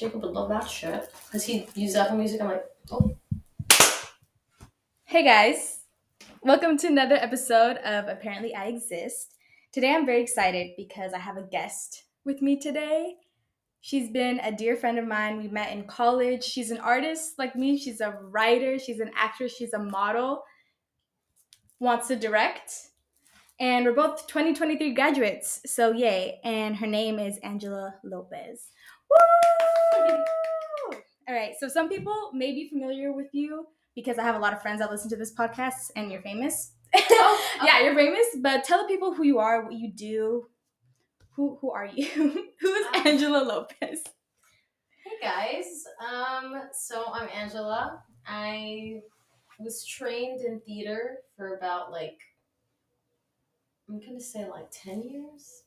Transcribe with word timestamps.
Jacob 0.00 0.22
would 0.22 0.32
love 0.32 0.48
that 0.48 0.66
shit. 0.66 1.12
Because 1.26 1.44
he 1.44 1.66
uses 1.74 1.94
Apple 1.94 2.16
Music. 2.16 2.40
I'm 2.40 2.48
like, 2.48 2.64
oh. 2.90 3.14
Hey 5.04 5.22
guys, 5.22 5.80
welcome 6.42 6.78
to 6.78 6.86
another 6.86 7.16
episode 7.16 7.76
of 7.84 8.08
Apparently 8.08 8.54
I 8.54 8.68
Exist. 8.68 9.34
Today 9.72 9.94
I'm 9.94 10.06
very 10.06 10.22
excited 10.22 10.70
because 10.78 11.12
I 11.12 11.18
have 11.18 11.36
a 11.36 11.42
guest 11.42 12.04
with 12.24 12.40
me 12.40 12.58
today. 12.58 13.16
She's 13.82 14.08
been 14.08 14.40
a 14.40 14.50
dear 14.50 14.74
friend 14.74 14.98
of 14.98 15.06
mine. 15.06 15.36
We 15.36 15.48
met 15.48 15.70
in 15.70 15.84
college. 15.84 16.44
She's 16.44 16.70
an 16.70 16.78
artist 16.78 17.34
like 17.38 17.54
me. 17.54 17.76
She's 17.76 18.00
a 18.00 18.16
writer. 18.22 18.78
She's 18.78 19.00
an 19.00 19.10
actress. 19.14 19.54
She's 19.54 19.74
a 19.74 19.78
model. 19.78 20.44
Wants 21.78 22.08
to 22.08 22.16
direct. 22.16 22.72
And 23.58 23.84
we're 23.84 23.92
both 23.92 24.26
2023 24.28 24.94
graduates. 24.94 25.60
So, 25.66 25.92
yay. 25.92 26.40
And 26.42 26.74
her 26.76 26.86
name 26.86 27.18
is 27.18 27.36
Angela 27.42 27.96
Lopez. 28.02 28.68
Woo! 29.10 30.96
All 31.28 31.34
right. 31.34 31.52
So, 31.58 31.68
some 31.68 31.88
people 31.88 32.30
may 32.32 32.52
be 32.52 32.68
familiar 32.68 33.12
with 33.12 33.28
you 33.32 33.66
because 33.94 34.18
I 34.18 34.22
have 34.22 34.36
a 34.36 34.38
lot 34.38 34.52
of 34.52 34.62
friends 34.62 34.80
that 34.80 34.90
listen 34.90 35.10
to 35.10 35.16
this 35.16 35.34
podcast 35.34 35.90
and 35.96 36.10
you're 36.10 36.22
famous. 36.22 36.72
Oh, 36.94 37.50
yeah, 37.64 37.80
you're 37.82 37.94
famous. 37.94 38.26
But 38.40 38.64
tell 38.64 38.82
the 38.82 38.88
people 38.88 39.14
who 39.14 39.24
you 39.24 39.38
are, 39.38 39.64
what 39.64 39.74
you 39.74 39.92
do. 39.92 40.46
Who, 41.36 41.58
who 41.60 41.70
are 41.70 41.86
you? 41.86 42.06
who 42.60 42.68
is 42.74 42.86
Um, 42.94 43.06
Angela 43.06 43.38
Lopez? 43.44 44.02
Hey 45.04 45.16
guys. 45.22 45.84
Um, 46.00 46.62
so 46.72 47.04
I'm 47.12 47.28
Angela. 47.34 48.02
I 48.26 49.00
was 49.58 49.84
trained 49.86 50.40
in 50.42 50.60
theater 50.60 51.18
for 51.36 51.56
about 51.56 51.90
like 51.90 52.18
I'm 53.88 54.00
gonna 54.00 54.20
say 54.20 54.48
like 54.48 54.70
ten 54.70 55.02
years. 55.02 55.62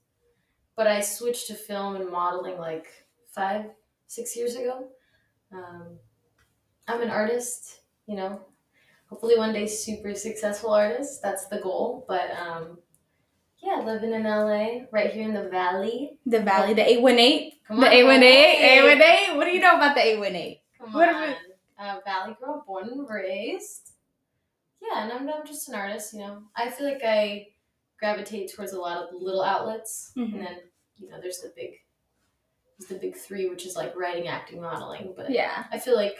But 0.76 0.88
I 0.88 1.02
switched 1.02 1.48
to 1.48 1.56
film 1.56 1.96
and 1.96 2.10
modeling 2.10 2.58
like 2.58 2.88
five, 3.34 3.66
six 4.08 4.36
years 4.36 4.56
ago. 4.56 4.88
Um, 5.52 5.98
I'm 6.88 7.02
an 7.02 7.10
artist, 7.10 7.82
you 8.08 8.16
know. 8.16 8.42
Hopefully 9.10 9.38
one 9.38 9.54
day 9.54 9.68
super 9.68 10.16
successful 10.16 10.72
artist. 10.74 11.22
That's 11.22 11.48
the 11.48 11.60
goal. 11.60 12.06
But 12.08 12.32
um 12.32 12.80
yeah, 13.62 13.82
living 13.86 14.12
in 14.12 14.24
LA, 14.24 14.86
right 14.92 15.12
here 15.14 15.24
in 15.24 15.34
the 15.34 15.48
valley. 15.50 16.18
The 16.26 16.42
Valley, 16.42 16.74
the 16.74 16.82
818. 16.86 17.52
Come 17.68 17.80
The 17.80 17.88
on, 17.88 17.94
818, 17.94 18.60
Valley. 18.60 18.92
818. 18.92 19.38
What 19.38 19.46
do 19.46 19.52
you 19.52 19.62
know 19.62 19.76
about 19.78 19.96
the 19.96 20.02
818? 20.02 20.58
Come 20.80 20.94
What 20.94 21.10
on. 21.10 21.36
Uh, 21.80 22.00
Valley 22.04 22.36
girl, 22.42 22.64
born 22.68 22.90
and 22.90 23.08
raised. 23.10 23.92
Yeah, 24.82 25.04
and 25.04 25.14
I'm, 25.14 25.30
I'm 25.30 25.46
just 25.48 25.70
an 25.70 25.76
artist, 25.76 26.12
you 26.14 26.20
know. 26.20 26.44
I 26.58 26.70
feel 26.72 26.88
like 26.88 27.02
I 27.06 27.48
gravitate 27.98 28.52
towards 28.54 28.74
a 28.74 28.80
lot 28.80 28.98
of 28.98 29.10
little 29.14 29.44
outlets, 29.44 30.12
Mhm. 30.18 30.34
and 30.34 30.42
then 30.46 30.58
you 30.98 31.10
know, 31.10 31.22
there's 31.22 31.40
the 31.40 31.54
big, 31.56 31.76
the 32.86 32.96
big 32.96 33.16
three, 33.16 33.50
which 33.50 33.66
is 33.66 33.76
like 33.76 33.96
writing, 33.96 34.28
acting, 34.28 34.62
modeling. 34.62 35.14
But 35.16 35.30
Yeah. 35.30 35.66
I 35.72 35.80
feel 35.80 35.96
like 35.96 36.16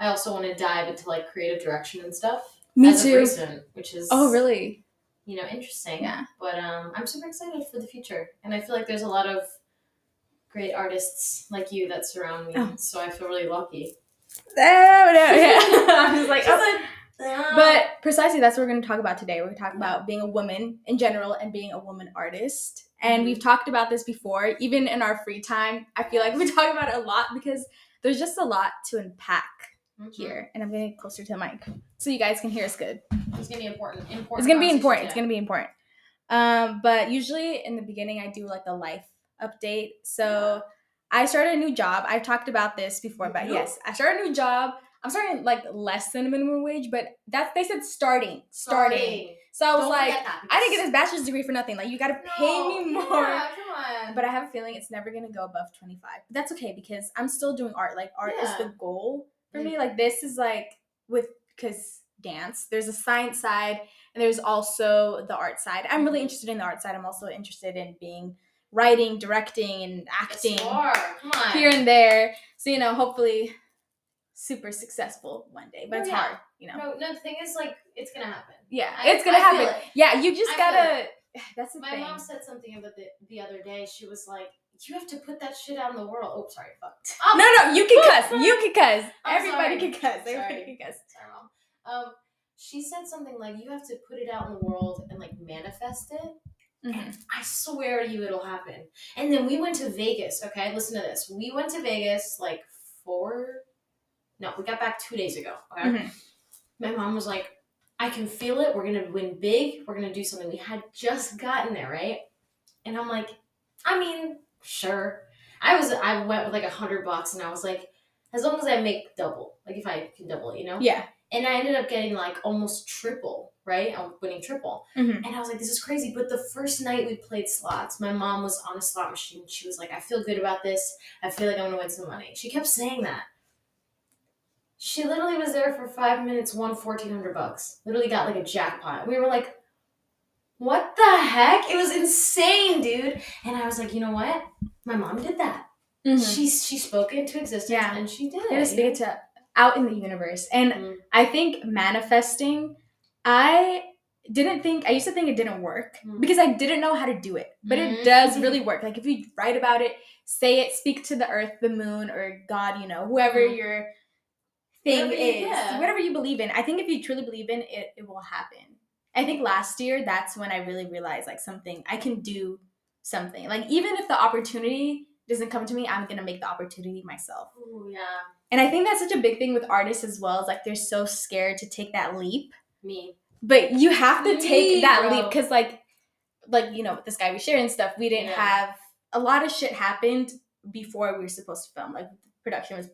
I 0.00 0.08
also 0.08 0.32
want 0.32 0.44
to 0.44 0.54
dive 0.54 0.88
into 0.88 1.08
like 1.08 1.30
creative 1.30 1.62
direction 1.62 2.02
and 2.04 2.14
stuff. 2.14 2.42
Me 2.76 2.88
as 2.88 3.02
too. 3.02 3.14
A 3.14 3.18
recent, 3.18 3.62
which 3.74 3.94
is 3.94 4.08
Oh, 4.10 4.30
really? 4.32 4.84
you 5.26 5.36
know 5.36 5.46
interesting. 5.50 6.02
Yeah. 6.02 6.24
But 6.40 6.58
um, 6.58 6.92
I'm 6.94 7.06
super 7.06 7.28
excited 7.28 7.62
for 7.70 7.78
the 7.80 7.86
future, 7.86 8.28
and 8.42 8.52
I 8.52 8.60
feel 8.60 8.74
like 8.74 8.86
there's 8.86 9.02
a 9.02 9.08
lot 9.08 9.26
of 9.26 9.42
great 10.50 10.72
artists 10.74 11.46
like 11.50 11.72
you 11.72 11.88
that 11.88 12.06
surround 12.06 12.48
me. 12.48 12.54
Oh. 12.56 12.72
So 12.76 13.00
I 13.00 13.10
feel 13.10 13.28
really 13.28 13.48
lucky. 13.48 13.94
Oh, 14.58 15.10
no, 15.14 15.32
yeah. 15.34 15.60
I'm 15.88 16.16
just 16.16 16.28
like, 16.28 16.44
oh. 16.46 16.76
like. 16.80 16.88
But 17.18 17.84
precisely 18.02 18.40
that's 18.40 18.56
what 18.56 18.64
we're 18.64 18.70
going 18.70 18.82
to 18.82 18.88
talk 18.88 18.98
about 19.00 19.18
today. 19.18 19.36
We're 19.40 19.46
going 19.46 19.56
to 19.56 19.62
talk 19.62 19.74
about 19.74 20.06
being 20.06 20.20
a 20.20 20.26
woman 20.26 20.78
in 20.86 20.98
general 20.98 21.34
and 21.34 21.52
being 21.52 21.72
a 21.72 21.78
woman 21.78 22.10
artist. 22.16 22.84
And 23.00 23.24
we've 23.24 23.38
talked 23.42 23.68
about 23.68 23.90
this 23.90 24.02
before, 24.02 24.56
even 24.60 24.88
in 24.88 25.02
our 25.02 25.20
free 25.24 25.40
time. 25.40 25.86
I 25.96 26.02
feel 26.04 26.20
like 26.20 26.34
we 26.34 26.50
talk 26.50 26.72
about 26.72 26.88
it 26.88 26.94
a 26.96 27.00
lot 27.00 27.26
because 27.34 27.66
there's 28.02 28.18
just 28.18 28.38
a 28.38 28.44
lot 28.44 28.72
to 28.90 28.98
unpack 28.98 29.44
Mhm. 30.00 30.12
here. 30.14 30.50
And 30.54 30.62
I'm 30.62 30.70
going 30.70 30.82
to 30.82 30.88
get 30.90 30.98
closer 30.98 31.22
to 31.24 31.32
the 31.34 31.38
mic 31.38 31.62
so 31.98 32.10
you 32.10 32.18
guys 32.18 32.40
can 32.40 32.50
hear 32.50 32.64
us 32.64 32.76
good. 32.76 33.00
It's 33.38 33.48
gonna 33.48 33.60
be 33.60 33.66
important. 33.66 34.10
Important. 34.10 34.38
It's 34.38 34.46
gonna 34.46 34.60
be 34.60 34.66
conversation 34.68 34.76
important. 34.76 35.04
It's 35.06 35.14
gonna 35.14 35.28
be 35.28 35.36
important. 35.36 35.70
Um, 36.30 36.80
but 36.82 37.10
usually 37.10 37.64
in 37.64 37.76
the 37.76 37.82
beginning, 37.82 38.20
I 38.20 38.28
do 38.28 38.46
like 38.46 38.62
a 38.66 38.74
life 38.74 39.04
update. 39.42 39.90
So 40.02 40.62
I 41.10 41.26
started 41.26 41.54
a 41.54 41.56
new 41.56 41.74
job. 41.74 42.04
I've 42.08 42.22
talked 42.22 42.48
about 42.48 42.76
this 42.76 43.00
before, 43.00 43.30
but 43.30 43.48
yes, 43.48 43.78
I 43.84 43.92
started 43.92 44.20
a 44.22 44.24
new 44.28 44.34
job. 44.34 44.74
I'm 45.04 45.10
starting 45.10 45.44
like 45.44 45.64
less 45.72 46.12
than 46.12 46.30
minimum 46.30 46.62
wage, 46.64 46.90
but 46.90 47.04
that's 47.28 47.52
they 47.54 47.62
said 47.62 47.84
starting, 47.84 48.42
starting. 48.50 49.36
So 49.52 49.66
I 49.66 49.74
was 49.74 49.82
Don't 49.82 49.90
like, 49.90 50.14
I 50.50 50.58
didn't 50.60 50.72
get 50.76 50.82
this 50.82 50.90
bachelor's 50.92 51.24
degree 51.26 51.42
for 51.44 51.52
nothing. 51.52 51.76
Like 51.76 51.88
you 51.88 51.98
gotta 51.98 52.18
pay 52.38 52.66
me 52.68 52.86
more. 52.92 53.04
Yeah, 53.04 53.48
come 53.54 54.08
on. 54.08 54.14
But 54.14 54.24
I 54.24 54.28
have 54.28 54.48
a 54.48 54.50
feeling 54.50 54.74
it's 54.74 54.90
never 54.90 55.10
gonna 55.10 55.30
go 55.30 55.44
above 55.44 55.66
25. 55.78 56.00
But 56.02 56.34
that's 56.34 56.50
okay 56.52 56.72
because 56.74 57.12
I'm 57.16 57.28
still 57.28 57.54
doing 57.54 57.72
art. 57.76 57.96
Like 57.96 58.10
art 58.18 58.32
is 58.42 58.48
the 58.58 58.72
goal 58.78 59.28
for 59.52 59.60
me. 59.60 59.74
Mhm. 59.74 59.78
Like 59.78 59.96
this 59.96 60.22
is 60.24 60.36
like 60.38 60.72
with 61.08 61.28
because 61.54 62.00
dance, 62.20 62.66
there's 62.70 62.88
a 62.88 62.92
science 62.92 63.38
side 63.38 63.80
and 64.14 64.22
there's 64.24 64.38
also 64.38 65.24
the 65.28 65.36
art 65.36 65.60
side. 65.60 65.86
I'm 65.90 66.04
really 66.04 66.20
Mhm. 66.20 66.22
interested 66.22 66.48
in 66.48 66.58
the 66.58 66.64
art 66.64 66.80
side. 66.82 66.94
I'm 66.94 67.04
also 67.06 67.28
interested 67.28 67.76
in 67.76 67.94
being 68.00 68.36
writing, 68.72 69.18
directing, 69.20 69.82
and 69.84 70.08
acting. 70.10 70.58
Come 70.58 71.30
on. 71.32 71.52
here 71.52 71.68
and 71.68 71.86
there. 71.86 72.34
So 72.56 72.70
you 72.70 72.78
know, 72.78 72.94
hopefully 72.94 73.54
super 74.34 74.72
successful 74.72 75.46
one 75.52 75.70
day. 75.72 75.86
But 75.88 76.00
it's 76.00 76.08
yeah. 76.08 76.16
hard, 76.16 76.38
you 76.58 76.68
know. 76.68 76.76
No, 76.78 76.94
no. 76.98 77.14
The 77.14 77.20
thing 77.20 77.36
is, 77.42 77.54
like, 77.56 77.76
it's 77.96 78.12
gonna 78.12 78.26
happen. 78.26 78.54
Yeah, 78.70 78.90
I- 78.98 79.10
it's 79.10 79.24
gonna 79.24 79.38
I 79.38 79.40
happen. 79.40 79.68
it. 79.68 79.82
Yeah, 79.94 80.20
you 80.20 80.34
just 80.36 80.52
I 80.52 80.56
gotta 80.56 81.06
that's 81.56 81.72
the 81.74 81.80
My 81.80 81.90
thing. 81.90 82.00
mom 82.00 82.18
said 82.18 82.40
something 82.44 82.76
about 82.78 82.92
the 82.96 83.06
the 83.28 83.40
other 83.40 83.62
day. 83.62 83.86
She 83.86 84.06
was 84.06 84.26
like, 84.28 84.48
"You 84.88 84.94
have 84.94 85.06
to 85.08 85.16
put 85.18 85.40
that 85.40 85.54
shit 85.56 85.78
out 85.78 85.90
in 85.92 85.96
the 85.96 86.06
world." 86.06 86.32
Oh, 86.34 86.46
sorry, 86.50 86.68
fuck. 86.80 86.94
Um, 87.32 87.38
No, 87.38 87.44
no, 87.58 87.72
you 87.72 87.86
can 87.86 88.02
cuss. 88.10 88.30
You 88.32 88.54
can 88.62 88.72
cuss. 88.74 89.10
I'm 89.24 89.36
Everybody 89.38 89.78
sorry. 89.78 89.92
can 89.92 89.92
cuss. 90.00 90.20
Everybody 90.26 90.54
Sorry. 90.54 90.64
can 90.64 90.86
cuss. 90.86 90.96
Sorry, 91.12 91.30
mom. 91.32 91.46
Um, 92.06 92.12
she 92.56 92.82
said 92.82 93.06
something 93.06 93.36
like, 93.38 93.56
"You 93.62 93.70
have 93.70 93.86
to 93.88 93.96
put 94.08 94.18
it 94.18 94.28
out 94.32 94.46
in 94.48 94.54
the 94.54 94.60
world 94.60 95.06
and 95.10 95.18
like 95.18 95.32
manifest 95.40 96.12
it." 96.12 96.30
Mhm. 96.86 97.16
I 97.34 97.42
swear 97.42 98.04
to 98.04 98.10
you, 98.10 98.24
it'll 98.24 98.44
happen. 98.44 98.86
And 99.16 99.32
then 99.32 99.46
we 99.46 99.58
went 99.58 99.74
to 99.76 99.88
Vegas. 99.88 100.42
Okay, 100.44 100.74
listen 100.74 101.00
to 101.00 101.06
this. 101.06 101.32
We 101.34 101.50
went 101.54 101.70
to 101.70 101.80
Vegas 101.80 102.36
like 102.38 102.60
four. 103.04 103.63
No, 104.40 104.52
we 104.58 104.64
got 104.64 104.80
back 104.80 104.98
two 104.98 105.16
days 105.16 105.36
ago. 105.36 105.56
Okay. 105.72 105.88
Mhm. 105.88 106.10
My 106.80 106.90
mom 106.90 107.14
was 107.14 107.26
like, 107.26 107.56
"I 107.98 108.10
can 108.10 108.26
feel 108.26 108.60
it. 108.60 108.74
We're 108.74 108.84
gonna 108.84 109.10
win 109.10 109.38
big. 109.38 109.84
We're 109.86 109.94
gonna 109.94 110.12
do 110.12 110.24
something." 110.24 110.48
We 110.50 110.56
had 110.56 110.82
just 110.92 111.38
gotten 111.38 111.72
there, 111.74 111.90
right? 111.90 112.20
And 112.84 112.98
I'm 112.98 113.08
like, 113.08 113.30
I 113.84 113.98
mean, 113.98 114.38
sure. 114.62 115.22
I 115.62 115.76
was. 115.76 115.92
I 115.92 116.24
went 116.26 116.44
with 116.44 116.52
like 116.52 116.64
a 116.64 116.70
hundred 116.70 117.04
bucks, 117.04 117.34
and 117.34 117.42
I 117.42 117.50
was 117.50 117.64
like, 117.64 117.90
as 118.32 118.42
long 118.42 118.58
as 118.58 118.66
I 118.66 118.80
make 118.80 119.14
double, 119.16 119.56
like 119.66 119.76
if 119.76 119.86
I 119.86 120.10
can 120.16 120.26
double 120.28 120.50
it, 120.50 120.58
you 120.58 120.64
know. 120.64 120.78
Yeah. 120.80 121.04
And 121.32 121.46
I 121.46 121.54
ended 121.58 121.74
up 121.74 121.88
getting 121.88 122.12
like 122.14 122.36
almost 122.44 122.86
triple, 122.86 123.52
right? 123.64 123.98
I'm 123.98 124.14
winning 124.20 124.42
triple. 124.42 124.86
Mhm. 124.96 125.16
And 125.24 125.34
I 125.34 125.38
was 125.38 125.48
like, 125.48 125.58
this 125.58 125.70
is 125.70 125.82
crazy. 125.82 126.12
But 126.14 126.28
the 126.28 126.38
first 126.52 126.80
night 126.80 127.06
we 127.06 127.16
played 127.16 127.48
slots, 127.48 127.98
my 127.98 128.12
mom 128.12 128.42
was 128.42 128.60
on 128.68 128.76
a 128.76 128.82
slot 128.82 129.10
machine. 129.10 129.46
She 129.48 129.66
was 129.66 129.78
like, 129.78 129.90
I 129.92 130.00
feel 130.00 130.22
good 130.22 130.38
about 130.38 130.62
this. 130.62 130.96
I 131.22 131.30
feel 131.30 131.46
like 131.48 131.56
I'm 131.56 131.64
going 131.70 131.72
to 131.72 131.78
win 131.78 131.90
some 131.90 132.06
money. 132.08 132.32
She 132.36 132.50
kept 132.50 132.66
saying 132.66 133.02
that. 133.02 133.22
She 134.86 135.02
literally 135.04 135.38
was 135.38 135.54
there 135.54 135.72
for 135.72 135.88
five 135.88 136.26
minutes, 136.26 136.52
won 136.52 136.74
1400 136.74 137.32
bucks. 137.32 137.80
Literally 137.86 138.06
got 138.10 138.26
like 138.26 138.36
a 138.36 138.44
jackpot. 138.44 139.08
We 139.08 139.18
were 139.18 139.26
like, 139.26 139.54
what 140.58 140.94
the 140.94 141.16
heck? 141.22 141.70
It 141.70 141.76
was 141.76 141.90
insane, 141.90 142.82
dude. 142.82 143.22
And 143.46 143.56
I 143.56 143.64
was 143.64 143.78
like, 143.78 143.94
you 143.94 144.00
know 144.00 144.10
what? 144.10 144.44
My 144.84 144.94
mom 144.96 145.22
did 145.22 145.38
that. 145.38 145.68
Mhm. 146.06 146.34
She, 146.34 146.50
she 146.50 146.76
spoke 146.76 147.14
it 147.14 147.18
into 147.20 147.40
existence 147.40 147.70
Yeah. 147.70 147.96
and 147.96 148.10
she 148.10 148.28
did 148.28 148.42
it. 148.52 148.66
speak 148.66 148.84
it 148.84 148.94
to 148.96 149.18
out 149.56 149.78
in 149.78 149.86
the 149.86 149.94
universe. 149.94 150.46
And 150.52 150.72
Mhm. 150.74 150.96
I 151.14 151.24
think 151.24 151.64
manifesting, 151.64 152.76
I 153.24 153.84
didn't 154.30 154.62
think 154.62 154.84
I 154.86 154.90
used 154.90 155.06
to 155.06 155.12
think 155.12 155.28
it 155.28 155.36
didn't 155.38 155.62
work 155.62 155.96
Mhm. 156.04 156.20
because 156.20 156.36
I 156.38 156.52
didn't 156.52 156.80
know 156.82 156.94
how 156.94 157.06
to 157.06 157.18
do 157.18 157.36
it. 157.36 157.48
But 157.64 157.78
it 157.78 158.04
does 158.04 158.38
really 158.38 158.60
work. 158.60 158.82
Like 158.82 158.98
if 158.98 159.06
you 159.06 159.24
write 159.38 159.56
about 159.56 159.80
it, 159.80 159.96
say 160.26 160.60
it, 160.60 160.72
speak 160.74 161.04
to 161.04 161.16
the 161.16 161.26
earth, 161.28 161.52
the 161.62 161.70
moon, 161.70 162.10
or 162.10 162.42
God, 162.50 162.82
you 162.82 162.86
know, 162.86 163.06
whoever 163.06 163.40
Mhm. 163.40 163.56
Thing 164.84 165.06
Whatever 165.08 165.14
you- 165.22 165.28
is, 165.28 165.40
yeah. 165.48 165.78
whatever 165.80 165.98
you 165.98 166.12
believe 166.12 166.40
in. 166.40 166.50
I 166.50 166.62
think 166.62 166.80
if 166.80 166.88
you 166.88 167.02
truly 167.02 167.22
believe 167.24 167.48
in 167.50 167.60
it, 167.62 167.94
it 167.96 168.06
will 168.06 168.20
happen. 168.20 168.76
I 169.16 169.24
think 169.24 169.42
last 169.42 169.80
year 169.80 170.04
that's 170.04 170.36
when 170.36 170.50
I 170.50 170.58
really 170.58 170.86
realized 170.86 171.26
like 171.26 171.40
something 171.40 171.82
I 171.88 171.96
can 171.96 172.20
do 172.20 172.58
something. 173.02 173.48
Like 173.48 173.66
even 173.70 173.94
if 173.96 174.08
the 174.08 174.20
opportunity 174.20 175.06
doesn't 175.28 175.50
come 175.50 175.64
to 175.66 175.74
me, 175.74 175.86
I'm 175.88 176.06
gonna 176.06 176.22
make 176.22 176.40
the 176.40 176.48
opportunity 176.48 177.02
myself. 177.04 177.48
Ooh, 177.58 177.86
yeah. 177.90 177.98
And 178.50 178.60
I 178.60 178.68
think 178.70 178.86
that's 178.86 179.00
such 179.00 179.12
a 179.12 179.20
big 179.22 179.38
thing 179.38 179.54
with 179.54 179.64
artists 179.70 180.04
as 180.04 180.20
well. 180.20 180.40
Is 180.42 180.48
like 180.48 180.64
they're 180.64 180.74
so 180.74 181.04
scared 181.06 181.58
to 181.58 181.68
take 181.68 181.92
that 181.92 182.16
leap, 182.16 182.52
Me. 182.82 183.16
but 183.42 183.72
you 183.72 183.90
have 183.90 184.22
to 184.24 184.34
Me, 184.34 184.40
take 184.40 184.82
that 184.82 185.02
bro. 185.08 185.10
leap 185.16 185.24
because, 185.30 185.50
like, 185.50 185.80
like 186.48 186.74
you 186.74 186.82
know, 186.82 186.94
with 186.96 187.04
this 187.04 187.16
guy 187.16 187.32
we 187.32 187.38
share 187.38 187.58
and 187.58 187.70
stuff, 187.70 187.92
we 187.98 188.08
didn't 188.10 188.26
Yeah. 188.30 188.44
have 188.46 188.76
a 189.12 189.18
lot 189.18 189.44
of 189.44 189.50
shit 189.50 189.72
happened 189.72 190.32
before 190.70 191.14
we 191.16 191.22
were 191.24 191.28
supposed 191.28 191.64
to 191.72 191.80
film. 191.80 191.94
Like 191.94 192.08
production 192.44 192.76
was 192.76 192.88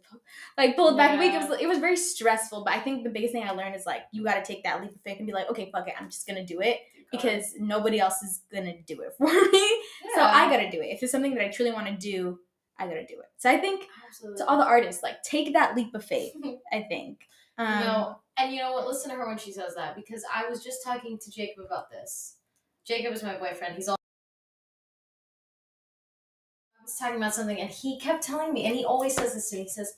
like 0.57 0.77
pulled 0.77 0.97
back 0.97 1.17
a 1.17 1.19
week. 1.19 1.35
It 1.35 1.49
was 1.49 1.61
it 1.61 1.67
was 1.67 1.79
very 1.79 1.97
stressful. 1.97 2.65
But 2.65 2.75
I 2.75 2.81
think 2.81 3.05
the 3.05 3.11
biggest 3.11 3.33
thing 3.33 3.45
I 3.47 3.51
learned 3.51 3.75
is 3.75 3.85
like 3.85 4.03
you 4.13 4.25
got 4.25 4.37
to 4.37 4.43
take 4.43 4.65
that 4.65 4.81
leap 4.81 4.95
of 4.95 5.01
faith 5.03 5.19
and 5.19 5.27
be 5.27 5.33
like, 5.33 5.51
okay, 5.51 5.71
fuck 5.73 5.89
it, 5.89 5.95
I'm 6.01 6.09
just 6.09 6.27
gonna 6.27 6.47
do 6.47 6.61
it 6.61 6.79
because 7.11 7.55
nobody 7.59 7.99
else 7.99 8.23
is 8.23 8.43
gonna 8.53 8.81
do 8.87 9.01
it 9.03 9.15
for 9.19 9.27
me. 9.27 9.83
So 10.15 10.23
I 10.23 10.49
gotta 10.49 10.71
do 10.71 10.81
it. 10.81 10.87
If 10.87 11.03
it's 11.03 11.13
something 11.13 11.35
that 11.35 11.45
I 11.45 11.49
truly 11.49 11.73
want 11.73 11.89
to 11.89 11.97
do, 11.97 12.39
I 12.79 12.87
gotta 12.87 13.07
do 13.07 13.19
it. 13.19 13.27
So 13.37 13.51
I 13.51 13.59
think 13.59 13.85
Absolutely. 14.07 14.39
to 14.39 14.49
all 14.49 14.59
the 14.59 14.65
artists, 14.65 15.03
like 15.03 15.23
take 15.23 15.53
that 15.53 15.77
leap 15.77 15.95
of 15.95 16.05
faith. 16.05 16.33
I 16.73 16.83
think. 16.89 17.27
Um, 17.59 17.81
no, 17.81 18.17
and 18.39 18.53
you 18.53 18.61
know 18.61 18.73
what? 18.73 18.87
Listen 18.87 19.11
to 19.11 19.17
her 19.17 19.27
when 19.27 19.37
she 19.37 19.53
says 19.53 19.75
that 19.75 19.95
because 19.95 20.25
I 20.33 20.49
was 20.49 20.65
just 20.65 20.83
talking 20.83 21.19
to 21.19 21.31
Jacob 21.31 21.65
about 21.67 21.91
this. 21.91 22.37
Jacob 22.87 23.13
is 23.13 23.23
my 23.23 23.37
boyfriend. 23.37 23.75
He's 23.75 23.89
all. 23.89 24.00
Was 26.91 26.99
talking 26.99 27.17
about 27.17 27.35
something, 27.35 27.59
and 27.61 27.71
he 27.71 27.99
kept 28.01 28.23
telling 28.25 28.53
me, 28.53 28.65
and 28.67 28.75
he 28.77 28.85
always 28.85 29.15
says 29.15 29.35
this 29.35 29.51
to 29.51 29.57
me. 29.57 29.63
He 29.63 29.69
says, 29.69 29.95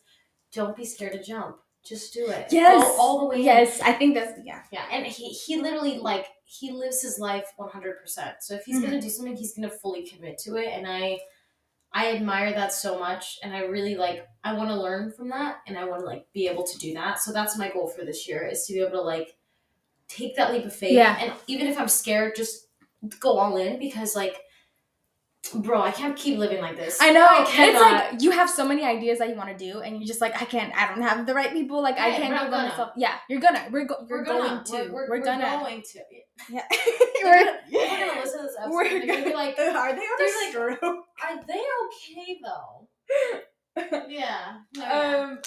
"Don't 0.53 0.77
be 0.77 0.85
scared 0.85 1.13
to 1.13 1.23
jump. 1.23 1.57
Just 1.85 2.13
do 2.13 2.27
it. 2.29 2.49
Yes. 2.51 2.85
Go 2.85 2.97
all 3.01 3.19
the 3.21 3.27
way. 3.27 3.37
in." 3.37 3.43
Yes, 3.45 3.81
I 3.81 3.93
think 3.95 4.15
that's 4.15 4.39
yeah. 4.45 4.63
Yeah, 4.71 4.85
and 4.93 5.07
he 5.07 5.29
he 5.31 5.57
literally 5.61 5.99
like 5.99 6.27
he 6.45 6.71
lives 6.71 7.01
his 7.01 7.19
life 7.19 7.51
one 7.57 7.71
hundred 7.71 7.99
percent. 8.01 8.37
So 8.43 8.55
if 8.55 8.65
he's 8.65 8.79
Mhm. 8.79 8.83
gonna 8.85 9.01
do 9.01 9.09
something, 9.09 9.37
he's 9.37 9.55
gonna 9.55 9.71
fully 9.71 10.03
commit 10.07 10.37
to 10.39 10.57
it, 10.57 10.69
and 10.69 10.87
I 10.87 11.21
I 11.95 12.13
admire 12.15 12.53
that 12.53 12.73
so 12.73 12.99
much, 12.99 13.39
and 13.43 13.55
I 13.55 13.61
really 13.61 13.95
like 13.97 14.27
I 14.45 14.53
want 14.55 14.69
to 14.71 14.77
learn 14.77 15.13
from 15.13 15.31
that, 15.31 15.61
and 15.67 15.79
I 15.79 15.85
want 15.87 16.01
to 16.03 16.07
like 16.07 16.31
be 16.33 16.47
able 16.47 16.65
to 16.65 16.79
do 16.79 16.93
that. 16.95 17.21
So 17.21 17.33
that's 17.33 17.57
my 17.57 17.71
goal 17.71 17.89
for 17.89 18.05
this 18.05 18.29
year 18.29 18.47
is 18.47 18.67
to 18.67 18.75
be 18.75 18.81
able 18.81 18.93
to 18.93 19.01
like 19.01 19.37
take 20.09 20.37
that 20.37 20.53
leap 20.53 20.67
of 20.67 20.75
faith, 20.75 20.93
Yeah. 20.93 21.17
and 21.21 21.33
even 21.47 21.67
if 21.69 21.79
I'm 21.79 21.89
scared, 21.89 22.37
just 22.37 22.67
go 23.19 23.39
all 23.39 23.57
in 23.57 23.79
because 23.79 24.15
like. 24.15 24.37
Bro, 25.55 25.83
I 25.83 25.91
can't 25.91 26.17
keep 26.17 26.39
living 26.39 26.61
like 26.63 26.77
this. 26.77 26.99
I 27.01 27.11
know. 27.13 27.27
I 27.29 27.45
it's 27.49 27.81
like 28.13 28.23
you 28.23 28.31
have 28.31 28.49
so 28.49 28.67
many 28.67 28.85
ideas 28.85 29.19
that 29.19 29.29
you 29.29 29.35
want 29.35 29.51
to 29.51 29.57
do, 29.73 29.81
and 29.81 29.97
you're 29.97 30.07
just 30.07 30.21
like, 30.21 30.41
I 30.41 30.45
can't. 30.45 30.73
I 30.75 30.87
don't 30.89 31.03
have 31.03 31.27
the 31.27 31.35
right 31.35 31.53
people. 31.53 31.83
Like 31.83 31.99
I 31.99 32.13
can't 32.13 32.33
we're 32.33 32.39
do 32.39 32.45
it 32.47 32.51
by 32.51 32.57
gonna. 32.59 32.69
myself. 32.69 32.91
Yeah, 32.97 33.15
you're 33.29 33.41
gonna. 33.41 33.69
We're 33.73 33.85
go- 33.85 34.07
we're 34.09 34.19
We're 34.21 34.25
gonna. 34.25 34.49
going 34.49 34.65
to. 34.65 34.93
We're, 34.93 35.09
we're, 35.09 35.19
We're 35.19 35.25
gonna. 35.25 35.59
going 35.61 35.83
to. 35.83 35.99
Yeah. 36.49 36.63
We're, 37.25 37.59
we're 37.73 37.87
gonna 37.89 38.21
listen 38.21 38.39
to 38.39 38.47
this 38.47 38.57
episode. 38.59 38.71
We're 38.73 38.85
and 38.87 39.03
they're 39.09 39.17
gonna 39.17 39.27
be 39.29 39.35
like, 39.35 39.59
Are 39.59 39.93
they 39.93 40.01
on 40.01 40.21
a 40.21 40.25
like- 40.25 40.51
stroke? 40.51 40.83
Are 40.83 41.45
they 41.47 41.63
okay 41.87 42.39
though? 42.45 42.89
yeah. 44.09 44.59
No, 44.77 44.83
yeah. 44.83 45.27
um. 45.33 45.39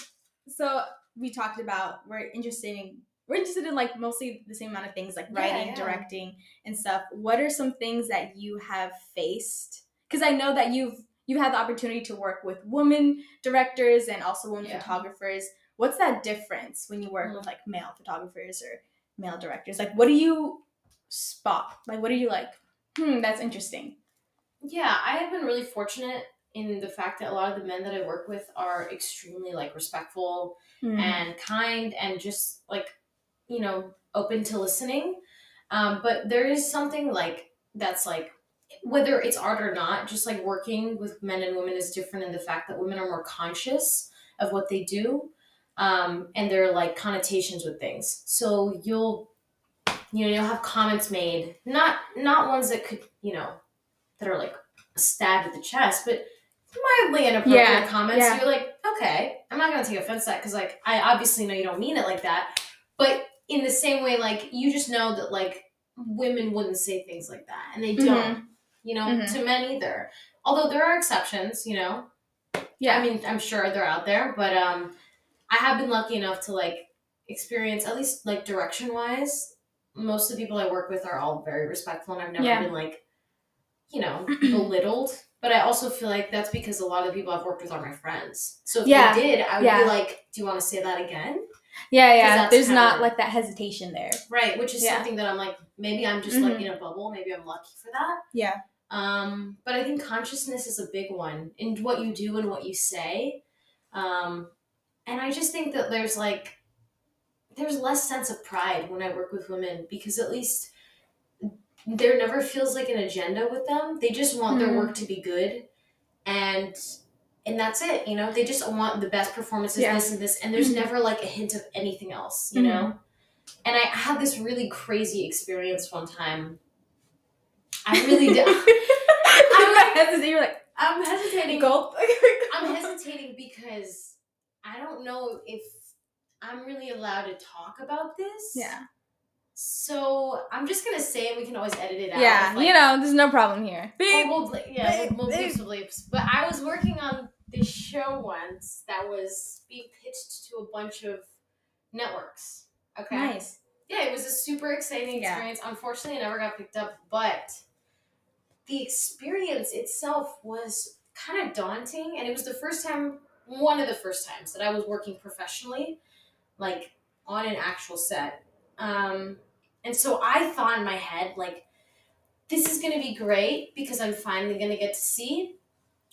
So 0.49 0.81
we 1.17 1.31
talked 1.31 1.59
about 1.61 1.99
we're 2.07 2.29
interested 2.33 2.75
in 2.75 2.97
we're 3.27 3.35
interested 3.37 3.65
in 3.65 3.73
like 3.75 3.97
mostly 3.97 4.43
the 4.47 4.53
same 4.55 4.69
amount 4.71 4.87
of 4.87 4.93
things 4.93 5.15
like 5.15 5.29
Yeah, 5.33 5.39
writing, 5.39 5.67
yeah. 5.69 5.75
directing, 5.75 6.35
and 6.65 6.77
stuff. 6.77 7.01
What 7.13 7.39
are 7.39 7.49
some 7.49 7.73
things 7.79 8.09
that 8.09 8.33
you 8.35 8.59
have 8.69 8.91
faced? 9.15 9.83
Because 10.09 10.21
I 10.23 10.31
know 10.31 10.53
that 10.55 10.71
you've 10.73 10.99
you've 11.27 11.41
had 11.41 11.53
the 11.53 11.57
opportunity 11.57 12.01
to 12.01 12.15
work 12.15 12.43
with 12.43 12.59
women 12.65 13.23
directors 13.41 14.07
and 14.07 14.21
also 14.21 14.51
women 14.51 14.69
Yeah. 14.69 14.79
photographers. 14.79 15.43
What's 15.77 15.97
that 15.97 16.21
difference 16.23 16.85
when 16.87 17.01
you 17.01 17.09
work 17.09 17.31
Mm. 17.31 17.37
with 17.37 17.45
like 17.47 17.65
male 17.65 17.93
photographers 17.97 18.61
or 18.61 18.81
male 19.17 19.37
directors? 19.37 19.79
Like, 19.79 19.93
what 19.95 20.07
do 20.07 20.13
you 20.13 20.63
spot? 21.09 21.79
Like, 21.87 21.99
what 22.01 22.11
are 22.11 22.15
you 22.15 22.29
like? 22.29 22.49
Hmm, 22.97 23.21
that's 23.21 23.41
interesting. 23.41 23.97
yeah, 24.61 24.97
I 25.05 25.17
have 25.17 25.31
been 25.31 25.45
really 25.45 25.63
fortunate 25.63 26.23
in 26.55 26.79
the 26.79 26.87
fact 26.89 27.19
that 27.19 27.31
a 27.31 27.35
lot 27.35 27.51
of 27.51 27.59
the 27.61 27.67
men 27.67 27.83
that 27.83 27.93
I 27.93 28.05
work 28.07 28.27
with 28.27 28.49
are 28.55 28.89
extremely 28.91 29.51
like 29.53 29.75
respectful 29.75 30.57
Hmm. 30.81 30.97
and 30.99 31.37
kind 31.37 31.93
and 31.95 32.19
just 32.19 32.63
like 32.69 32.87
you 33.47 33.59
know 33.59 33.93
open 34.15 34.43
to 34.45 34.59
listening. 34.59 35.21
Um, 35.71 35.99
but 36.03 36.29
there 36.29 36.47
is 36.47 36.69
something 36.71 37.11
like 37.11 37.49
that's 37.75 38.05
like 38.05 38.31
whether 38.83 39.19
it's 39.19 39.37
art 39.37 39.61
or 39.61 39.73
not, 39.73 40.07
just 40.07 40.25
like 40.25 40.43
working 40.43 40.97
with 40.97 41.21
men 41.21 41.43
and 41.43 41.55
women 41.55 41.73
is 41.73 41.91
different 41.91 42.25
in 42.25 42.31
the 42.31 42.39
fact 42.39 42.67
that 42.67 42.79
women 42.79 42.99
are 42.99 43.05
more 43.09 43.23
conscious 43.23 44.09
of 44.39 44.51
what 44.51 44.69
they 44.69 44.83
do 44.83 45.29
um, 45.77 46.27
and 46.35 46.49
their 46.49 46.71
like 46.71 46.95
connotations 46.95 47.65
with 47.65 47.79
things. 47.79 48.23
So 48.25 48.79
you'll 48.83 49.31
you 50.11 50.25
know 50.25 50.33
you'll 50.33 50.43
have 50.45 50.61
comments 50.61 51.11
made, 51.11 51.55
not 51.65 51.97
not 52.15 52.49
ones 52.49 52.69
that 52.69 52.85
could 52.85 53.01
you 53.21 53.33
know 53.33 53.53
that 54.19 54.29
are 54.29 54.37
like 54.37 54.53
stabbed 54.97 55.47
at 55.47 55.53
the 55.53 55.61
chest, 55.61 56.03
but 56.05 56.25
mildly 57.01 57.27
inappropriate 57.27 57.57
Yeah, 57.67 57.87
comments. 57.87 58.25
yeah. 58.25 58.37
You're 58.37 58.51
like, 58.51 58.73
okay, 58.95 59.37
I'm 59.51 59.57
not 59.57 59.71
gonna 59.71 59.83
take 59.85 59.99
offense 59.99 60.25
to 60.25 60.31
that 60.31 60.39
because 60.41 60.53
like 60.53 60.79
I 60.85 61.01
obviously 61.01 61.45
know 61.45 61.53
you 61.53 61.63
don't 61.63 61.79
mean 61.79 61.97
it 61.97 62.05
like 62.05 62.21
that, 62.23 62.59
but 62.97 63.25
in 63.47 63.63
the 63.63 63.69
same 63.69 64.03
way, 64.03 64.17
like 64.17 64.49
you 64.51 64.71
just 64.71 64.89
know 64.89 65.15
that 65.15 65.31
like 65.31 65.63
women 65.97 66.51
wouldn't 66.51 66.77
say 66.77 67.03
things 67.05 67.29
like 67.29 67.47
that, 67.47 67.71
and 67.75 67.83
they 67.83 67.95
don't. 67.95 68.45
You 68.85 68.93
know, 68.95 69.07
Mhm. 69.07 69.33
to 69.33 69.43
men 69.43 69.71
either. 69.71 70.09
Although 70.45 70.69
there 70.69 70.83
are 70.85 70.95
exceptions, 70.95 71.65
you 71.65 71.75
know. 71.75 72.05
Yeah. 72.79 72.97
I 72.97 73.01
mean, 73.01 73.19
I'm 73.27 73.39
sure 73.39 73.69
they're 73.71 73.83
out 73.85 74.05
there, 74.05 74.33
but 74.37 74.55
um, 74.55 74.95
I 75.51 75.55
have 75.55 75.79
been 75.79 75.89
lucky 75.89 76.15
enough 76.15 76.39
to 76.45 76.53
like 76.53 76.87
experience 77.27 77.85
at 77.87 77.95
least 77.97 78.25
like 78.25 78.45
direction 78.45 78.93
wise. 78.93 79.55
Most 79.95 80.29
of 80.29 80.37
the 80.37 80.43
people 80.43 80.57
I 80.59 80.69
work 80.69 80.89
with 80.89 81.05
are 81.05 81.17
all 81.19 81.41
very 81.43 81.67
respectful, 81.67 82.13
and 82.13 82.23
I've 82.23 82.31
never 82.31 82.45
Yeah. 82.45 82.61
been 82.63 82.73
like, 82.73 83.03
you 83.89 84.01
know, 84.01 84.25
belittled. 84.41 85.09
But 85.41 85.51
I 85.51 85.61
also 85.61 85.89
feel 85.89 86.09
like 86.09 86.31
that's 86.31 86.49
because 86.49 86.79
a 86.79 86.85
lot 86.85 87.07
of 87.07 87.13
the 87.13 87.19
people 87.19 87.33
I've 87.33 87.45
worked 87.45 87.61
with 87.63 87.71
are 87.71 87.81
my 87.83 87.91
friends. 87.93 88.61
So 88.65 88.81
if 88.81 88.87
Yeah. 88.87 89.13
they 89.15 89.21
did, 89.21 89.41
I 89.41 89.57
would 89.57 89.65
Yeah. 89.65 89.79
be 89.83 89.89
like, 89.89 90.27
"Do 90.33 90.41
you 90.41 90.45
want 90.47 90.59
to 90.59 90.65
say 90.65 90.81
that 90.83 91.01
again?" 91.01 91.47
Yeah, 91.91 92.13
yeah. 92.13 92.49
There's 92.49 92.69
not 92.69 93.01
like 93.01 93.17
that 93.17 93.29
hesitation 93.29 93.91
there. 93.93 94.11
Right, 94.29 94.57
which 94.59 94.73
is 94.75 94.83
Yeah. 94.83 94.95
something 94.95 95.15
that 95.17 95.25
I'm 95.27 95.37
like, 95.37 95.57
maybe 95.77 96.05
I'm 96.07 96.21
just 96.21 96.37
like 96.37 96.53
Mhm. 96.57 96.61
in 96.65 96.73
a 96.73 96.77
bubble. 96.77 97.11
Maybe 97.11 97.33
I'm 97.33 97.45
lucky 97.45 97.73
for 97.81 97.91
that. 97.91 98.21
Yeah. 98.33 98.55
Um, 98.91 99.57
but 99.65 99.75
I 99.75 99.83
think 99.83 100.03
consciousness 100.03 100.67
is 100.67 100.79
a 100.79 100.87
big 100.91 101.11
one 101.11 101.51
in 101.57 101.77
what 101.83 102.01
you 102.01 102.13
do 102.13 102.37
and 102.37 102.49
what 102.49 102.65
you 102.65 102.73
say. 102.73 103.43
Um, 103.93 104.47
and 105.07 105.19
I 105.19 105.31
just 105.31 105.51
think 105.51 105.73
that 105.73 105.89
there's 105.89 106.17
like, 106.17 106.57
there's 107.55 107.79
less 107.79 108.07
sense 108.07 108.29
of 108.29 108.43
pride 108.43 108.89
when 108.91 109.01
I 109.01 109.13
work 109.15 109.31
with 109.31 109.49
women 109.49 109.87
because 109.89 110.19
at 110.19 110.31
least 110.31 110.71
there 111.87 112.17
never 112.17 112.41
feels 112.41 112.75
like 112.75 112.89
an 112.89 112.97
agenda 112.97 113.47
with 113.49 113.65
them. 113.67 113.99
They 114.01 114.09
just 114.09 114.39
want 114.39 114.59
their 114.59 114.69
Mhm. 114.69 114.77
work 114.77 114.95
to 114.95 115.05
be 115.05 115.21
good, 115.21 115.67
and 116.25 116.75
and 117.47 117.59
that's 117.59 117.83
it. 117.83 118.07
You 118.07 118.15
know, 118.15 118.31
they 118.31 118.43
just 118.43 118.67
want 118.71 119.01
the 119.01 119.09
best 119.09 119.33
performances, 119.33 119.83
Yeah. 119.83 119.93
this 119.93 120.11
and 120.11 120.19
this, 120.19 120.37
and 120.39 120.51
there's 120.51 120.71
Mhm. 120.71 120.75
never 120.75 120.99
like 120.99 121.21
a 121.21 121.27
hint 121.27 121.53
of 121.53 121.61
anything 121.75 122.11
else. 122.11 122.51
You 122.51 122.61
Mhm. 122.61 122.65
know. 122.65 122.99
And 123.63 123.75
I 123.75 123.81
had 123.81 124.19
this 124.19 124.39
really 124.39 124.67
crazy 124.67 125.25
experience 125.27 125.91
one 125.91 126.07
time. 126.07 126.59
I 127.85 128.05
really 128.05 128.27
did. 128.33 128.47
I'm 129.57 129.93
hesitating. 129.95 130.29
You're 130.31 130.41
like 130.41 130.57
I'm 130.77 131.03
hesitating. 131.03 131.59
gulp. 131.59 131.95
I'm 132.53 132.75
hesitating 132.75 133.35
because 133.37 134.15
I 134.63 134.79
don't 134.79 135.03
know 135.03 135.39
if 135.45 135.61
I'm 136.41 136.65
really 136.65 136.89
allowed 136.89 137.23
to 137.25 137.33
talk 137.33 137.75
about 137.81 138.17
this. 138.17 138.51
Yeah. 138.55 138.79
So 139.53 140.41
I'm 140.51 140.67
just 140.67 140.83
gonna 140.83 140.99
say 140.99 141.27
it. 141.27 141.37
We 141.37 141.45
can 141.45 141.55
always 141.55 141.75
edit 141.75 141.97
it 141.99 142.11
out. 142.11 142.19
Yeah. 142.19 142.53
like- 142.55 142.67
you 142.67 142.73
know, 142.73 142.97
there's 142.99 143.13
no 143.13 143.29
problem 143.29 143.63
here. 143.65 143.93
Beep. 143.97 144.27
we'll, 144.27 144.53
yeah, 144.69 145.07
we'll, 145.15 145.29
bleeps, 145.29 145.57
bleeps. 145.57 146.01
But 146.11 146.21
I 146.31 146.45
was 146.47 146.61
working 146.61 146.99
on 146.99 147.29
this 147.47 147.69
show 147.71 148.19
once 148.19 148.83
that 148.87 149.07
was 149.07 149.61
being 149.69 149.85
pitched 150.03 150.49
to 150.49 150.57
a 150.57 150.65
bunch 150.73 151.03
of 151.03 151.19
networks. 151.93 152.65
Okay. 152.99 153.15
Nice. 153.15 153.59
Yeah, 153.89 154.03
it 154.03 154.11
was 154.11 154.25
a 154.25 154.29
super 154.31 154.73
exciting 154.73 155.21
Yeah. 155.21 155.29
experience. 155.31 155.59
Unfortunately, 155.63 156.19
it 156.19 156.23
never 156.23 156.37
got 156.37 156.57
picked 156.57 156.75
up, 156.75 156.93
but 157.09 157.51
the 158.67 158.81
experience 158.81 159.71
itself 159.73 160.37
was 160.43 160.97
kind 161.13 161.47
of 161.47 161.55
daunting. 161.55 162.15
And 162.17 162.27
it 162.27 162.31
was 162.31 162.43
the 162.43 162.53
first 162.53 162.85
time, 162.85 163.19
one 163.45 163.79
of 163.79 163.87
the 163.87 163.93
first 163.93 164.27
times 164.27 164.53
that 164.53 164.61
I 164.61 164.71
was 164.71 164.85
working 164.85 165.17
professionally, 165.21 165.99
like 166.57 166.91
on 167.27 167.45
an 167.45 167.55
actual 167.55 167.97
set. 167.97 168.43
Um, 168.77 169.37
and 169.83 169.95
so 169.95 170.19
I 170.23 170.49
thought 170.51 170.77
in 170.77 170.83
my 170.83 170.95
head, 170.95 171.33
like, 171.37 171.65
this 172.49 172.71
is 172.71 172.81
going 172.81 172.93
to 172.93 172.99
be 172.99 173.15
great 173.15 173.73
because 173.75 173.99
I'm 173.99 174.13
finally 174.13 174.57
going 174.57 174.71
to 174.71 174.77
get 174.77 174.93
to 174.93 174.99
see 174.99 175.55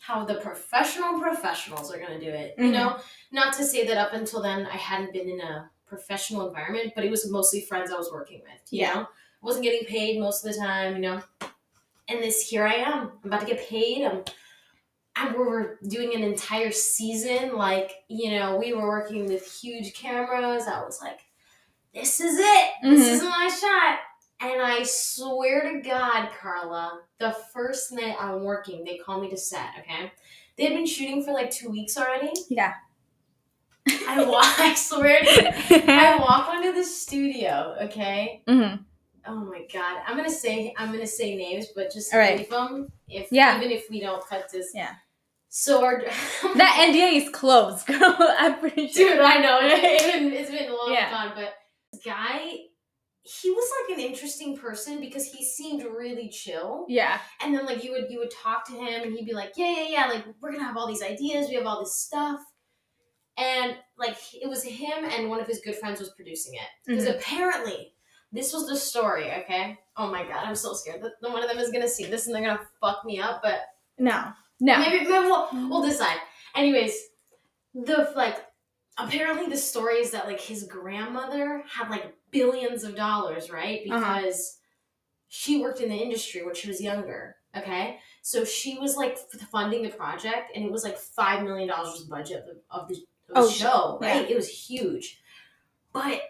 how 0.00 0.25
the 0.25 0.35
professional 0.37 1.21
professionals 1.21 1.92
are 1.92 1.99
going 1.99 2.18
to 2.18 2.25
do 2.25 2.30
it. 2.30 2.54
You 2.59 2.64
Mhm. 2.64 2.73
know, 2.73 2.99
not 3.30 3.54
to 3.54 3.64
say 3.64 3.87
that 3.87 3.97
up 3.97 4.12
until 4.14 4.42
then 4.42 4.66
I 4.66 4.76
hadn't 4.76 5.12
been 5.12 5.28
in 5.28 5.40
a 5.40 5.71
professional 5.87 6.49
environment, 6.49 6.92
but 6.94 7.04
it 7.04 7.11
was 7.11 7.30
mostly 7.30 7.61
friends 7.61 7.92
I 7.92 7.97
was 7.97 8.11
working 8.11 8.40
with. 8.40 8.61
You 8.71 8.80
Yeah. 8.80 8.94
know, 8.94 9.00
I 9.02 9.06
wasn't 9.42 9.64
getting 9.64 9.87
paid 9.87 10.18
most 10.18 10.44
of 10.44 10.52
the 10.52 10.59
time. 10.59 10.94
You 10.97 11.02
know, 11.02 11.23
and 12.09 12.23
this 12.23 12.49
here 12.49 12.66
I 12.66 12.75
am. 12.75 13.12
I'm 13.23 13.32
about 13.32 13.40
to 13.40 13.47
get 13.47 13.66
paid. 13.68 14.04
I'm. 14.04 14.23
And 15.14 15.37
we 15.37 15.44
were 15.44 15.78
doing 15.88 16.14
an 16.14 16.23
entire 16.23 16.71
season. 16.73 17.54
Like 17.56 17.92
you 18.09 18.30
know, 18.32 18.56
we 18.56 18.73
were 18.73 18.88
working 18.88 19.26
with 19.26 19.47
huge 19.61 19.92
cameras. 19.94 20.64
I 20.66 20.82
was 20.82 21.00
like, 21.02 21.21
"This 21.94 22.18
is 22.21 22.38
it. 22.38 22.71
This 22.82 23.09
Mhm. 23.09 23.12
is 23.12 23.23
my 23.23 23.49
shot." 23.49 23.99
And 24.40 24.61
I 24.62 24.82
swear 24.82 25.71
to 25.73 25.80
God, 25.88 26.30
Karla, 26.40 27.02
the 27.21 27.30
first 27.52 27.92
night 27.92 28.16
I'm 28.18 28.42
working, 28.42 28.85
they 28.85 28.97
call 28.97 29.21
me 29.21 29.28
to 29.30 29.37
set. 29.37 29.68
Okay, 29.80 30.11
they 30.56 30.64
had 30.64 30.73
been 30.73 30.87
shooting 30.87 31.23
for 31.23 31.32
like 31.32 31.50
two 31.50 31.68
weeks 31.71 31.97
already. 31.99 32.32
Yeah. 32.49 32.73
I 34.09 34.25
walk. 34.25 34.44
I 34.59 34.75
swear 34.75 35.21
to 35.21 35.90
I 35.92 36.16
walk 36.18 36.49
onto 36.49 36.73
the 36.73 36.85
studio, 36.85 37.76
okay? 37.82 38.42
hmm 38.49 38.76
Oh 39.26 39.37
my 39.45 39.67
god. 39.73 40.02
I'm 40.07 40.17
gonna 40.17 40.31
say 40.31 40.75
I'm 40.76 40.91
gonna 40.93 41.07
say 41.07 41.37
names, 41.37 41.67
but 41.75 41.93
just 41.93 42.12
All 42.12 42.21
right. 42.21 42.38
leave 42.38 42.50
them 42.50 42.91
if 43.09 43.29
Yeah. 43.31 43.57
even 43.59 43.71
if 43.71 43.88
we 43.91 44.00
don't 44.00 44.25
cut 44.26 44.50
this. 44.50 44.73
Yeah. 44.75 44.95
So 45.49 45.85
our 45.85 46.00
That 46.57 46.88
NDA 46.93 47.23
is 47.25 47.29
closed, 47.31 47.87
girl. 47.87 48.17
I'm 48.38 48.59
pretty 48.59 48.88
sure. 48.88 49.11
dude, 49.11 49.21
I 49.21 49.38
know 49.38 49.59
it's 49.62 50.50
been 50.50 50.71
a 50.71 50.75
long 50.75 50.93
Yeah. 50.93 51.09
time, 51.11 51.33
but 51.35 51.55
guy 52.05 52.55
he 53.25 53.50
was 53.52 53.71
like 53.88 53.97
an 53.99 54.05
interesting 54.05 54.57
person 54.57 54.99
because 55.00 55.26
he 55.31 55.45
seemed 55.45 55.85
really 55.85 56.29
chill. 56.29 56.87
Yeah. 56.88 57.21
And 57.41 57.55
then 57.55 57.64
like 57.67 57.85
you 57.85 57.93
would 57.93 58.07
you 58.11 58.19
would 58.19 58.33
talk 58.33 58.67
to 58.67 58.73
him 58.73 59.02
and 59.05 59.12
he'd 59.12 59.26
be 59.26 59.33
like, 59.35 59.52
Yeah, 59.57 59.73
yeah, 59.76 59.87
yeah, 59.88 60.07
like 60.07 60.25
we're 60.41 60.50
gonna 60.52 60.64
have 60.64 60.76
all 60.76 60.88
these 60.88 61.02
ideas, 61.02 61.49
we 61.49 61.55
have 61.55 61.67
all 61.67 61.79
this 61.81 61.95
stuff. 61.95 62.41
And 63.38 63.76
like 63.97 64.17
it 64.35 64.49
was 64.49 64.62
him 64.64 65.05
and 65.05 65.29
one 65.31 65.41
of 65.41 65.47
his 65.47 65.61
good 65.64 65.76
friends 65.76 66.00
was 66.00 66.11
producing 66.11 66.55
it. 66.55 66.69
Because 66.85 67.05
Mhm. 67.07 67.17
apparently 67.17 67.91
this 68.33 68.53
was 68.53 68.67
the 68.67 68.77
story, 68.77 69.31
okay? 69.31 69.79
Oh 69.97 70.11
my 70.11 70.23
god, 70.23 70.45
I'm 70.47 70.55
so 70.57 70.73
scared 70.73 71.03
that 71.03 71.12
one 71.31 71.43
of 71.43 71.49
them 71.51 71.59
is 71.59 71.71
gonna 71.71 71.89
see 71.89 72.07
this 72.07 72.27
and 72.27 72.35
they're 72.35 72.43
gonna 72.45 72.61
fuck 72.81 73.05
me 73.05 73.21
up, 73.21 73.43
but 73.43 73.61
No. 73.99 74.33
No. 74.61 74.79
maybe, 74.79 74.99
maybe 75.01 75.11
we'll, 75.11 75.49
we'll 75.69 75.83
decide. 75.83 76.17
Anyways, 76.55 76.95
the 77.75 78.12
like 78.17 78.37
apparently 78.99 79.49
the 79.49 79.57
story 79.57 79.97
is 79.97 80.11
that 80.12 80.27
like 80.27 80.41
his 80.41 80.65
grandmother 80.65 81.62
had 81.69 81.91
like 81.91 82.15
billions 82.31 82.85
of 82.85 82.95
dollars, 82.95 83.51
right? 83.51 83.81
Uh-huh. 83.91 84.21
Because 84.21 84.59
she 85.29 85.61
worked 85.61 85.81
in 85.81 85.89
the 85.89 85.97
industry 85.97 86.45
when 86.45 86.55
she 86.55 86.69
was 86.69 86.81
younger. 86.81 87.37
Okay, 87.55 87.99
so 88.23 88.45
she 88.47 88.79
was 88.79 88.97
like 88.97 89.19
funding 89.51 89.83
the 89.83 89.91
project, 89.91 90.53
and 90.55 90.65
it 90.65 90.73
was 90.73 90.85
like 90.85 90.97
five 90.97 91.43
million 91.43 91.69
dollars 91.69 91.93
was 91.93 92.05
the 92.07 92.11
budget 92.11 92.39
of 92.39 92.47
the, 92.47 92.61
of 92.71 92.89
the, 92.89 92.95
of 92.95 93.35
the 93.35 93.41
Oh, 93.41 93.51
show, 93.51 93.99
yeah. 94.01 94.09
right? 94.21 94.31
It 94.31 94.35
was 94.35 94.49
huge, 94.49 95.21
but 95.93 96.23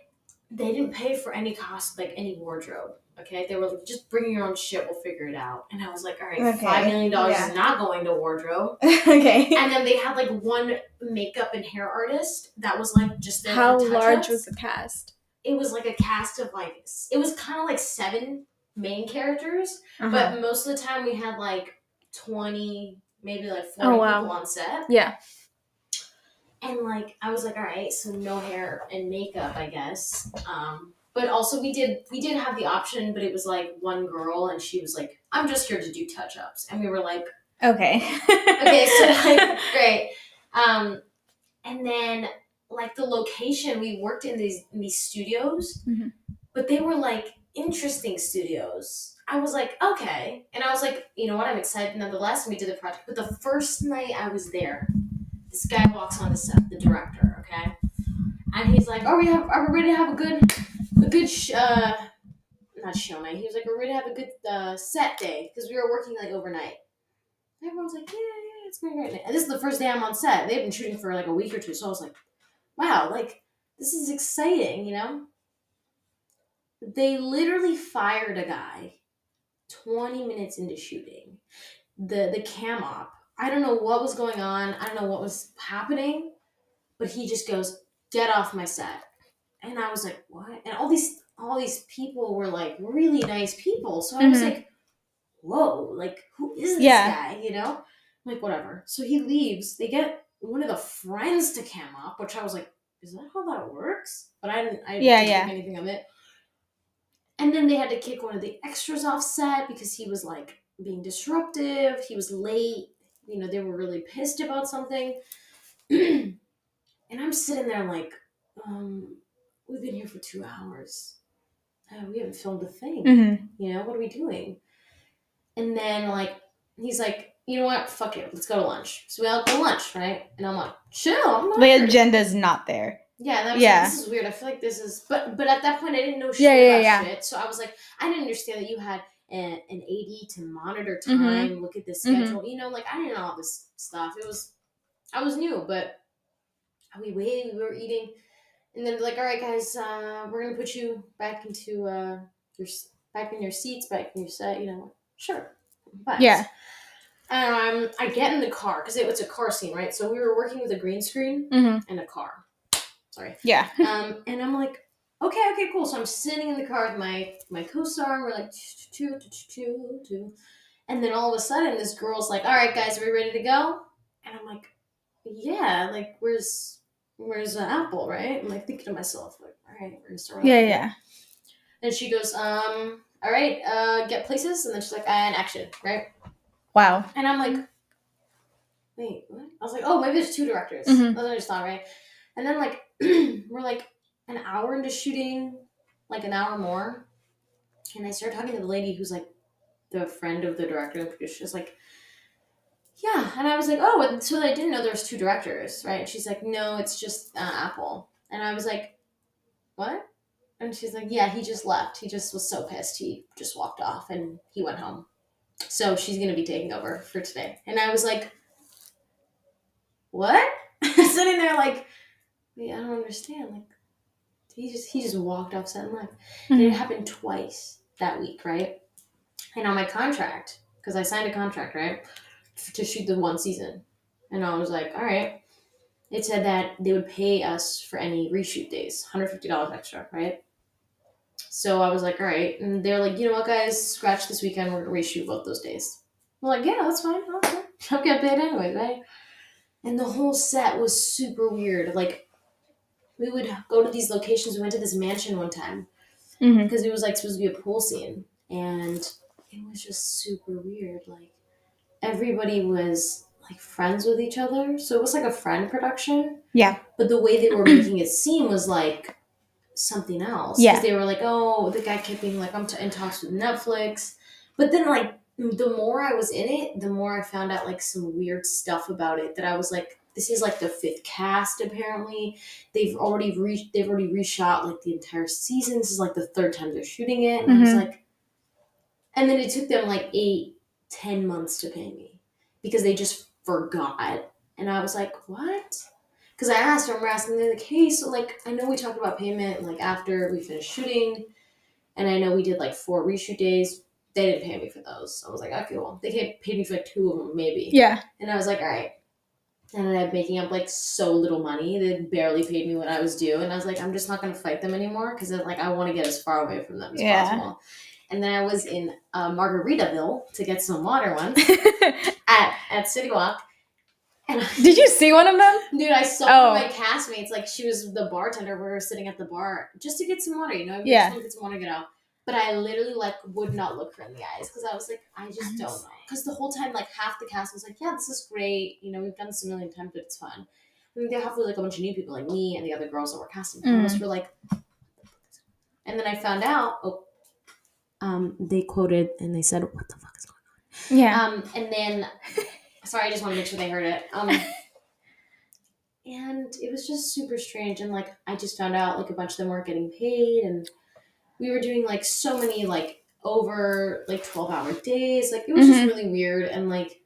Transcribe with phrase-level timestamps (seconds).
[0.55, 2.93] they didn't pay for any cost, like any wardrobe.
[3.21, 5.65] Okay, they were like, just bring your own shit, we'll figure it out.
[5.71, 7.49] And I was like, all right, Okay, five million dollars yeah.
[7.51, 9.55] is not going to wardrobe okay.
[9.55, 13.55] and then they had like one makeup and hair artist that was like just there
[13.55, 15.15] How large was the cast?
[15.45, 19.81] it was like a cast of like it was kind of like seven main characters
[20.01, 20.11] Uh-huh.
[20.11, 21.75] but most of the time we had like
[22.15, 24.21] 20 maybe like 40 Oh, wow.
[24.23, 25.15] people on set yeah.
[26.63, 30.93] And like i was like all right so no hair and makeup i guess um
[31.15, 34.49] but also we did we did have the option but it was like one girl
[34.49, 37.25] and she was like i'm just here to do touch-ups and we were like
[37.65, 37.97] Okay.
[38.29, 40.11] okay, so like great.
[40.53, 41.01] Um,
[41.65, 42.27] and then
[42.71, 46.11] like the location, we worked in these in these studios, Mhm.
[46.55, 49.15] but they were like interesting studios.
[49.29, 51.47] I was like, okay, and I was like, you know what?
[51.47, 52.47] I'm excited nonetheless.
[52.47, 54.89] And we did the project, but the first night I was there,
[55.53, 57.77] this guy walks on the set, the director, okay,
[58.55, 60.43] and he's like, "Are we have are we ready to have a good
[61.05, 61.93] a good sh- uh
[62.83, 65.51] not show night?" He was like, "We're ready to have a good uh, set day
[65.55, 66.75] because we were working like overnight."
[67.65, 69.21] Everyone's like, yeah, yeah, it's going great.
[69.25, 70.49] And this is the first day I'm on set.
[70.49, 72.15] They've been shooting for like a week or two, so I was like,
[72.77, 73.41] wow, like
[73.79, 75.23] this is exciting, you know?
[76.81, 78.95] They literally fired a guy
[79.85, 81.39] 20 minutes into shooting.
[81.97, 83.13] The the cam op.
[83.43, 84.75] I don't know what was going on.
[84.75, 86.33] I don't know what was happening,
[87.01, 87.83] but he just goes,
[88.13, 89.03] "Get off my set."
[89.65, 93.61] And I was like, "What?" And all these all these people were like really nice
[93.61, 94.01] people.
[94.01, 94.45] So I was Mhm.
[94.45, 94.69] like,
[95.41, 97.11] whoa, like who is this Yeah.
[97.35, 97.41] guy?
[97.43, 97.79] You know?
[98.25, 98.85] I'm like, whatever.
[98.87, 99.77] So he leaves.
[99.77, 102.73] They get one of the friends to cam op, which I was like,
[103.03, 104.31] is that how that works?
[104.41, 105.47] But I didn't I Yeah, didn't yeah.
[105.47, 106.07] think anything of it.
[107.41, 110.23] And then they had to kick one of the extras off set because he was
[110.25, 112.05] like being disruptive.
[112.05, 112.92] He was late.
[113.27, 115.21] You know, they were really pissed about something.
[115.91, 116.37] and
[117.13, 118.13] I'm sitting there like,
[118.67, 119.17] um,
[119.69, 121.17] we've been here for two hours.
[121.91, 124.57] Uh, we haven't filmed a thing hmm you know what are we doing
[125.59, 126.31] and then like
[126.81, 129.57] he's like you know what fuck it let's go to lunch so we all go
[129.57, 133.01] to lunch right and i'm like chill i'm not The here." agenda's not there.
[133.19, 133.83] yeah Yeah.
[133.83, 135.99] like, this is weird i feel like this is but but at that point i
[135.99, 137.05] didn't know shit Yeah, yeah, about yeah.
[137.05, 139.03] shit so i was like i didn't understand that you had
[139.33, 141.19] an, an ad to monitor Mhm.
[141.19, 141.97] time look at the Mhm.
[141.97, 144.53] schedule you know like i didn't know all this stuff it was
[145.13, 146.01] i was new but
[147.01, 148.13] we waited we were eating
[148.75, 152.19] and then like all right guys uh, we're gonna put you back into uh,
[152.59, 152.69] your
[153.15, 155.57] back in your seats back in your set you know sure
[156.05, 156.17] Bye.
[156.21, 156.45] Yeah.
[157.31, 160.19] um i get in the car because it was a car scene right so we
[160.21, 162.33] were working with a green screen hmm and a car
[163.11, 163.69] sorry Yeah.
[163.87, 164.87] um, and I'm like,
[165.23, 165.87] okay, okay, cool.
[165.87, 169.19] So I'm sitting in the car with my my co-star, and we're like, two, two,
[169.19, 170.33] two, two, two,
[170.89, 173.33] and then all of a sudden, this girl's like, all right, guys, are we ready
[173.33, 173.81] to go?
[174.25, 174.65] And I'm like,
[175.25, 176.79] yeah, like, where's
[177.17, 178.41] where's the apple, right?
[178.43, 180.45] I'm like thinking to myself, like, all right, we're gonna start.
[180.45, 180.91] Yeah, yeah.
[181.83, 185.69] And she goes, um, all right, uh, get places, and then she's like, and action,
[185.85, 186.09] right?
[186.75, 187.05] Wow.
[187.17, 187.69] And I'm like,
[188.97, 189.43] wait, what?
[189.61, 190.87] I was like, oh, maybe there's two directors.
[190.87, 191.15] Mhm.
[191.15, 191.83] That's what I just thought, right?
[192.37, 192.81] And then like
[193.51, 193.87] we're like
[194.29, 195.57] an hour into shooting,
[196.09, 197.07] like an hour more,
[197.97, 199.27] and I started talking to the lady who's like
[199.91, 201.39] the friend of the director and producer.
[201.39, 201.77] She's like,
[203.03, 206.01] yeah, and I was like, oh, so I didn't know there was two directors, right?
[206.01, 208.97] And she's like, no, it's just uh, Apple, and I was like,
[209.77, 210.07] what?
[210.61, 211.99] And she's like, yeah, he just left.
[211.99, 212.97] He just was so pissed.
[212.97, 215.07] He just walked off and he went home.
[215.57, 217.59] So she's gonna be taking over for today.
[217.67, 218.31] And I was like,
[220.13, 220.49] what?
[220.85, 221.87] Sitting there like,
[222.57, 223.51] I don't understand.
[223.51, 223.72] Like,
[224.55, 226.13] he just he just walked off set and left.
[226.51, 226.77] And it Mhm.
[226.77, 228.81] happened twice that week, right?
[229.57, 232.03] And on my contract, because I signed a contract, right,
[232.75, 233.85] to shoot the one season,
[234.31, 235.41] and I was like, all right.
[236.11, 240.07] It said that they would pay us for any reshoot days, hundred fifty dollars extra,
[240.13, 240.45] right?
[241.37, 244.43] So I was like, all right, and they're like, you know what, guys, scratch this
[244.43, 244.73] weekend.
[244.73, 246.01] We're gonna reshoot both those days.
[246.43, 247.23] I'm like, yeah, that's fine.
[247.37, 247.63] Okay.
[247.91, 249.01] I'll get paid anyway, right?
[249.85, 251.95] And the whole set was super weird.
[251.95, 252.29] Like,
[253.23, 254.57] we would go to these locations.
[254.57, 255.87] We went to this mansion one time,
[256.41, 256.65] Mhm.
[256.65, 258.99] because it was like supposed to be a pool scene, and
[259.51, 261.01] it was just super weird.
[261.07, 261.33] Like
[262.03, 266.41] everybody was like friends with each other, so it was like a friend production.
[266.53, 266.79] Yeah.
[266.99, 269.17] But the way they were making it seem was like
[269.75, 270.61] something else.
[270.61, 270.81] Yeah.
[270.81, 274.17] They were like, oh, the guy kept being like, I'm t- in talks with Netflix.
[274.57, 277.81] But then, like, the more I was in it, the more I found out like
[277.81, 281.61] some weird stuff about it that I was like, this is like the fifth cast
[281.61, 282.39] apparently.
[282.75, 285.79] They've already re- they've already reshot like the entire season.
[285.79, 287.45] This is like the third time they're shooting it.
[287.45, 287.77] And I was Mhm.
[287.77, 288.05] like
[289.15, 290.57] and then it took them like eight,
[290.89, 292.19] ten months to pay me
[292.63, 294.31] because they just forgot.
[294.59, 295.77] And I was like, what?
[296.35, 298.99] Because I asked them, we're asking, they're like, hey, so like, I know we talked
[298.99, 301.27] about payment like after we finished shooting,
[301.97, 303.83] and I know we did like four reshoot days.
[304.15, 305.25] They didn't pay me for those.
[305.27, 307.71] I was like, okay, well, they paid me for like two of them, maybe.
[307.73, 308.03] Yeah.
[308.21, 308.93] And I was like, all right.
[309.75, 311.79] And then I'm making up like so little money.
[311.79, 313.41] They barely paid me what I was due.
[313.41, 315.71] And I was like, I'm just not going to fight them anymore because like I
[315.71, 317.25] want to get as far away from them as Yeah.
[317.25, 317.61] possible.
[318.11, 321.39] And then I was in uh, Margaritaville to get some water once
[322.29, 323.43] at, at City Walk.
[324.29, 325.61] And Did you see one of them?
[325.79, 326.55] Dude, I saw Oh.
[326.55, 328.57] my castmates, like she was the bartender.
[328.57, 330.83] We were sitting at the bar just to get some water, you know?
[330.85, 331.09] Yeah.
[331.11, 331.87] just get some water, get out.
[332.25, 335.01] But I literally like would not look her in the eyes because I was like,
[335.17, 335.89] I just don't know.
[336.07, 338.79] Because the whole time, like half the cast was like, Yeah, this is great.
[338.81, 340.47] You know, we've done this a million times, but it's fun.
[340.95, 342.87] And then half was like a bunch of new people, like me and the other
[342.87, 343.63] girls that were casting.
[343.63, 343.83] Mm.
[343.83, 344.29] Most were like,
[345.87, 346.79] and then I found out.
[346.85, 347.05] Oh,
[348.01, 350.39] um, they quoted and they said, "What the fuck is going
[350.91, 351.25] on?" Yeah.
[351.25, 352.07] Um, and then,
[352.85, 354.05] sorry, I just want to make sure they heard it.
[354.13, 354.29] Um,
[356.05, 357.81] and it was just super strange.
[357.81, 360.69] And like, I just found out like a bunch of them weren't getting paid, and
[361.43, 365.33] we were doing like so many like over like twelve hour days.
[365.33, 365.71] Like, it was Mhm.
[365.73, 366.45] just really weird.
[366.45, 366.97] And like,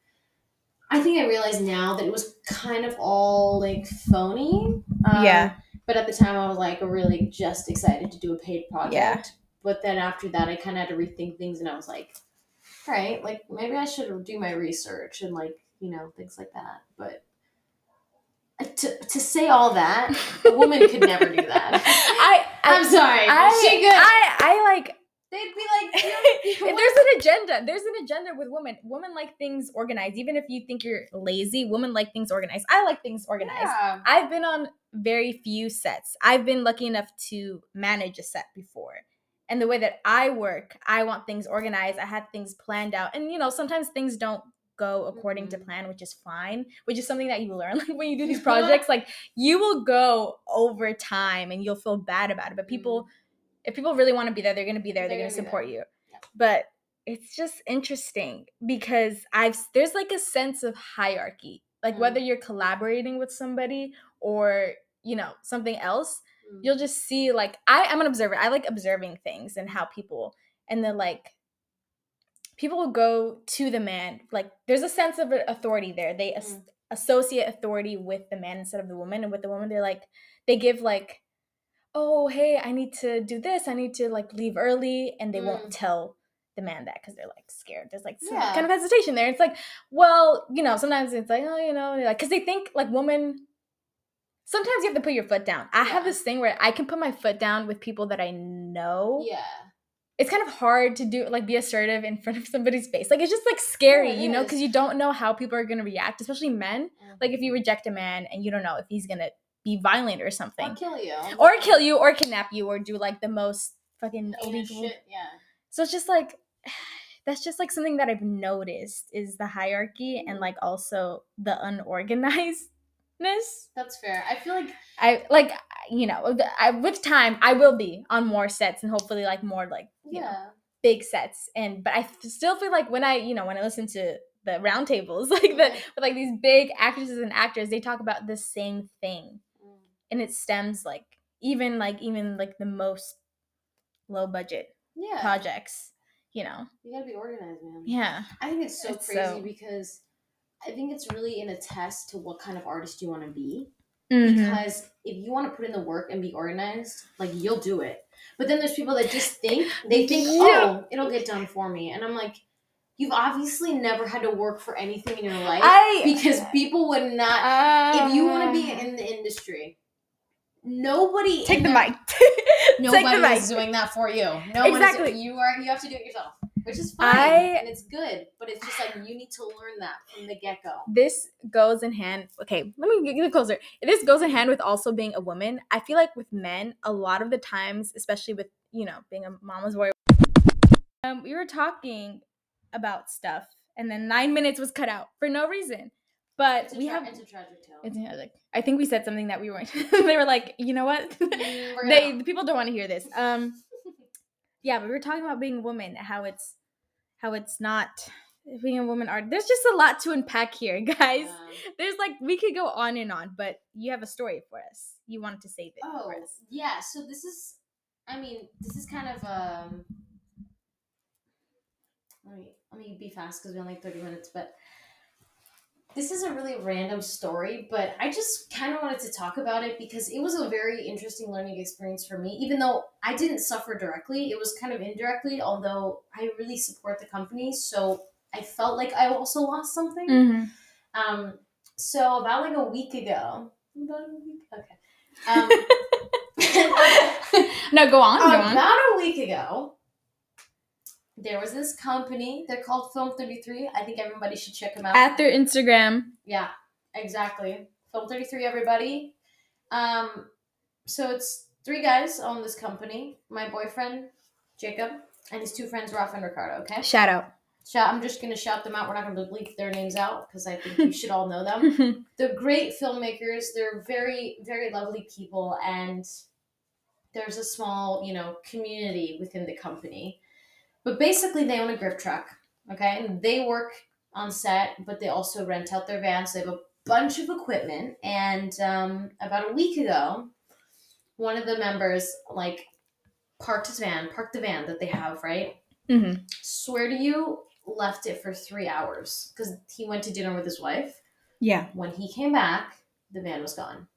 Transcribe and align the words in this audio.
I 0.91 1.01
think 1.01 1.19
I 1.19 1.27
realize 1.27 1.61
now 1.61 1.95
that 1.97 2.07
it 2.07 2.13
was 2.13 2.35
kind 2.47 2.85
of 2.85 2.95
all 2.99 3.59
like 3.59 3.87
phony. 3.87 4.83
Um, 5.11 5.25
Yeah. 5.25 5.55
But 5.87 5.97
at 5.97 6.07
the 6.07 6.13
time, 6.13 6.37
I 6.37 6.49
was 6.49 6.59
like 6.59 6.81
really 6.83 7.29
just 7.33 7.71
excited 7.71 8.11
to 8.13 8.19
do 8.19 8.33
a 8.35 8.39
paid 8.39 8.65
project. 8.71 8.95
Yeah. 8.95 9.23
But 9.63 9.83
then 9.83 9.99
after 9.99 10.29
that, 10.29 10.49
I 10.49 10.57
kind 10.57 10.77
of 10.77 10.81
had 10.83 10.89
to 10.91 10.97
rethink 10.97 11.39
things, 11.39 11.61
and 11.61 11.69
I 11.69 11.75
was 11.77 11.89
like, 11.89 12.17
all 12.87 12.95
right, 12.95 13.23
like 13.25 13.43
maybe 13.51 13.75
I 13.77 13.85
should 13.85 14.25
do 14.25 14.39
my 14.39 14.53
research 14.53 15.23
and 15.23 15.33
like 15.35 15.55
you 15.81 15.91
know 15.91 16.13
things 16.17 16.37
like 16.39 16.53
that. 16.55 16.83
But 16.99 17.25
to 18.65 18.99
to 19.11 19.21
say 19.21 19.49
all 19.49 19.75
that, 19.75 20.17
a 20.45 20.51
woman 20.53 20.81
could 20.89 21.01
never 21.01 21.27
do 21.29 21.37
that. 21.37 21.83
I, 21.85 22.47
I 22.65 22.77
I'm 22.77 22.85
sorry, 22.85 23.27
I, 23.29 23.51
she 23.69 23.81
could. 23.83 23.93
I, 23.95 24.37
I 24.41 24.63
like 24.75 24.97
They'd 25.33 25.53
be 25.57 25.65
like, 25.83 26.05
you- 26.45 26.51
you- 26.67 26.77
there's 26.77 26.97
an 26.97 27.19
agenda. 27.19 27.67
There's 27.67 27.83
an 27.83 28.05
agenda 28.05 28.31
with 28.37 28.47
women. 28.49 28.79
Women 28.85 29.13
like 29.13 29.37
things 29.39 29.73
organized. 29.75 30.17
Even 30.17 30.37
if 30.37 30.45
you 30.49 30.63
think 30.67 30.85
you're 30.85 31.03
lazy, 31.13 31.65
women 31.69 31.93
like 31.93 32.13
things 32.13 32.31
organized. 32.31 32.65
I 32.71 32.85
like 32.85 33.03
things 33.03 33.27
organized. 33.29 33.61
Yeah. 33.65 34.01
I've 34.07 34.31
been 34.31 34.45
on 34.45 34.69
very 34.95 35.33
few 35.45 35.69
sets. 35.69 36.17
I've 36.23 36.47
been 36.47 36.63
lucky 36.63 36.87
enough 36.87 37.11
to 37.31 37.61
manage 37.75 38.19
a 38.21 38.23
set 38.23 38.47
before. 38.55 38.95
And 39.49 39.61
the 39.61 39.67
way 39.67 39.79
that 39.79 39.95
I 40.05 40.31
work, 40.31 40.79
I 40.87 41.03
want 41.03 41.27
things 41.27 41.47
organized. 41.49 41.99
I 41.99 42.07
had 42.07 42.31
things 42.31 42.55
planned 42.55 42.95
out. 42.95 43.11
And 43.15 43.31
you 43.33 43.39
know, 43.39 43.51
sometimes 43.51 43.89
things 43.89 44.17
don't 44.17 44.43
go 44.77 45.07
according 45.07 45.49
to 45.49 45.59
Mhm. 45.59 45.65
plan, 45.65 45.89
which 45.89 46.03
is 46.03 46.13
fine, 46.13 46.67
which 46.85 46.99
is 46.99 47.07
something 47.07 47.29
that 47.29 47.43
you 47.43 47.55
learn 47.55 47.79
like 47.79 47.89
when 47.89 48.09
you 48.09 48.19
do 48.19 48.27
these 48.27 48.41
projects. 48.51 48.89
like 48.89 49.09
you 49.35 49.59
will 49.59 49.83
go 49.85 50.39
over 50.49 50.93
time 50.93 51.51
and 51.51 51.65
you'll 51.65 51.77
feel 51.77 51.97
bad 51.97 52.31
about 52.31 52.51
it. 52.53 52.57
But 52.57 52.69
people 52.69 53.09
if 53.65 53.75
people 53.75 53.97
really 53.97 54.13
want 54.13 54.29
to 54.29 54.35
be 54.35 54.43
there, 54.43 54.55
they're 54.55 54.65
going 54.65 54.77
to 54.77 54.81
be 54.81 54.93
there. 54.93 55.09
They're, 55.09 55.19
They're 55.19 55.25
going 55.27 55.31
to 55.31 55.37
gonna 55.37 55.47
support 55.49 55.67
you. 55.67 55.83
Yeah. 56.11 56.19
But 56.37 56.65
it's 57.05 57.35
just 57.35 57.63
interesting 57.67 58.47
because 58.65 59.25
I've 59.33 59.57
there's 59.75 59.95
like 59.95 60.13
a 60.13 60.19
sense 60.21 60.63
of 60.63 60.75
hierarchy. 60.77 61.63
Like 61.83 61.97
Mm. 61.97 61.99
whether 61.99 62.21
you're 62.21 62.37
collaborating 62.37 63.19
with 63.19 63.31
somebody 63.33 63.93
or, 64.21 64.73
you 65.03 65.17
know, 65.17 65.33
something 65.43 65.77
else, 65.79 66.21
Mm. 66.53 66.61
you'll 66.63 66.77
just 66.79 66.99
see 66.99 67.33
like 67.33 67.59
I 67.67 67.85
I'm 67.85 68.01
an 68.01 68.07
observer. 68.07 68.37
I 68.37 68.49
like 68.49 68.69
observing 68.69 69.19
things 69.25 69.57
and 69.57 69.69
how 69.69 69.85
people 69.87 70.35
and 70.69 70.83
then 70.85 70.97
like 70.97 71.35
people 72.57 72.79
will 72.79 72.91
go 72.93 73.39
to 73.47 73.71
the 73.71 73.81
man. 73.81 74.21
Like 74.33 74.51
there's 74.67 74.83
a 74.83 74.89
sense 74.89 75.19
of 75.19 75.33
authority 75.49 75.93
there. 75.93 76.15
They 76.15 76.33
as- 76.35 76.55
Mm. 76.55 76.63
associate 76.93 77.49
authority 77.49 77.97
with 77.97 78.23
the 78.31 78.37
man 78.37 78.59
instead 78.59 78.81
of 78.81 78.89
the 78.89 78.97
woman 78.97 79.23
and 79.25 79.33
with 79.33 79.43
the 79.43 79.49
woman 79.49 79.69
they're 79.69 79.83
like 79.83 80.03
they 80.47 80.57
give 80.57 80.81
like 80.81 81.21
oh 81.97 82.29
hey 82.29 82.61
i 82.63 82.71
need 82.71 82.93
to 82.93 83.21
do 83.25 83.41
this 83.41 83.67
i 83.67 83.75
need 83.75 83.93
to 83.93 84.09
like 84.09 84.33
leave 84.33 84.57
early 84.57 85.17
and 85.19 85.35
they 85.35 85.41
won't 85.41 85.65
Mm. 85.67 85.71
tell 85.83 86.17
the 86.55 86.63
man 86.63 86.85
that 86.85 86.95
because 87.01 87.17
they're 87.17 87.27
like 87.27 87.51
scared 87.51 87.89
there's 87.91 88.05
like 88.05 88.19
some 88.23 88.37
Yeah. 88.37 88.55
kind 88.55 88.65
of 88.65 88.71
hesitation 88.71 89.17
there 89.17 89.29
it's 89.29 89.41
like 89.41 89.57
well 89.91 90.47
you 90.55 90.63
know 90.63 90.77
sometimes 90.77 91.13
it's 91.13 91.29
like 91.29 91.43
oh 91.45 91.57
you 91.59 91.73
know 91.73 91.97
like 92.05 92.19
because 92.19 92.31
they 92.31 92.39
think 92.41 92.71
like 92.73 92.89
woman 92.89 93.49
sometimes 94.45 94.85
you 94.85 94.91
have 94.91 94.95
to 94.95 95.03
put 95.03 95.13
your 95.13 95.25
foot 95.25 95.45
down 95.45 95.67
i 95.73 95.83
have 95.83 96.05
this 96.05 96.23
thing 96.23 96.39
where 96.39 96.57
i 96.61 96.71
can 96.71 96.87
put 96.87 97.01
my 97.01 97.11
foot 97.11 97.41
down 97.41 97.67
with 97.67 97.81
people 97.81 98.07
that 98.07 98.21
i 98.21 98.31
know 98.31 99.25
Yeah. 99.29 99.43
It's 100.19 100.31
kind 100.31 100.47
of 100.47 100.55
hard 100.55 100.97
to 100.97 101.05
do 101.05 101.29
like 101.29 101.47
be 101.47 101.57
assertive 101.57 102.05
in 102.05 102.17
front 102.17 102.39
of 102.39 102.47
somebody's 102.47 102.89
face 102.89 103.11
like 103.11 103.21
it's 103.21 103.31
just 103.31 103.45
like 103.47 103.59
scary 103.59 104.13
you 104.15 104.29
know 104.29 104.43
because 104.43 104.61
you 104.61 104.71
don't 104.73 104.97
know 104.97 105.13
how 105.13 105.33
people 105.33 105.59
are 105.59 105.65
going 105.65 105.79
to 105.79 105.85
react 105.85 106.21
especially 106.21 106.49
men 106.49 106.91
like 107.21 107.33
if 107.33 107.41
you 107.41 107.53
reject 107.53 107.87
a 107.87 107.91
man 107.91 108.27
and 108.33 108.45
you 108.45 108.51
don't 108.51 108.63
know 108.63 108.77
if 108.77 108.87
he's 108.89 109.07
going 109.07 109.19
to 109.19 109.31
be 109.65 109.79
violent 109.83 110.23
or 110.23 110.31
something 110.31 110.71
or 110.71 110.75
kill 110.75 110.97
you, 110.99 111.15
or 111.39 111.51
kill 111.61 111.81
you 111.81 111.99
or 111.99 112.15
kidnap 112.15 112.53
you 112.53 112.69
or 112.69 112.79
do 112.79 112.97
like 112.97 113.21
the 113.21 113.29
most 113.29 113.75
fucking 114.01 114.35
illegal 114.43 114.83
shit. 114.83 115.03
Yeah. 115.11 115.19
so 115.71 115.83
it's 115.83 115.93
just 115.93 116.09
like 116.09 116.39
that's 117.27 117.43
just 117.43 117.59
like 117.59 117.73
something 117.73 117.97
that 117.97 118.09
i've 118.09 118.23
noticed 118.23 119.11
is 119.13 119.37
the 119.37 119.47
hierarchy 119.49 120.23
and 120.27 120.39
Mhm. 120.39 120.41
like 120.41 120.57
also 120.63 121.25
the 121.37 121.59
unorganizedness 121.63 123.69
That's 123.75 123.99
fair. 123.99 124.23
I 124.31 124.37
feel 124.37 124.55
like 124.55 124.71
i 124.99 125.25
like 125.31 125.51
you 125.91 126.07
know 126.07 126.37
I, 126.61 126.71
with 126.71 127.03
time 127.03 127.39
i 127.43 127.53
will 127.53 127.77
be 127.77 128.05
on 128.11 128.27
more 128.27 128.49
sets 128.49 128.83
and 128.83 128.91
hopefully 128.91 129.25
like 129.25 129.43
more 129.43 129.67
like 129.71 129.89
you 130.05 130.21
know 130.21 130.27
yeah. 130.27 130.47
big 130.83 131.03
sets 131.03 131.49
and 131.57 131.83
but 131.85 131.93
I 131.95 132.07
still 132.23 132.57
feel 132.57 132.71
like 132.71 132.91
when 132.91 133.05
i 133.05 133.15
you 133.17 133.35
know 133.35 133.47
when 133.47 133.57
i 133.57 133.63
listen 133.63 133.87
to 133.89 134.17
the 134.45 134.53
roundtables 134.53 135.31
like 135.37 135.43
the 135.43 135.57
with 135.73 135.83
like 136.01 136.15
these 136.15 136.33
big 136.43 136.71
actresses 136.79 137.19
and 137.19 137.33
actors 137.33 137.69
they 137.69 137.81
talk 137.81 138.01
about 138.01 138.27
the 138.27 138.37
same 138.37 138.89
thing 139.01 139.41
Mm. 139.65 139.79
and 140.11 140.21
it 140.23 140.33
stems 140.33 140.85
like 140.85 141.05
even 141.43 141.79
like 141.79 142.01
even 142.03 142.37
like 142.37 142.57
the 142.59 142.67
most 142.67 143.17
low 144.09 144.27
budget 144.27 144.69
Yeah. 144.95 145.21
projects 145.21 145.93
you 146.33 146.45
know 146.45 146.67
You 146.85 146.93
gotta 146.93 147.07
be 147.07 147.15
organized, 147.15 147.63
man. 147.63 147.83
yeah 147.87 148.23
I 148.41 148.51
think 148.51 148.65
it's 148.65 148.83
so 148.83 148.93
It's 148.95 149.07
crazy 149.07 149.23
so- 149.23 149.41
because 149.43 150.03
I 150.67 150.71
think 150.71 150.93
it's 150.93 151.07
really 151.13 151.41
in 151.41 151.51
a 151.51 151.57
test 151.57 152.09
to 152.11 152.19
what 152.19 152.39
kind 152.39 152.57
of 152.57 152.67
artist 152.67 153.03
you 153.03 153.09
want 153.11 153.23
to 153.23 153.29
be. 153.31 153.69
Mhm. 154.13 154.37
Because 154.37 154.89
if 155.05 155.17
you 155.17 155.33
want 155.33 155.51
to 155.51 155.57
put 155.57 155.65
in 155.67 155.73
the 155.73 155.81
work 155.81 156.11
and 156.13 156.23
be 156.23 156.33
organized, 156.33 156.95
like 157.19 157.31
you'll 157.35 157.59
do 157.61 157.81
it. 157.81 158.05
But 158.39 158.49
then 158.49 158.59
there's 158.59 158.75
people 158.75 158.95
that 158.95 159.11
just 159.11 159.37
think 159.41 159.71
they 159.89 160.07
think, 160.07 160.27
Yeah. 160.29 160.81
oh, 160.81 160.85
it'll 160.91 161.11
get 161.11 161.27
done 161.27 161.47
for 161.47 161.69
me, 161.69 161.91
and 161.91 162.05
I'm 162.05 162.15
like, 162.15 162.37
you've 162.99 163.13
obviously 163.13 163.75
never 163.75 164.07
had 164.07 164.23
to 164.23 164.31
work 164.31 164.61
for 164.61 164.77
anything 164.77 165.19
in 165.19 165.25
your 165.27 165.35
life 165.45 165.61
I 165.65 166.03
because 166.05 166.41
people 166.53 166.89
would 166.91 167.13
not. 167.13 168.09
if 168.09 168.15
you 168.15 168.27
want 168.27 168.45
to 168.45 168.53
be 168.53 168.73
Uh, 168.73 168.79
in 168.79 168.97
the 168.97 169.05
industry, 169.17 169.79
nobody 170.65 171.45
take 171.45 171.59
the 171.63 171.69
their- 171.69 171.75
mic 171.89 171.97
take 172.07 172.77
the 172.79 172.83
Nobody 172.85 173.21
mic 173.21 173.39
is 173.39 173.49
doing 173.49 173.71
that 173.73 173.93
for 173.93 174.09
you. 174.09 174.25
No 174.55 174.63
one 174.71 174.83
Exactly. 174.83 175.13
is. 175.13 175.21
You 175.21 175.35
are. 175.39 175.59
You 175.61 175.65
have 175.71 175.81
to 175.83 175.89
do 175.89 175.95
it 175.95 176.05
yourself, 176.07 176.33
which 176.67 176.79
is 176.79 176.95
fine 176.95 177.15
I- 177.17 177.57
and 177.61 177.69
it's 177.69 177.83
good. 177.83 178.27
But 178.39 178.51
it's 178.51 178.65
just 178.67 178.79
like 178.81 178.95
you 178.97 179.15
need 179.17 179.31
to 179.33 179.45
learn 179.45 179.79
that 179.81 179.97
from 180.15 180.27
the 180.27 180.37
get 180.37 180.59
go. 180.65 180.73
this 180.89 181.29
goes 181.51 181.83
in 181.83 181.93
hand 181.93 182.29
okay 182.43 182.73
let 182.77 182.89
me 182.89 183.15
get 183.15 183.33
closer 183.33 183.59
this 183.83 184.03
goes 184.05 184.23
in 184.23 184.31
hand 184.31 184.51
with 184.51 184.61
also 184.61 184.93
being 184.93 185.15
a 185.15 185.21
woman 185.21 185.61
i 185.71 185.79
feel 185.81 185.97
like 185.97 186.15
with 186.17 186.31
men 186.33 186.75
a 186.85 186.93
lot 186.93 187.23
of 187.23 187.31
the 187.31 187.39
times 187.39 187.93
especially 187.97 188.35
with 188.35 188.49
you 188.73 188.85
know, 188.85 188.99
being 189.11 189.25
a 189.25 189.31
mama's 189.41 189.75
boy. 189.75 189.91
Um, 191.05 191.23
we 191.23 191.35
were 191.35 191.47
talking 191.47 192.21
about 192.75 193.11
stuff, 193.11 193.45
and 193.79 193.91
then 193.91 194.07
nine 194.09 194.35
minutes 194.35 194.59
was 194.61 194.71
cut 194.71 194.89
out 194.89 195.07
for 195.19 195.29
no 195.29 195.49
reason. 195.49 195.91
But 196.37 196.65
It's 196.65 196.75
a 196.75 196.79
we 196.79 196.89
tra- 196.89 196.99
have. 196.99 197.09
it's 197.09 197.19
a 197.21 197.25
tragic 197.25 197.63
tale. 197.67 197.77
It's 197.85 197.97
like 198.19 198.33
I 198.53 198.61
think 198.61 198.77
we 198.79 198.85
said 198.85 199.05
something 199.07 199.29
that 199.29 199.41
we 199.41 199.51
weren't. 199.51 199.73
they 199.91 200.17
were 200.17 200.25
like, 200.27 200.55
you 200.59 200.75
know 200.75 200.85
what? 200.85 201.09
Mm, 201.19 201.89
they 201.89 202.13
the 202.19 202.25
people 202.25 202.45
don't 202.45 202.57
want 202.57 202.67
to 202.67 202.73
hear 202.73 202.89
this. 202.89 203.07
Um, 203.17 203.55
yeah, 204.67 204.81
but 204.81 204.87
we 204.89 204.95
were 204.95 205.01
talking 205.01 205.25
about 205.25 205.39
being 205.41 205.59
a 205.59 205.61
woman, 205.61 205.95
how 205.95 206.25
it's 206.25 206.55
how 207.23 207.33
it's 207.35 207.61
not 207.61 207.89
being 208.63 208.79
a 208.81 208.85
woman 208.85 209.09
art. 209.09 209.25
There's 209.31 209.47
just 209.47 209.63
a 209.73 209.77
lot 209.77 210.01
to 210.01 210.11
unpack 210.11 210.55
here, 210.55 210.81
guys. 210.99 211.29
Um, 211.29 211.55
There's 211.79 211.95
like 211.99 212.13
we 212.21 212.37
could 212.37 212.55
go 212.55 212.67
on 212.69 212.97
and 212.97 213.13
on, 213.13 213.31
but 213.39 213.57
you 213.75 213.93
have 213.93 214.03
a 214.03 214.07
story 214.07 214.43
for 214.51 214.59
us. 214.59 214.95
You 215.07 215.23
wanted 215.23 215.41
to 215.43 215.49
save 215.49 215.73
it 215.77 215.83
Oh 215.85 216.11
for 216.11 216.23
us. 216.23 216.31
yeah, 216.51 216.81
so 216.81 217.07
this 217.07 217.25
is, 217.25 217.55
I 218.09 218.19
mean, 218.21 218.49
this 218.61 218.77
is 218.77 218.87
kind 218.87 219.09
of 219.09 219.23
um. 219.25 219.85
Let 222.29 222.37
me 222.39 222.49
let 222.73 222.81
me 222.81 222.97
be 222.99 223.11
fast 223.11 223.43
because 223.43 223.55
we 223.55 223.61
only 223.61 223.75
have 223.75 223.83
thirty 223.85 224.03
minutes, 224.03 224.31
but 224.35 224.53
this 225.97 226.11
is 226.11 226.23
a 226.23 226.33
really 226.33 226.57
random 226.61 227.01
story, 227.01 227.67
but 227.71 227.95
I 227.99 228.11
just 228.11 228.53
kind 228.55 228.75
of 228.75 228.83
wanted 228.83 228.99
to 229.01 229.13
talk 229.13 229.39
about 229.39 229.65
it 229.65 229.79
because 229.79 230.11
it 230.11 230.21
was 230.21 230.35
a 230.35 230.51
very 230.51 230.87
interesting 230.87 231.33
learning 231.33 231.59
experience 231.59 232.07
for 232.07 232.19
me. 232.19 232.39
Even 232.41 232.59
though 232.59 232.85
I 233.03 233.17
didn't 233.17 233.39
suffer 233.39 233.77
directly, 233.79 234.31
it 234.31 234.39
was 234.39 234.55
kind 234.61 234.75
of 234.75 234.83
indirectly. 234.83 235.41
Although 235.41 236.03
I 236.15 236.29
really 236.39 236.59
support 236.59 237.01
the 237.01 237.07
company, 237.07 237.51
so 237.53 238.03
I 238.35 238.43
felt 238.43 238.77
like 238.77 238.93
I 238.93 239.09
also 239.09 239.41
lost 239.41 239.75
something. 239.75 240.09
Mm-hmm. 240.09 240.45
Um, 241.01 241.39
so 241.77 242.21
about 242.21 242.43
like 242.43 242.57
a 242.57 242.65
week 242.65 242.93
ago, 242.93 243.51
about 243.83 244.01
a 244.01 244.15
week, 244.15 244.43
okay. 244.53 244.77
Um, 245.29 245.49
No, 247.73 247.91
go 247.91 248.01
on. 248.01 248.19
Go 248.19 248.27
on. 248.27 248.53
about 248.53 248.77
a 248.77 248.97
week 248.97 249.19
ago, 249.19 249.76
there 251.27 251.41
was 251.41 251.53
this 251.53 251.75
company. 251.75 252.45
They're 252.49 252.63
called 252.63 252.93
Film 252.93 253.13
Thirty 253.19 253.43
Three. 253.43 253.69
I 253.75 253.83
think 253.83 253.99
everybody 253.99 254.37
should 254.37 254.55
check 254.55 254.75
them 254.77 254.87
out. 254.87 254.97
At 254.97 255.19
their 255.19 255.31
Instagram. 255.31 256.13
yeah, 256.25 256.49
exactly. 256.95 257.67
Film 257.93 258.09
Thirty 258.09 258.25
Three. 258.25 258.45
Everybody. 258.45 259.15
Um, 259.71 260.27
so 260.87 261.11
it's 261.11 261.47
three 261.65 261.83
guys 261.83 262.21
own 262.21 262.43
this 262.43 262.55
company. 262.55 263.19
My 263.29 263.49
boyfriend 263.49 264.05
Jacob 264.59 264.93
and 265.33 265.41
his 265.41 265.53
two 265.53 265.67
friends 265.67 265.93
Ralph 265.93 266.15
and 266.15 266.23
Ricardo. 266.23 266.63
Okay. 266.63 266.83
Shout 266.83 267.09
out. 267.09 267.33
Shout, 267.67 267.93
I'm 267.93 268.01
just 268.01 268.23
gonna 268.23 268.37
shout 268.37 268.63
them 268.63 268.77
out. 268.77 268.89
We're 268.89 268.95
not 268.95 269.09
gonna 269.09 269.27
bleep 269.27 269.57
their 269.57 269.73
names 269.73 269.97
out 269.97 270.29
because 270.29 270.47
I 270.47 270.55
think 270.55 270.79
you 270.79 270.93
should 270.93 271.11
all 271.11 271.27
know 271.29 271.43
them. 271.43 272.07
they're 272.17 272.37
great 272.37 272.75
filmmakers. 272.81 273.47
They're 273.53 273.83
very, 273.89 274.37
very 274.47 274.71
lovely 274.71 275.09
people, 275.15 275.59
and 275.65 276.05
there's 277.13 277.39
a 277.39 277.43
small, 277.43 278.05
you 278.07 278.15
know, 278.15 278.37
community 278.49 279.17
within 279.19 279.47
the 279.47 279.57
company. 279.57 280.21
But 280.87 281.01
basically, 281.01 281.43
they 281.43 281.59
own 281.59 281.71
a 281.71 281.77
grip 281.77 281.99
truck. 281.99 282.29
Okay, 282.73 283.05
and 283.05 283.21
they 283.21 283.45
work 283.45 283.73
on 284.15 284.31
set, 284.31 284.87
but 284.87 285.01
they 285.01 285.09
also 285.09 285.45
rent 285.45 285.73
out 285.73 285.87
their 285.87 286.01
vans. 286.01 286.33
So 286.33 286.39
they 286.39 286.45
have 286.45 286.55
a 286.55 286.61
bunch 286.87 287.19
of 287.19 287.29
equipment, 287.29 287.97
and 288.05 288.59
um, 288.61 289.11
about 289.21 289.51
a 289.51 289.53
week 289.53 289.79
ago, 289.79 290.29
one 291.17 291.37
of 291.37 291.45
the 291.45 291.59
members 291.59 292.09
like 292.33 292.67
parked 293.43 293.67
his 293.67 293.81
van, 293.81 294.11
parked 294.15 294.35
the 294.35 294.41
van 294.41 294.67
that 294.69 294.79
they 294.79 294.87
have, 294.87 295.23
right? 295.25 295.57
Mm-hmm. 295.91 296.23
Swear 296.41 296.89
to 296.89 296.95
you, 296.95 297.41
left 297.67 298.07
it 298.07 298.23
for 298.23 298.33
three 298.33 298.69
hours 298.69 299.33
because 299.37 299.55
he 299.75 299.89
went 299.89 300.05
to 300.05 300.13
dinner 300.13 300.37
with 300.37 300.45
his 300.45 300.61
wife. 300.61 301.01
Yeah. 301.41 301.67
When 301.75 301.91
he 301.91 302.13
came 302.13 302.33
back, 302.33 302.77
the 303.13 303.23
van 303.23 303.43
was 303.43 303.55
gone. 303.55 303.89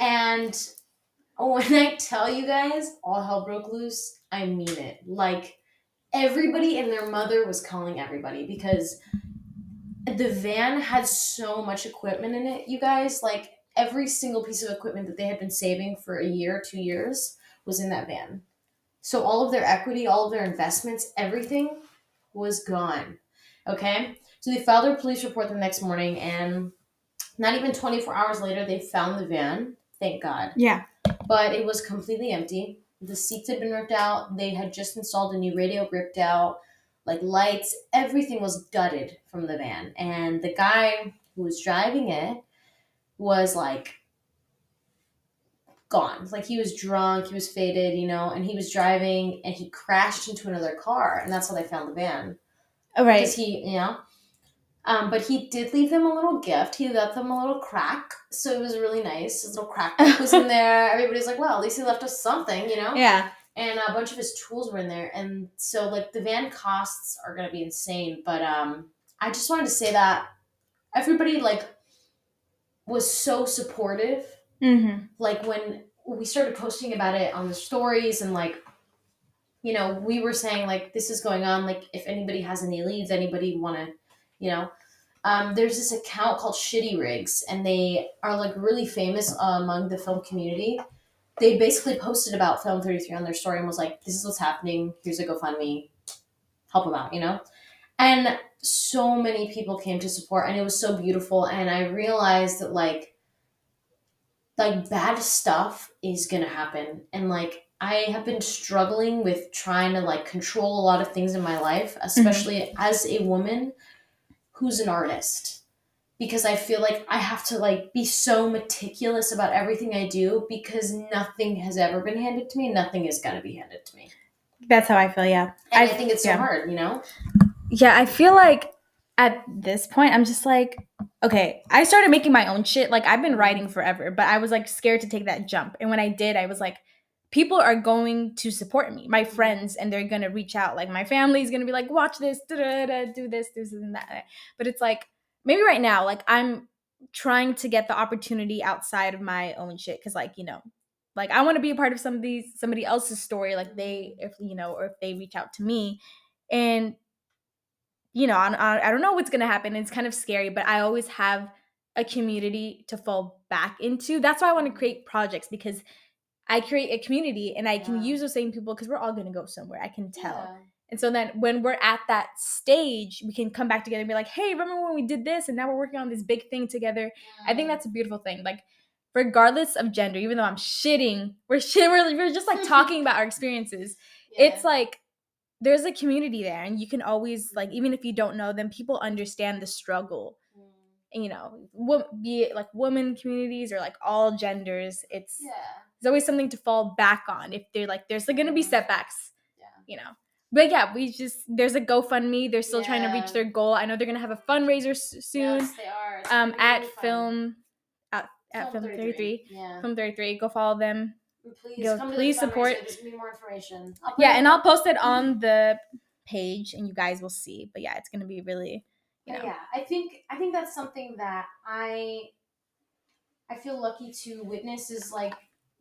And 0.00 0.60
when 1.38 1.72
I 1.72 1.94
tell 1.94 2.28
you 2.28 2.46
guys, 2.46 2.96
all 3.04 3.22
hell 3.22 3.44
broke 3.44 3.72
loose, 3.72 4.18
I 4.32 4.46
mean 4.46 4.68
it. 4.70 5.02
Like, 5.06 5.59
everybody 6.12 6.78
and 6.78 6.90
their 6.90 7.06
mother 7.06 7.46
was 7.46 7.60
calling 7.62 8.00
everybody 8.00 8.46
because 8.46 9.00
the 10.16 10.30
van 10.30 10.80
had 10.80 11.06
so 11.06 11.62
much 11.62 11.86
equipment 11.86 12.34
in 12.34 12.46
it, 12.46 12.68
you 12.68 12.80
guys. 12.80 13.22
Like, 13.22 13.50
every 13.76 14.06
single 14.08 14.42
piece 14.44 14.62
of 14.62 14.70
equipment 14.74 15.06
that 15.06 15.16
they 15.16 15.26
had 15.26 15.38
been 15.38 15.50
saving 15.50 15.96
for 16.04 16.18
a 16.18 16.26
year, 16.26 16.62
two 16.64 16.80
years, 16.80 17.36
was 17.64 17.80
in 17.80 17.90
that 17.90 18.06
van. 18.06 18.42
So, 19.02 19.22
all 19.22 19.44
of 19.46 19.52
their 19.52 19.64
equity, 19.64 20.06
all 20.06 20.26
of 20.26 20.32
their 20.32 20.44
investments, 20.44 21.12
everything 21.16 21.78
was 22.34 22.64
gone. 22.64 23.18
Okay? 23.68 24.16
So, 24.40 24.50
they 24.50 24.62
filed 24.62 24.86
their 24.86 24.96
police 24.96 25.22
report 25.24 25.48
the 25.48 25.54
next 25.54 25.82
morning, 25.82 26.18
and 26.18 26.72
not 27.38 27.54
even 27.54 27.72
24 27.72 28.14
hours 28.14 28.40
later, 28.40 28.66
they 28.66 28.80
found 28.80 29.20
the 29.20 29.26
van. 29.26 29.76
Thank 29.98 30.22
God 30.22 30.52
Yeah. 30.56 30.84
but 31.26 31.52
it 31.52 31.64
was 31.64 31.82
completely 31.82 32.32
empty. 32.32 32.78
The 33.00 33.16
seats 33.16 33.48
had 33.48 33.60
been 33.60 33.72
ripped 33.72 33.92
out. 33.92 34.36
They 34.36 34.50
had 34.50 34.72
just 34.72 34.96
installed 34.96 35.34
a 35.34 35.38
new 35.38 35.54
radio 35.56 35.88
ripped 35.90 36.18
out, 36.18 36.60
like 37.06 37.22
lights. 37.22 37.74
Everything 37.92 38.40
was 38.40 38.64
gutted 38.64 39.16
from 39.30 39.46
the 39.46 39.56
van. 39.56 39.94
And 39.96 40.42
the 40.42 40.54
guy 40.54 41.14
who 41.34 41.42
was 41.42 41.62
driving 41.62 42.10
it 42.10 42.42
was 43.16 43.56
like 43.56 43.94
gone. 45.88 46.28
Like 46.30 46.46
he 46.46 46.58
was 46.58 46.74
drunk, 46.74 47.26
he 47.26 47.34
was 47.34 47.48
faded, 47.48 47.98
you 47.98 48.06
know, 48.06 48.30
and 48.30 48.44
he 48.44 48.54
was 48.54 48.72
driving 48.72 49.40
and 49.44 49.54
he 49.54 49.68
crashed 49.70 50.28
into 50.28 50.48
another 50.48 50.76
car. 50.80 51.20
And 51.22 51.32
that's 51.32 51.48
how 51.48 51.54
they 51.54 51.64
found 51.64 51.90
the 51.90 51.94
van. 51.94 52.38
Oh, 52.96 53.04
right. 53.04 53.20
Because 53.20 53.34
he, 53.34 53.58
you 53.66 53.76
know. 53.76 53.96
Um, 54.90 55.10
but 55.10 55.22
he 55.22 55.48
did 55.48 55.72
leave 55.72 55.90
them 55.90 56.04
a 56.04 56.14
little 56.14 56.40
gift. 56.40 56.74
He 56.74 56.88
left 56.88 57.14
them 57.14 57.30
a 57.30 57.38
little 57.40 57.60
crack, 57.60 58.12
so 58.30 58.52
it 58.52 58.60
was 58.60 58.76
really 58.76 59.02
nice. 59.02 59.42
His 59.42 59.54
little 59.54 59.70
crack 59.70 59.96
was 60.18 60.32
in 60.32 60.48
there. 60.56 60.90
Everybody's 60.90 61.26
like, 61.26 61.38
"Well, 61.38 61.54
at 61.56 61.60
least 61.60 61.76
he 61.76 61.84
left 61.84 62.02
us 62.02 62.20
something," 62.22 62.68
you 62.68 62.76
know. 62.76 62.94
Yeah. 62.94 63.28
And 63.56 63.78
a 63.88 63.92
bunch 63.92 64.10
of 64.10 64.16
his 64.16 64.34
tools 64.48 64.72
were 64.72 64.78
in 64.78 64.88
there, 64.88 65.10
and 65.14 65.48
so 65.56 65.88
like 65.88 66.12
the 66.12 66.20
van 66.20 66.50
costs 66.50 67.18
are 67.26 67.36
gonna 67.36 67.50
be 67.52 67.62
insane. 67.62 68.22
But 68.24 68.42
um, 68.42 68.90
I 69.20 69.28
just 69.28 69.48
wanted 69.50 69.66
to 69.66 69.70
say 69.70 69.92
that 69.92 70.26
everybody 70.94 71.40
like 71.40 71.62
was 72.86 73.10
so 73.10 73.44
supportive 73.44 74.24
Mm-hmm. 74.62 75.04
like 75.18 75.46
when 75.46 75.84
we 76.06 76.26
started 76.26 76.54
posting 76.54 76.92
about 76.92 77.14
it 77.14 77.32
on 77.32 77.48
the 77.48 77.54
stories 77.54 78.20
and 78.20 78.34
like 78.34 78.56
you 79.62 79.72
know 79.72 79.94
we 80.06 80.20
were 80.20 80.34
saying 80.34 80.66
like 80.66 80.92
this 80.92 81.08
is 81.08 81.22
going 81.22 81.44
on 81.44 81.64
like 81.64 81.84
if 81.94 82.02
anybody 82.06 82.42
has 82.42 82.62
any 82.62 82.82
leads 82.84 83.10
anybody 83.10 83.56
want 83.56 83.78
to 83.78 83.94
you 84.40 84.50
know? 84.50 84.70
Um, 85.22 85.54
there's 85.54 85.76
this 85.76 85.92
account 85.92 86.38
called 86.38 86.54
shitty 86.54 86.98
rigs 86.98 87.44
and 87.48 87.64
they 87.64 88.08
are 88.22 88.36
like 88.36 88.54
really 88.56 88.86
famous 88.86 89.34
among 89.38 89.88
the 89.88 89.98
film 89.98 90.22
community. 90.24 90.80
They 91.38 91.58
basically 91.58 91.98
posted 91.98 92.34
about 92.34 92.62
film 92.62 92.80
33 92.80 93.16
on 93.16 93.24
their 93.24 93.34
story 93.34 93.58
and 93.58 93.66
was 93.66 93.78
like 93.78 94.02
this 94.04 94.14
is 94.14 94.24
what's 94.24 94.38
happening. 94.38 94.94
Here's 95.04 95.20
a 95.20 95.26
gofundme. 95.26 95.90
Help 96.72 96.86
them 96.86 96.94
out 96.94 97.12
you 97.12 97.20
know? 97.20 97.40
And 97.98 98.38
so 98.62 99.14
many 99.14 99.52
people 99.52 99.78
came 99.78 99.98
to 99.98 100.08
support 100.08 100.48
and 100.48 100.58
it 100.58 100.62
was 100.62 100.78
so 100.78 100.96
beautiful 100.96 101.46
and 101.46 101.70
i 101.70 101.86
realized 101.86 102.60
that 102.60 102.72
like 102.72 103.14
like 104.58 104.90
bad 104.90 105.18
stuff 105.18 105.90
is 106.02 106.26
gonna 106.26 106.48
happen. 106.48 107.02
And 107.12 107.28
like 107.28 107.64
i 107.80 107.94
have 108.08 108.24
been 108.24 108.40
struggling 108.40 109.24
with 109.24 109.52
trying 109.52 109.94
to 109.94 110.00
like 110.00 110.26
control 110.26 110.80
a 110.80 110.84
lot 110.84 111.00
of 111.00 111.12
things 111.12 111.34
in 111.34 111.42
my 111.42 111.58
life 111.60 111.96
especially 112.02 112.74
as 112.78 113.06
a 113.06 113.22
woman 113.22 113.72
who's 114.60 114.78
an 114.80 114.88
artist 114.88 115.62
because 116.18 116.44
i 116.44 116.54
feel 116.54 116.80
like 116.80 117.04
i 117.08 117.18
have 117.18 117.44
to 117.44 117.58
like 117.58 117.92
be 117.92 118.04
so 118.04 118.48
meticulous 118.48 119.32
about 119.32 119.52
everything 119.52 119.94
i 119.94 120.06
do 120.06 120.46
because 120.48 120.92
nothing 121.12 121.56
has 121.56 121.76
ever 121.76 122.00
been 122.00 122.20
handed 122.20 122.48
to 122.48 122.58
me 122.58 122.68
nothing 122.68 123.06
is 123.06 123.18
gonna 123.18 123.40
be 123.42 123.54
handed 123.54 123.84
to 123.84 123.96
me 123.96 124.08
That's 124.68 124.88
how 124.88 124.96
I 124.98 125.08
feel. 125.10 125.24
Yeah. 125.26 125.52
and 125.72 125.88
i, 125.88 125.92
I- 125.92 125.96
think 125.96 126.10
it's 126.10 126.22
so 126.22 126.30
yeah. 126.30 126.36
hard 126.36 126.70
you 126.70 126.76
know 126.76 127.02
Yeah, 127.70 127.96
I 127.96 128.04
feel 128.06 128.34
like 128.34 128.72
at 129.16 129.44
this 129.46 129.86
point, 129.86 130.12
I'm 130.14 130.24
just 130.24 130.44
like, 130.46 130.76
okay, 131.22 131.62
I 131.70 131.84
started 131.84 132.10
making 132.10 132.32
my 132.32 132.46
own 132.48 132.64
shit. 132.64 132.90
Like, 132.90 133.04
I've 133.06 133.22
been 133.22 133.36
writing 133.36 133.68
forever, 133.68 134.10
but 134.10 134.26
I 134.26 134.38
was 134.38 134.50
like 134.50 134.66
scared 134.66 135.02
to 135.02 135.08
take 135.08 135.26
that 135.26 135.46
jump. 135.46 135.76
And 135.78 135.88
when 135.90 136.00
I 136.00 136.08
did, 136.08 136.34
I 136.36 136.46
was 136.46 136.58
like, 136.58 136.78
people 137.30 137.58
are 137.58 137.76
going 137.76 138.34
to 138.36 138.50
support 138.50 138.94
me, 138.94 139.06
my 139.08 139.24
mm-hmm. 139.24 139.34
friends, 139.34 139.76
and 139.76 139.92
they're 139.92 140.08
going 140.08 140.22
to 140.22 140.28
reach 140.28 140.56
out. 140.56 140.76
Like, 140.76 140.90
my 140.90 141.04
family's 141.04 141.50
going 141.50 141.60
to 141.60 141.66
be 141.66 141.72
like, 141.72 141.90
watch 141.90 142.18
this, 142.18 142.40
do 142.48 142.56
this, 142.56 143.14
do 143.14 143.28
this, 143.28 143.72
and 143.72 143.94
that. 143.94 144.24
But 144.58 144.66
it's 144.66 144.80
like, 144.80 145.06
maybe 145.44 145.62
right 145.62 145.80
now, 145.80 146.04
like, 146.04 146.22
I'm 146.26 146.68
trying 147.12 147.54
to 147.54 147.68
get 147.68 147.88
the 147.88 147.98
opportunity 147.98 148.62
outside 148.62 149.14
of 149.14 149.20
my 149.20 149.54
own 149.54 149.76
shit. 149.76 150.02
Cause, 150.02 150.14
like, 150.14 150.34
you 150.36 150.44
know, 150.44 150.60
like 151.16 151.30
I 151.30 151.42
want 151.42 151.56
to 151.56 151.60
be 151.60 151.70
a 151.70 151.74
part 151.74 151.92
of 151.92 152.00
somebody's 152.00 152.52
somebody 152.56 152.84
else's 152.84 153.20
story, 153.20 153.56
like 153.56 153.76
they, 153.76 154.14
if 154.18 154.32
you 154.40 154.54
know, 154.54 154.72
or 154.72 154.86
if 154.86 154.92
they 155.00 155.14
reach 155.14 155.34
out 155.34 155.52
to 155.54 155.62
me, 155.62 156.00
and 156.50 156.94
you 158.12 158.26
know, 158.26 158.36
I, 158.36 158.52
I, 158.52 158.88
I 158.88 158.90
don't 158.90 159.02
know 159.02 159.12
what's 159.12 159.30
gonna 159.30 159.46
happen. 159.46 159.76
It's 159.76 159.90
kind 159.90 160.06
of 160.06 160.14
scary, 160.14 160.50
but 160.50 160.66
I 160.66 160.80
always 160.80 161.08
have 161.08 161.48
a 161.96 162.04
community 162.04 162.84
to 162.88 162.96
fall 162.96 163.42
back 163.50 163.76
into. 163.80 164.20
That's 164.20 164.40
why 164.40 164.50
I 164.50 164.52
want 164.52 164.66
to 164.66 164.70
mm-hmm. 164.70 164.78
create 164.78 165.06
projects 165.06 165.48
because 165.50 165.82
I 166.50 166.60
create 166.60 166.90
a 166.90 166.98
community 166.98 167.54
and 167.56 167.68
I 167.68 167.78
can 167.78 168.02
use 168.02 168.20
those 168.20 168.34
same 168.34 168.50
people 168.50 168.74
because 168.74 168.88
we're 168.88 168.98
all 168.98 169.12
gonna 169.12 169.30
go 169.30 169.46
somewhere. 169.46 169.80
I 169.80 169.88
can 169.88 170.10
tell. 170.10 170.32
Yeah. 170.32 170.56
And 170.90 170.98
so 170.98 171.08
then 171.10 171.30
when 171.38 171.62
we're 171.62 171.78
at 171.80 172.00
that 172.08 172.30
stage, 172.36 173.22
we 173.24 173.32
can 173.32 173.50
come 173.50 173.68
back 173.68 173.84
together 173.84 174.00
and 174.00 174.08
be 174.08 174.14
like, 174.14 174.26
hey, 174.26 174.50
remember 174.50 174.82
when 174.82 174.96
we 174.96 175.06
did 175.06 175.24
this 175.24 175.46
and 175.46 175.56
now 175.56 175.68
we're 175.68 175.76
working 175.76 176.00
on 176.00 176.08
this 176.08 176.24
big 176.24 176.50
thing 176.50 176.66
together? 176.66 177.12
I 177.46 177.54
think 177.54 177.68
that's 177.68 177.86
a 177.86 177.88
beautiful 177.88 178.18
thing. 178.18 178.42
Like 178.42 178.64
regardless 179.14 179.76
of 179.76 179.92
gender, 179.92 180.18
even 180.18 180.36
though 180.36 180.42
I'm 180.42 180.56
shitting, 180.56 181.34
we're 181.48 181.60
shit, 181.70 181.88
we're, 181.88 182.16
we're 182.16 182.34
just 182.34 182.48
like 182.48 182.66
talking 182.66 183.00
about 183.00 183.16
our 183.16 183.24
experiences. 183.24 183.96
It's 184.38 184.62
like 184.62 185.00
there's 185.60 185.84
a 185.84 185.90
community 185.90 186.44
there, 186.44 186.62
and 186.62 186.78
you 186.78 186.88
can 186.88 187.02
always 187.02 187.52
like 187.52 187.68
even 187.72 187.92
if 187.92 188.04
you 188.04 188.12
don't 188.12 188.36
know 188.36 188.52
them, 188.52 188.70
people 188.70 189.00
understand 189.02 189.60
the 189.60 189.66
struggle. 189.66 190.38
Mm. 190.56 191.24
You 191.24 191.28
know, 191.30 192.08
be 192.22 192.42
it 192.42 192.54
like 192.54 192.68
women 192.72 193.16
communities 193.16 193.72
or 193.72 193.78
like 193.78 193.96
all 194.06 194.36
genders. 194.36 195.04
It's 195.10 195.38
yeah. 195.40 195.50
There's 196.00 196.08
always 196.10 196.24
something 196.26 196.48
to 196.48 196.56
fall 196.56 196.94
back 196.96 197.24
on 197.28 197.52
if 197.52 197.62
they're 197.74 197.86
like 197.86 198.08
there's 198.08 198.26
like, 198.28 198.36
gonna 198.36 198.52
be 198.52 198.62
Mhm. 198.64 198.70
setbacks 198.70 199.32
Yeah. 199.58 199.66
you 199.86 199.96
know 199.96 200.10
but 200.52 200.70
yeah 200.70 200.92
we 200.94 201.12
just 201.12 201.44
there's 201.48 201.74
a 201.74 201.80
gofundme 201.80 202.50
they're 202.50 202.62
still 202.62 202.82
trying 202.82 203.02
to 203.02 203.12
reach 203.12 203.32
their 203.32 203.44
goal 203.44 203.74
i 203.74 203.84
know 203.84 203.96
they're 203.96 204.06
gonna 204.06 204.18
have 204.18 204.30
a 204.30 204.42
fundraiser 204.48 204.96
soon 204.96 205.58
Yes, 205.60 205.72
they 205.76 205.86
are. 205.86 206.18
It's 206.20 206.32
um 206.32 206.54
at 206.58 206.80
really 206.80 206.92
film 207.02 207.56
at, 208.12 208.28
at 208.54 208.72
film 208.72 208.84
33 208.84 209.46
Yeah. 209.50 209.80
film 209.80 209.94
33 209.96 210.38
go 210.38 210.48
follow 210.48 210.78
them 210.78 211.14
Please, 211.62 211.88
come 211.96 212.12
please 212.12 212.36
to 212.38 212.40
the 212.40 212.46
support- 212.48 212.76
Just 212.86 213.02
give 213.02 213.12
me 213.12 213.16
more 213.16 213.30
information. 213.30 213.94
I'll 214.04 214.14
yeah 214.18 214.34
it- 214.34 214.38
and 214.38 214.48
i'll 214.48 214.60
post 214.60 214.86
it 214.86 214.98
on 214.98 215.38
the 215.46 215.78
page 216.26 216.74
and 216.74 216.86
you 216.86 216.94
guys 216.94 217.20
will 217.22 217.30
see 217.30 217.70
but 217.72 217.82
yeah 217.82 217.96
it's 217.96 218.08
gonna 218.08 218.26
be 218.26 218.40
really 218.42 218.84
you 219.26 219.32
know 219.34 219.44
Yeah, 219.44 219.56
I 219.74 219.80
think 219.80 220.24
I 220.30 220.36
think 220.36 220.52
that's 220.54 220.74
something 220.74 221.14
that 221.18 221.46
I 221.66 222.28
I 223.48 223.56
feel 223.56 223.80
lucky 223.80 224.12
to 224.24 224.42
witness 224.44 224.90
is 224.90 225.10
like 225.12 225.34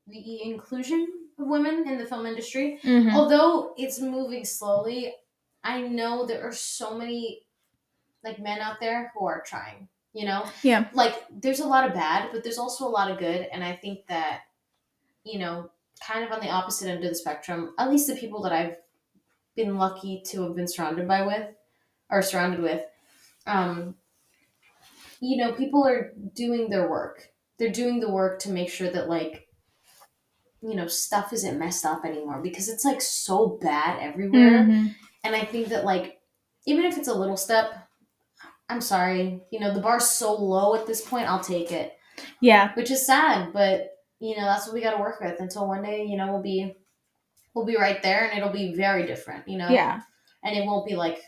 the 0.10 0.43
inclusion 0.43 1.08
of 1.38 1.48
women 1.48 1.88
in 1.88 1.98
the 1.98 2.06
film 2.06 2.26
industry. 2.26 2.80
Mhm. 2.84 3.13
Although 3.13 3.74
it's 3.78 4.00
moving 4.00 4.43
slowly, 4.45 5.15
I 5.63 5.82
know 5.82 6.26
there 6.26 6.43
are 6.48 6.52
so 6.54 6.98
many 6.98 7.45
like 8.24 8.39
men 8.39 8.60
out 8.60 8.80
there 8.80 9.12
who 9.15 9.26
are 9.26 9.41
trying. 9.41 9.88
You 10.12 10.26
know, 10.26 10.45
Yeah. 10.63 10.89
Like 10.93 11.24
there's 11.30 11.60
a 11.60 11.67
lot 11.67 11.88
of 11.88 11.93
bad, 11.93 12.32
but 12.32 12.43
there's 12.43 12.58
also 12.58 12.88
a 12.88 12.89
lot 12.89 13.12
of 13.12 13.19
good, 13.19 13.48
and 13.52 13.63
I 13.63 13.76
think 13.76 14.08
that 14.08 14.41
you 15.24 15.38
know, 15.38 15.69
kind 16.02 16.24
of 16.24 16.32
on 16.32 16.39
the 16.39 16.50
opposite 16.50 16.88
end 16.89 17.04
of 17.04 17.10
the 17.10 17.15
spectrum, 17.15 17.76
at 17.78 17.89
least 17.89 18.08
the 18.08 18.15
people 18.15 18.41
that 18.41 18.54
I've 18.54 18.78
been 19.56 19.78
lucky 19.78 20.22
to 20.28 20.43
have 20.43 20.56
been 20.56 20.67
surrounded 20.67 21.08
by 21.08 21.26
with 21.26 21.54
or 22.10 22.22
surrounded 22.22 22.62
with, 22.62 22.86
um, 23.45 23.95
you 25.19 25.38
know, 25.38 25.52
people 25.54 25.86
are 25.86 26.13
doing 26.34 26.69
their 26.69 26.89
work. 26.89 27.30
They're 27.58 27.69
doing 27.72 28.00
the 28.00 28.10
work 28.10 28.39
to 28.39 28.50
make 28.50 28.69
sure 28.69 28.89
that 28.89 29.10
like 29.10 29.48
you 30.62 30.76
know 30.76 30.88
stuff 30.88 31.32
isn't 31.34 31.58
messed 31.60 31.86
up 31.86 32.04
anymore 32.06 32.41
because 32.41 32.67
it's 32.69 32.84
like 32.86 33.02
so 33.02 33.58
bad 33.62 34.00
everywhere. 34.02 34.60
Mhm. 34.63 34.93
and 35.24 35.36
i 35.36 35.43
think 35.43 35.67
that 35.69 35.86
like 35.86 36.19
even 36.65 36.86
if 36.86 36.98
it's 36.98 37.08
a 37.08 37.13
little 37.13 37.38
step 37.38 37.74
i'm 38.69 38.82
sorry 38.82 39.41
you 39.52 39.60
know 39.60 39.74
the 39.74 39.80
bar's 39.82 40.08
so 40.08 40.34
low 40.34 40.76
at 40.76 40.86
this 40.86 41.02
point 41.02 41.28
i'll 41.30 41.39
take 41.43 41.72
it. 41.72 41.93
Yeah. 42.41 42.74
Which 42.74 42.91
is 42.91 43.06
sad 43.06 43.54
but 43.54 43.91
you 44.19 44.36
know 44.36 44.43
that's 44.43 44.65
what 44.65 44.74
we 44.74 44.82
got 44.82 44.91
to 44.95 45.02
work 45.02 45.22
with 45.22 45.39
until 45.39 45.67
one 45.67 45.82
day 45.84 46.04
you 46.06 46.17
know 46.17 46.32
we'll 46.32 46.41
be 46.41 46.76
we'll 47.54 47.65
be 47.65 47.78
right 47.78 48.04
there 48.04 48.26
and 48.28 48.38
it'll 48.38 48.52
be 48.52 48.76
very 48.76 49.06
different 49.08 49.48
you 49.48 49.58
know? 49.58 49.69
Yeah. 49.69 50.02
And 50.43 50.56
it 50.58 50.65
won't 50.65 50.86
be 50.86 50.95
like 50.95 51.22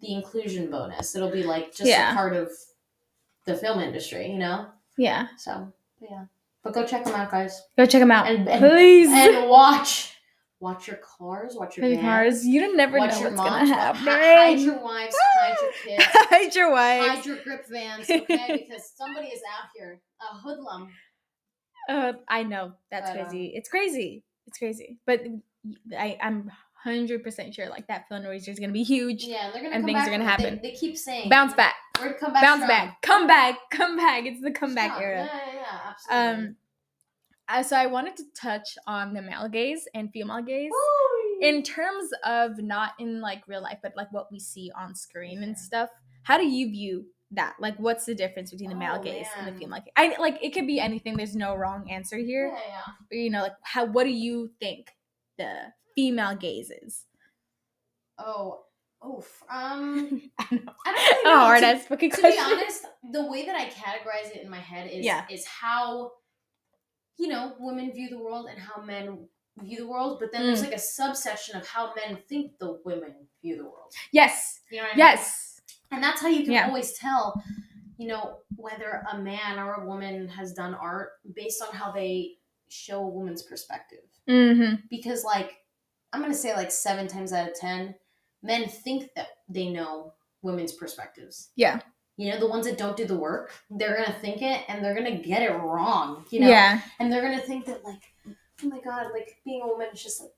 the 0.00 0.12
inclusion 0.12 0.70
bonus. 0.70 1.14
It'll 1.14 1.30
be 1.30 1.42
like 1.42 1.66
just 1.74 1.84
Yeah. 1.90 2.12
a 2.12 2.14
part 2.14 2.34
of 2.34 2.50
the 3.44 3.54
film 3.56 3.80
industry 3.80 4.30
you 4.30 4.38
know? 4.38 4.66
Yeah. 4.96 5.28
So 5.36 5.70
yeah 6.00 6.24
but 6.66 6.74
go 6.74 6.84
check 6.86 7.04
them 7.04 7.14
out 7.14 7.30
guys 7.30 7.62
go 7.78 7.86
check 7.86 8.00
them 8.00 8.10
out 8.10 8.26
And- 8.26 8.48
and- 8.48 8.60
please 8.60 9.08
and 9.08 9.48
watch 9.48 10.12
watch 10.60 10.88
your 10.88 10.96
cars 10.96 11.54
watch 11.54 11.76
your 11.76 12.00
cars 12.00 12.44
you 12.46 12.74
never 12.76 12.98
watch 12.98 13.12
know 13.12 13.20
your 13.20 13.30
what's 13.30 13.36
moms 13.50 13.70
gonna 13.70 13.74
happen 13.82 14.02
hide 14.06 14.58
your 14.58 14.78
wives 14.82 15.14
hide 15.38 15.56
your 15.60 15.72
kids 15.96 16.04
hide 16.30 16.54
your 16.54 16.70
wives, 16.72 17.06
hide 17.08 17.26
your 17.26 17.36
grip 17.44 17.64
vans 17.70 18.08
okay 18.10 18.64
because 18.68 18.90
somebody 18.96 19.28
is 19.28 19.40
out 19.54 19.68
here 19.76 20.00
a 20.20 20.34
hoodlum 20.38 20.88
Uh, 21.88 22.14
I 22.28 22.42
know 22.42 22.72
that's 22.90 23.10
But, 23.10 23.20
um, 23.20 23.26
crazy. 23.26 23.52
it's 23.54 23.68
crazy. 23.68 24.24
It's 24.48 24.58
crazy. 24.58 24.98
But 25.06 25.20
I, 25.96 26.18
I'm 26.20 26.50
hundred 26.84 27.22
percent 27.22 27.52
sure 27.54 27.68
like 27.68 27.86
that 27.88 28.04
fundraiser 28.10 28.48
is 28.48 28.58
gonna 28.58 28.72
be 28.72 28.82
huge. 28.82 29.22
yeah 29.24 29.46
and 29.46 29.54
they're 29.54 29.62
gonna 29.62 29.74
And 29.76 29.84
things 29.84 29.98
back 29.98 30.08
are 30.08 30.10
gonna 30.10 30.24
happen. 30.24 30.58
they, 30.62 30.70
they 30.70 30.76
keep 30.76 30.96
saying 30.96 31.28
Bounce 31.28 31.54
back, 31.54 31.74
we're 31.98 32.06
gonna 32.08 32.18
come 32.18 32.32
back 32.32 32.42
bounce 32.42 32.62
strong. 32.64 32.68
back, 32.68 33.02
come 33.02 33.26
back, 33.26 33.54
come 33.70 33.96
back. 33.96 34.24
It's 34.26 34.40
the 34.40 34.50
comeback 34.52 34.92
Strong. 34.92 35.02
era. 35.02 35.24
yeah 35.24 35.40
yeah, 35.46 35.54
yeah 35.54 35.55
absolutely 35.88 36.44
Um, 36.46 36.56
uh, 37.48 37.62
so 37.62 37.76
I 37.76 37.86
wanted 37.86 38.16
to 38.16 38.24
touch 38.34 38.76
on 38.86 39.14
the 39.14 39.22
male 39.22 39.48
gaze 39.48 39.86
and 39.94 40.10
female 40.12 40.42
gaze 40.42 40.72
Woo! 40.72 41.38
in 41.48 41.62
terms 41.62 42.10
of 42.24 42.58
not 42.58 42.92
in 42.98 43.20
like 43.20 43.46
real 43.46 43.62
life, 43.62 43.78
but 43.82 43.92
like 43.96 44.12
what 44.12 44.32
we 44.32 44.40
see 44.40 44.70
on 44.76 44.94
screen 44.94 45.42
and 45.42 45.56
stuff. 45.56 45.90
How 46.24 46.38
do 46.38 46.46
you 46.46 46.68
view 46.70 47.06
that? 47.32 47.54
Like, 47.60 47.76
what's 47.78 48.04
the 48.04 48.14
difference 48.16 48.50
between 48.50 48.70
the 48.70 48.76
male 48.76 48.96
Oh, 48.98 49.02
gaze 49.02 49.28
and 49.38 49.46
the 49.46 49.56
female 49.58 49.78
gaze? 49.78 49.92
I 49.96 50.16
like 50.18 50.38
it 50.42 50.54
could 50.54 50.66
be 50.66 50.80
anything. 50.80 51.16
There's 51.16 51.36
no 51.36 51.54
wrong 51.54 51.88
answer 51.88 52.16
here. 52.16 52.48
yeah 52.52 52.60
yeah 52.68 52.92
But, 53.08 53.18
you 53.18 53.30
know, 53.30 53.42
like 53.42 53.54
how 53.62 53.84
what 53.84 54.04
do 54.04 54.10
you 54.10 54.50
think 54.60 54.90
the 55.38 55.72
female 55.94 56.34
gaze 56.34 56.70
is? 56.82 57.04
oh 58.18 58.64
oof 59.04 59.42
um 59.50 60.22
I 60.38 60.46
don't 60.50 60.64
know. 60.64 60.72
I 60.86 60.92
don't 60.92 61.04
really 61.04 61.24
know. 61.24 61.38
hard 61.40 61.60
To- 61.60 61.66
ass 61.66 61.86
fucking 61.86 62.10
to 62.12 62.20
question. 62.20 62.44
be 62.44 62.54
honest, 62.54 62.84
the 63.12 63.26
way 63.26 63.46
that 63.46 63.56
I 63.56 63.66
categorize 63.68 64.30
it 64.34 64.42
in 64.42 64.50
my 64.50 64.60
head 64.60 64.90
is 64.90 65.04
Yeah. 65.04 65.24
is 65.30 65.44
how 65.46 66.12
you 67.16 67.28
know 67.28 67.54
women 67.58 67.92
view 67.92 68.08
the 68.08 68.18
world 68.18 68.46
and 68.50 68.58
how 68.58 68.82
men 68.82 69.28
view 69.62 69.78
the 69.78 69.86
world, 69.88 70.18
but 70.20 70.32
then 70.32 70.46
there's 70.46 70.60
Mm. 70.60 70.64
like 70.66 70.74
a 70.74 70.78
subsection 70.78 71.56
of 71.56 71.66
how 71.66 71.94
men 71.94 72.18
think 72.28 72.58
the 72.58 72.78
women 72.84 73.14
view 73.42 73.56
the 73.56 73.64
world. 73.64 73.92
yes, 74.12 74.60
You 74.70 74.76
know 74.78 74.82
what 74.84 74.88
I 74.88 74.96
mean? 74.96 74.98
yes, 74.98 75.60
And 75.90 76.02
that's 76.02 76.20
how 76.20 76.28
you 76.28 76.42
can 76.44 76.52
Yeah. 76.52 76.66
always 76.66 76.92
tell, 76.98 77.42
you 77.96 78.08
know, 78.08 78.40
whether 78.56 79.02
a 79.10 79.16
man 79.18 79.58
or 79.58 79.74
a 79.74 79.86
woman 79.86 80.28
has 80.28 80.52
done 80.52 80.74
art 80.74 81.12
based 81.32 81.62
on 81.62 81.74
how 81.74 81.90
they 81.90 82.36
show 82.68 83.00
a 83.02 83.08
woman's 83.08 83.42
perspective. 83.42 84.04
mm-hmm. 84.28 84.74
Because 84.90 85.24
like 85.24 85.64
I'm 86.12 86.20
gonna 86.20 86.34
say 86.34 86.54
like 86.54 86.70
seven 86.70 87.06
times 87.08 87.32
out 87.32 87.48
of 87.48 87.54
ten, 87.54 87.94
men 88.42 88.68
think 88.68 89.10
that 89.16 89.28
they 89.48 89.68
know 89.68 90.12
women's 90.42 90.72
perspectives. 90.72 91.50
yeah, 91.56 91.80
you 92.16 92.30
know 92.30 92.38
the 92.38 92.46
ones 92.46 92.66
that 92.66 92.78
don't 92.78 92.96
do 92.96 93.04
the 93.04 93.16
work 93.16 93.52
they're 93.70 93.96
gonna 93.96 94.16
think 94.20 94.40
it 94.40 94.62
and 94.68 94.82
they're 94.82 94.94
gonna 94.94 95.18
get 95.18 95.42
it 95.42 95.52
wrong 95.52 96.24
you 96.30 96.40
know 96.40 96.48
yeah, 96.48 96.80
and 96.98 97.12
they're 97.12 97.22
gonna 97.22 97.40
think 97.42 97.66
that 97.66 97.84
like 97.84 98.02
oh 98.26 98.68
my 98.68 98.80
god 98.80 99.08
like 99.12 99.36
being 99.44 99.60
a 99.62 99.66
woman 99.66 99.88
is 99.92 100.02
just 100.02 100.20
like 100.22 100.30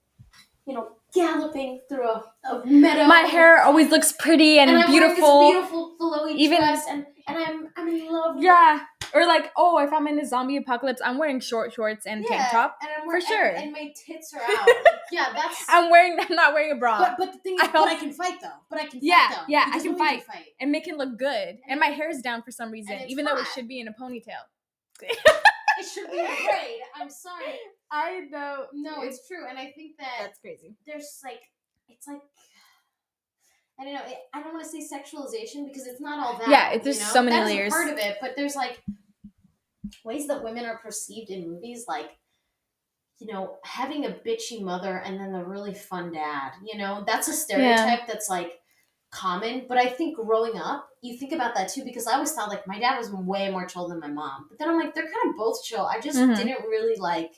you 0.67 0.75
know 0.75 0.89
galloping 1.15 1.81
through 1.89 2.09
a, 2.09 2.25
a 2.51 2.67
meadow 2.67 3.05
my 3.07 3.21
hair 3.21 3.63
always 3.63 3.91
looks 3.91 4.13
pretty 4.13 4.59
and, 4.59 4.71
and 4.71 4.87
beautiful. 4.91 5.41
this 5.41 5.53
beautiful 5.53 5.97
flowy 6.01 6.35
Even- 6.35 6.59
dress 6.59 6.85
and 6.89 7.07
and 7.29 7.37
I'm 7.39 7.69
I'm 7.77 7.89
in 7.89 8.11
love 8.13 8.37
with 8.37 8.45
Yeah, 8.45 8.81
or 9.15 9.27
like 9.27 9.51
oh, 9.57 9.79
if 9.79 9.93
I'm 9.93 10.07
in 10.09 10.19
a 10.19 10.27
zombie 10.27 10.57
apocalypse, 10.57 11.01
I'm 11.05 11.19
wearing 11.19 11.41
short 11.41 11.73
shorts 11.73 12.07
and 12.07 12.25
tank 12.27 12.43
top. 12.51 12.77
and 12.83 12.91
I'm 13.01 13.07
wearing, 13.07 13.21
for 13.23 13.27
sure. 13.27 13.47
and, 13.49 13.57
and 13.65 13.73
my 13.73 13.93
tits 13.95 14.33
are 14.35 14.41
out 14.41 14.69
yeah 15.13 15.27
that's 15.35 15.65
I'm 15.69 15.91
wearing. 15.91 16.17
I'm 16.21 16.35
not 16.37 16.53
wearing 16.55 16.73
a 16.73 16.77
bra. 16.77 16.99
but, 16.99 17.15
but 17.19 17.33
the 17.33 17.39
thing 17.39 17.55
is 17.55 17.61
I 17.63 17.73
but 17.73 17.89
I 17.89 17.95
can 17.97 18.13
fight 18.13 18.39
though 18.43 18.49
but 18.71 18.81
I 18.81 18.87
can 18.87 19.01
Yeah, 19.03 19.29
fight 19.29 19.37
though 19.37 19.45
yeah, 19.53 19.65
I 19.73 19.79
can 19.79 19.93
women 19.95 20.21
fight. 20.21 20.45
and 20.61 20.71
make 20.73 20.89
it 20.89 20.97
look 20.97 21.19
good. 21.19 21.59
And 21.69 21.79
my 21.81 21.87
hair 21.87 22.11
is 22.11 22.21
down 22.23 22.43
for 22.43 22.51
some 22.51 22.71
reason, 22.71 22.95
it's 22.95 23.11
even 23.13 23.25
though 23.25 23.37
it 23.37 23.47
should 23.55 23.69
be 23.69 23.81
in 23.81 23.89
a 23.89 23.93
ponytail. 23.93 24.45
it 25.01 25.87
should 25.95 26.11
be 26.11 26.19
a 26.19 26.25
braid 26.27 26.81
I'm 26.97 27.11
sorry 27.11 27.55
I 27.91 28.21
know. 28.31 28.67
no 28.75 29.03
it's 29.03 29.27
true 29.27 29.45
and 29.49 29.59
I 29.59 29.73
think 29.77 29.97
that 29.99 30.09
that's 30.21 30.39
crazy. 30.41 30.77
there's 30.87 31.21
like 31.25 31.41
it's 31.89 32.07
like 32.07 32.21
I 33.81 33.85
don't 33.85 33.95
know. 33.95 34.03
It, 34.07 34.19
I 34.35 34.43
don't 34.43 34.53
want 34.55 34.65
to 34.65 34.71
say 34.71 34.79
sexualization 34.81 35.67
because 35.67 35.87
it's 35.87 36.01
not 36.01 36.19
all 36.25 36.37
that. 36.39 36.49
Yeah, 36.49 36.71
it- 36.73 36.83
there's 36.83 36.99
you 36.99 37.05
know? 37.05 37.11
so 37.11 37.23
many 37.23 37.37
That's 37.37 37.51
layers. 37.51 37.73
part 37.73 37.89
of 37.89 37.99
it, 37.99 38.17
but 38.21 38.33
there's 38.37 38.57
like 38.57 38.83
ways 40.05 40.27
that 40.29 40.43
women 40.43 40.65
are 40.65 40.79
perceived 40.79 41.31
in 41.31 41.49
movies, 41.51 41.85
like 41.89 42.11
you 43.21 43.27
know, 43.33 43.57
having 43.65 44.07
a 44.07 44.11
bitchy 44.11 44.63
mother 44.63 44.99
and 44.99 45.19
then 45.19 45.33
the 45.33 45.45
really 45.45 45.75
fun 45.75 46.13
dad. 46.13 46.53
You 46.65 46.79
know, 46.79 47.03
that's 47.05 47.27
a 47.27 47.33
stereotype 47.33 48.07
that's 48.07 48.29
like 48.29 48.61
common. 49.11 49.67
But 49.69 49.77
I 49.77 49.87
think 49.87 50.17
growing 50.17 50.57
up, 50.57 50.89
you 51.03 51.17
think 51.19 51.33
about 51.33 51.57
that 51.57 51.69
too 51.69 51.83
because 51.83 52.07
I 52.07 52.13
always 52.15 52.31
thought 52.33 52.49
like 52.49 52.65
my 52.69 52.79
dad 52.79 52.97
was 52.97 53.11
way 53.11 53.51
more 53.51 53.67
chill 53.67 53.89
than 53.89 53.99
my 53.99 54.07
mom. 54.07 54.47
But 54.49 54.59
then 54.61 54.69
I'm 54.69 54.79
like, 54.79 54.95
they're 54.95 55.03
kind 55.03 55.31
of 55.31 55.37
both 55.37 55.65
chill. 55.65 55.85
I 55.85 55.99
just 55.99 56.17
Mhm. 56.17 56.37
didn't 56.37 56.63
really 56.69 56.97
like 57.01 57.33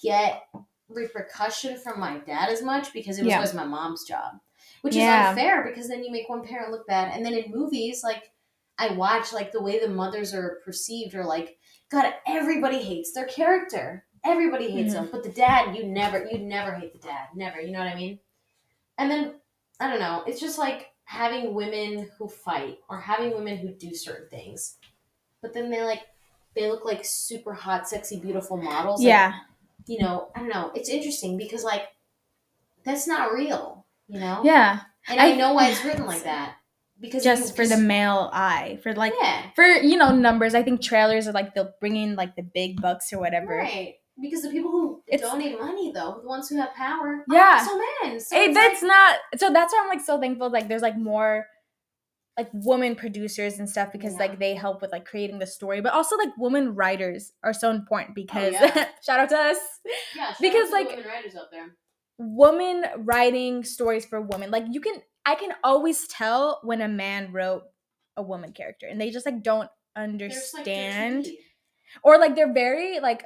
get 0.00 0.42
repercussion 0.88 1.76
from 1.78 2.00
my 2.00 2.18
dad 2.18 2.48
as 2.48 2.62
much 2.62 2.92
because 2.94 3.18
it 3.18 3.24
was 3.24 3.28
Yeah. 3.30 3.36
always 3.36 3.52
my 3.52 3.64
mom's 3.64 4.04
job. 4.04 4.40
Which 4.82 4.94
Yeah. 4.94 5.22
is 5.24 5.28
unfair 5.30 5.64
because 5.64 5.88
then 5.88 6.04
you 6.04 6.10
make 6.10 6.28
one 6.28 6.42
parent 6.46 6.70
look 6.70 6.86
bad. 6.86 7.12
And 7.14 7.24
then 7.24 7.34
in 7.34 7.50
movies, 7.50 8.02
like 8.04 8.32
I 8.78 8.92
watch 8.92 9.32
like 9.32 9.50
the 9.52 9.62
way 9.62 9.78
the 9.78 9.88
mothers 9.88 10.32
are 10.32 10.60
perceived 10.64 11.14
or 11.14 11.24
like, 11.24 11.58
God, 11.90 12.14
everybody 12.26 12.80
hates 12.82 13.12
their 13.12 13.26
character. 13.26 14.06
Everybody 14.24 14.70
hates 14.70 14.90
Mhm. 14.90 14.94
them. 14.94 15.08
But 15.10 15.22
the 15.24 15.32
dad, 15.32 15.74
you 15.76 15.84
never 15.84 16.24
you 16.26 16.38
never 16.38 16.72
hate 16.74 16.92
the 16.92 16.98
dad. 17.06 17.28
Never. 17.34 17.60
You 17.60 17.72
know 17.72 17.80
what 17.80 17.88
I 17.88 17.94
mean? 17.96 18.20
And 18.98 19.10
then 19.10 19.40
I 19.80 19.88
don't 19.90 20.00
know, 20.00 20.22
it's 20.26 20.40
just 20.40 20.58
like 20.58 20.92
having 21.04 21.54
women 21.54 22.10
who 22.18 22.28
fight 22.28 22.78
or 22.88 23.00
having 23.00 23.32
women 23.34 23.56
who 23.56 23.68
do 23.70 23.94
certain 23.94 24.28
things. 24.28 24.76
But 25.40 25.54
then 25.54 25.70
they 25.70 25.82
like 25.82 26.02
they 26.54 26.68
look 26.68 26.84
like 26.84 27.04
super 27.04 27.52
hot, 27.54 27.88
sexy, 27.88 28.18
beautiful 28.18 28.56
models. 28.56 29.00
Like, 29.00 29.08
Yeah. 29.08 29.34
you 29.86 29.98
know, 30.00 30.30
I 30.34 30.40
don't 30.40 30.48
know. 30.48 30.72
It's 30.74 30.88
interesting 30.88 31.36
because 31.36 31.62
like 31.64 31.88
that's 32.84 33.06
not 33.06 33.32
real, 33.32 33.77
you 34.08 34.18
know? 34.20 34.40
Yeah. 34.44 34.80
And 35.08 35.20
I, 35.20 35.32
I- 35.32 35.36
know 35.36 35.54
why 35.54 35.68
it's 35.70 35.84
written 35.84 36.06
like 36.06 36.22
that. 36.32 36.56
because 37.00 37.22
just 37.22 37.54
for 37.56 37.66
the 37.66 37.76
male 37.76 38.28
eye 38.32 38.78
for 38.82 38.92
like 38.94 39.12
yeah 39.20 39.42
for 39.54 39.64
you 39.64 39.96
know 39.96 40.10
numbers 40.14 40.52
i 40.54 40.62
think 40.64 40.82
trailers 40.82 41.28
are 41.28 41.32
like 41.32 41.54
they'll 41.54 41.72
bring 41.80 41.94
in 41.96 42.16
like 42.16 42.34
the 42.34 42.42
big 42.42 42.80
bucks 42.82 43.12
or 43.12 43.20
whatever 43.20 43.56
right 43.56 43.94
because 44.20 44.42
the 44.42 44.50
people 44.50 44.72
who 44.72 45.02
It's- 45.06 45.30
donate 45.30 45.60
money 45.60 45.92
though 45.92 46.18
the 46.22 46.28
ones 46.28 46.48
who 46.48 46.56
have 46.56 46.74
power 46.74 47.24
oh, 47.30 47.34
Yeah. 47.34 47.40
are 47.40 47.58
also 47.60 47.78
men 48.02 48.18
so 48.20 48.34
hey 48.36 48.46
it's 48.46 48.54
that's 48.54 48.82
like, 48.82 48.88
not 48.88 49.16
so 49.38 49.52
that's 49.52 49.72
why 49.72 49.80
i'm 49.82 49.88
like 49.88 50.00
so 50.04 50.18
thankful 50.20 50.50
like 50.50 50.66
there's 50.68 50.82
like 50.82 50.98
more 50.98 51.46
like 52.36 52.50
woman 52.52 52.94
producers 52.96 53.58
and 53.60 53.68
stuff 53.70 53.90
because 53.92 54.14
Yeah. 54.14 54.18
like 54.26 54.38
they 54.40 54.54
help 54.54 54.82
with 54.82 54.90
like 54.92 55.04
creating 55.06 55.38
the 55.38 55.46
story 55.46 55.80
but 55.80 55.92
also 55.92 56.16
like 56.16 56.36
woman 56.36 56.74
writers 56.74 57.32
are 57.44 57.52
so 57.52 57.70
important 57.70 58.10
oh, 58.10 58.14
because 58.22 58.54
Oh, 58.58 58.70
yeah. 58.74 58.86
shout 59.06 59.20
out 59.20 59.28
to 59.30 59.36
us 59.36 59.58
yeah, 60.16 60.34
because, 60.40 60.70
like, 60.70 60.88
women 60.88 61.04
writers 61.06 61.34
out 61.36 61.50
there 61.52 61.76
woman 62.18 62.84
writing 62.98 63.64
stories 63.64 64.04
for 64.04 64.20
women. 64.20 64.50
Like 64.50 64.64
you 64.70 64.80
can 64.80 64.94
i 65.26 65.34
can 65.34 65.52
always 65.62 66.06
tell 66.08 66.60
when 66.62 66.80
a 66.80 66.88
man 66.88 67.32
wrote 67.32 67.62
a 68.16 68.22
woman 68.22 68.52
character 68.52 68.86
and 68.86 69.00
they 69.00 69.10
just 69.10 69.26
like 69.26 69.42
don't 69.42 69.70
They're 69.94 70.04
like, 70.06 70.12
understand. 70.12 71.26
or 72.02 72.18
like 72.18 72.34
they're 72.34 72.52
very 72.52 72.98
like 73.00 73.24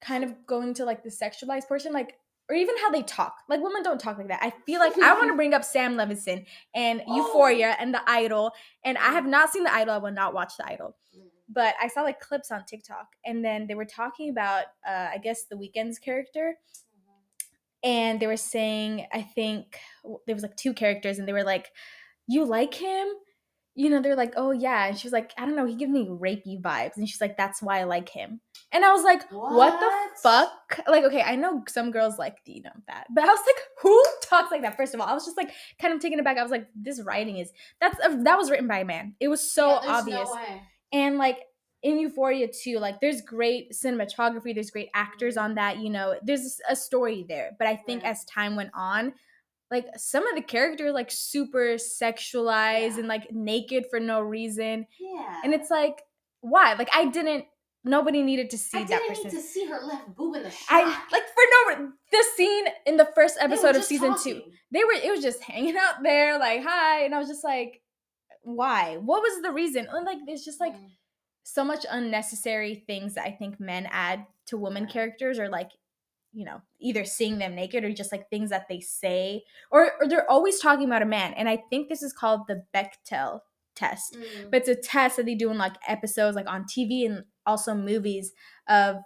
kind 0.00 0.24
of 0.24 0.34
going 0.46 0.74
to 0.74 0.84
like 0.84 1.02
the 1.02 1.10
sexualized 1.10 1.68
portion 1.68 1.92
like 1.92 2.14
or 2.48 2.54
even 2.54 2.76
how 2.78 2.90
they 2.90 3.02
talk. 3.02 3.34
Like 3.48 3.60
women 3.60 3.82
don't 3.82 3.98
talk 4.00 4.18
like 4.18 4.28
that. 4.28 4.38
I 4.40 4.50
feel 4.66 4.78
like 4.78 4.96
i 4.98 5.14
want 5.14 5.30
to 5.30 5.36
bring 5.40 5.54
up 5.54 5.64
sam 5.64 5.96
levinson 5.96 6.44
and 6.74 7.02
Oh. 7.06 7.16
euphoria 7.16 7.76
and 7.80 7.92
the 7.94 8.02
idol 8.08 8.52
and 8.84 8.96
i 8.98 9.10
have 9.12 9.26
not 9.26 9.50
seen 9.52 9.64
the 9.64 9.74
idol. 9.74 9.94
I 9.94 9.98
will 9.98 10.12
not 10.12 10.34
watch 10.34 10.56
the 10.58 10.66
idol. 10.66 10.96
Mm. 11.16 11.22
but 11.48 11.74
i 11.80 11.88
saw 11.88 12.02
like 12.02 12.20
clips 12.20 12.50
on 12.50 12.64
tiktok 12.66 13.06
and 13.24 13.44
then 13.44 13.66
they 13.66 13.74
were 13.74 13.84
talking 13.84 14.30
about 14.30 14.64
uh 14.86 15.08
i 15.14 15.18
guess 15.22 15.44
the 15.44 15.56
Weeknd's 15.56 15.98
character 15.98 16.56
and 17.86 18.18
they 18.20 18.26
were 18.26 18.36
saying 18.54 19.06
i 19.12 19.22
think 19.22 19.78
there 20.26 20.34
was 20.34 20.42
like 20.42 20.56
two 20.56 20.74
characters 20.74 21.18
and 21.18 21.26
they 21.28 21.32
were 21.38 21.44
like 21.54 21.70
you 22.28 22.44
like 22.44 22.74
him? 22.74 23.06
You 23.78 23.90
know 23.90 24.00
they're 24.02 24.16
like 24.24 24.32
oh 24.36 24.50
yeah. 24.50 24.86
And 24.86 24.98
she 24.98 25.06
was 25.06 25.12
like 25.12 25.32
i 25.38 25.44
don't 25.46 25.54
know 25.54 25.66
he 25.66 25.76
gives 25.76 25.92
me 25.92 26.08
rapey 26.08 26.56
vibes. 26.60 26.96
And 26.96 27.06
she's 27.08 27.20
like 27.20 27.36
that's 27.36 27.60
why 27.62 27.78
i 27.80 27.84
like 27.84 28.08
him. 28.08 28.40
And 28.72 28.84
i 28.84 28.90
was 28.90 29.04
like 29.04 29.22
what, 29.30 29.78
the 29.78 29.90
fuck? 30.22 30.80
Like 30.88 31.04
okay 31.04 31.22
i 31.22 31.36
know 31.36 31.62
some 31.68 31.90
girls 31.92 32.18
like 32.18 32.36
you 32.46 32.62
know 32.62 32.76
that 32.88 33.06
but 33.14 33.22
i 33.24 33.28
was 33.28 33.44
like 33.46 33.60
who 33.82 33.94
talks 34.24 34.50
like 34.50 34.62
that? 34.62 34.76
First 34.76 34.94
of 34.94 35.00
all 35.00 35.06
i 35.06 35.12
was 35.14 35.26
just 35.26 35.36
like 35.36 35.50
kind 35.80 35.94
of 35.94 36.00
taken 36.00 36.18
aback. 36.18 36.38
I 36.38 36.42
was 36.42 36.50
like 36.50 36.66
this 36.74 37.00
writing 37.02 37.36
is 37.38 37.52
that's 37.80 37.98
uh, 38.00 38.16
that 38.24 38.38
was 38.38 38.50
written 38.50 38.66
by 38.66 38.80
a 38.80 38.84
man. 38.84 39.14
It 39.20 39.28
was 39.28 39.52
so 39.52 39.68
Yeah, 39.68 39.98
obvious. 39.98 40.28
no 40.34 40.60
and 40.92 41.18
like 41.18 41.38
in 41.86 41.98
euphoria 42.04 42.48
too 42.62 42.76
like 42.86 42.96
there's 43.00 43.20
great 43.36 43.64
cinematography 43.80 44.52
there's 44.54 44.70
great 44.76 44.90
actors 44.94 45.36
on 45.44 45.54
that 45.60 45.78
you 45.78 45.90
know 45.96 46.06
there's 46.26 46.60
a 46.68 46.76
story 46.88 47.24
there 47.32 47.48
but 47.58 47.66
i 47.68 47.76
think 47.86 48.02
Right. 48.02 48.10
as 48.10 48.24
time 48.24 48.56
went 48.60 48.70
on 48.74 49.12
like 49.70 49.86
some 49.96 50.24
of 50.28 50.34
the 50.38 50.42
characters 50.42 50.92
like 51.00 51.10
super 51.10 51.66
sexualized 51.76 52.94
Yeah. 52.94 52.98
and 53.00 53.08
like 53.08 53.26
naked 53.32 53.82
for 53.90 54.00
no 54.00 54.20
reason 54.20 54.86
yeah 55.00 55.40
and 55.44 55.54
it's 55.54 55.70
like 55.70 56.02
why 56.40 56.74
like 56.74 56.90
i 56.92 57.04
didn't 57.06 57.44
nobody 57.84 58.20
needed 58.22 58.50
to 58.50 58.58
see 58.58 58.78
I 58.78 58.84
that 58.84 58.88
didn't 58.88 59.08
person 59.08 59.24
need 59.30 59.36
to 59.36 59.42
see 59.54 59.64
her 59.66 59.80
left 59.86 60.06
boob 60.16 60.34
in 60.36 60.42
the 60.42 60.50
shot. 60.50 60.66
i 60.70 60.82
like 61.12 61.26
for 61.36 61.44
no 61.54 61.92
the 62.10 62.24
scene 62.36 62.66
in 62.86 62.96
the 62.96 63.08
first 63.14 63.36
episode 63.40 63.76
of 63.76 63.84
season 63.84 64.14
two 64.24 64.42
they 64.72 64.82
were 64.84 64.92
it 65.06 65.10
was 65.14 65.22
just 65.22 65.40
hanging 65.42 65.76
out 65.76 66.02
there 66.02 66.38
like 66.38 66.60
hi 66.64 67.04
and 67.04 67.14
i 67.14 67.18
was 67.18 67.28
just 67.28 67.44
like 67.44 67.80
why 68.42 68.96
what 69.10 69.22
was 69.22 69.42
the 69.42 69.52
reason 69.52 69.86
And, 69.92 70.04
like 70.04 70.18
it's 70.26 70.44
just 70.44 70.60
like 70.60 70.74
Mm. 70.74 70.90
So 71.48 71.62
much 71.62 71.86
unnecessary 71.88 72.82
things 72.88 73.14
that 73.14 73.24
I 73.24 73.30
think 73.30 73.60
men 73.60 73.86
add 73.92 74.26
to 74.46 74.58
women 74.58 74.86
characters 74.86 75.38
or 75.38 75.48
like 75.48 75.70
you 76.32 76.44
know 76.44 76.60
either 76.80 77.04
seeing 77.04 77.38
them 77.38 77.54
naked 77.54 77.84
or 77.84 77.92
just 77.92 78.10
like 78.10 78.28
things 78.28 78.50
that 78.50 78.66
they 78.68 78.80
say 78.80 79.44
or, 79.70 79.92
or 80.00 80.08
they're 80.08 80.28
always 80.28 80.58
talking 80.58 80.86
about 80.86 81.02
a 81.02 81.06
man 81.06 81.32
and 81.34 81.48
I 81.48 81.62
think 81.70 81.88
this 81.88 82.02
is 82.02 82.12
called 82.12 82.42
the 82.48 82.64
Bechdel 82.74 83.40
test 83.76 84.16
Mm. 84.16 84.50
but 84.50 84.62
it's 84.62 84.68
a 84.68 84.74
test 84.74 85.16
that 85.16 85.26
they 85.26 85.36
do 85.36 85.50
in 85.52 85.56
like 85.58 85.76
episodes 85.86 86.34
like 86.34 86.48
on 86.50 86.64
TV 86.64 87.06
and 87.06 87.24
also 87.46 87.74
movies 87.74 88.32
of 88.68 88.96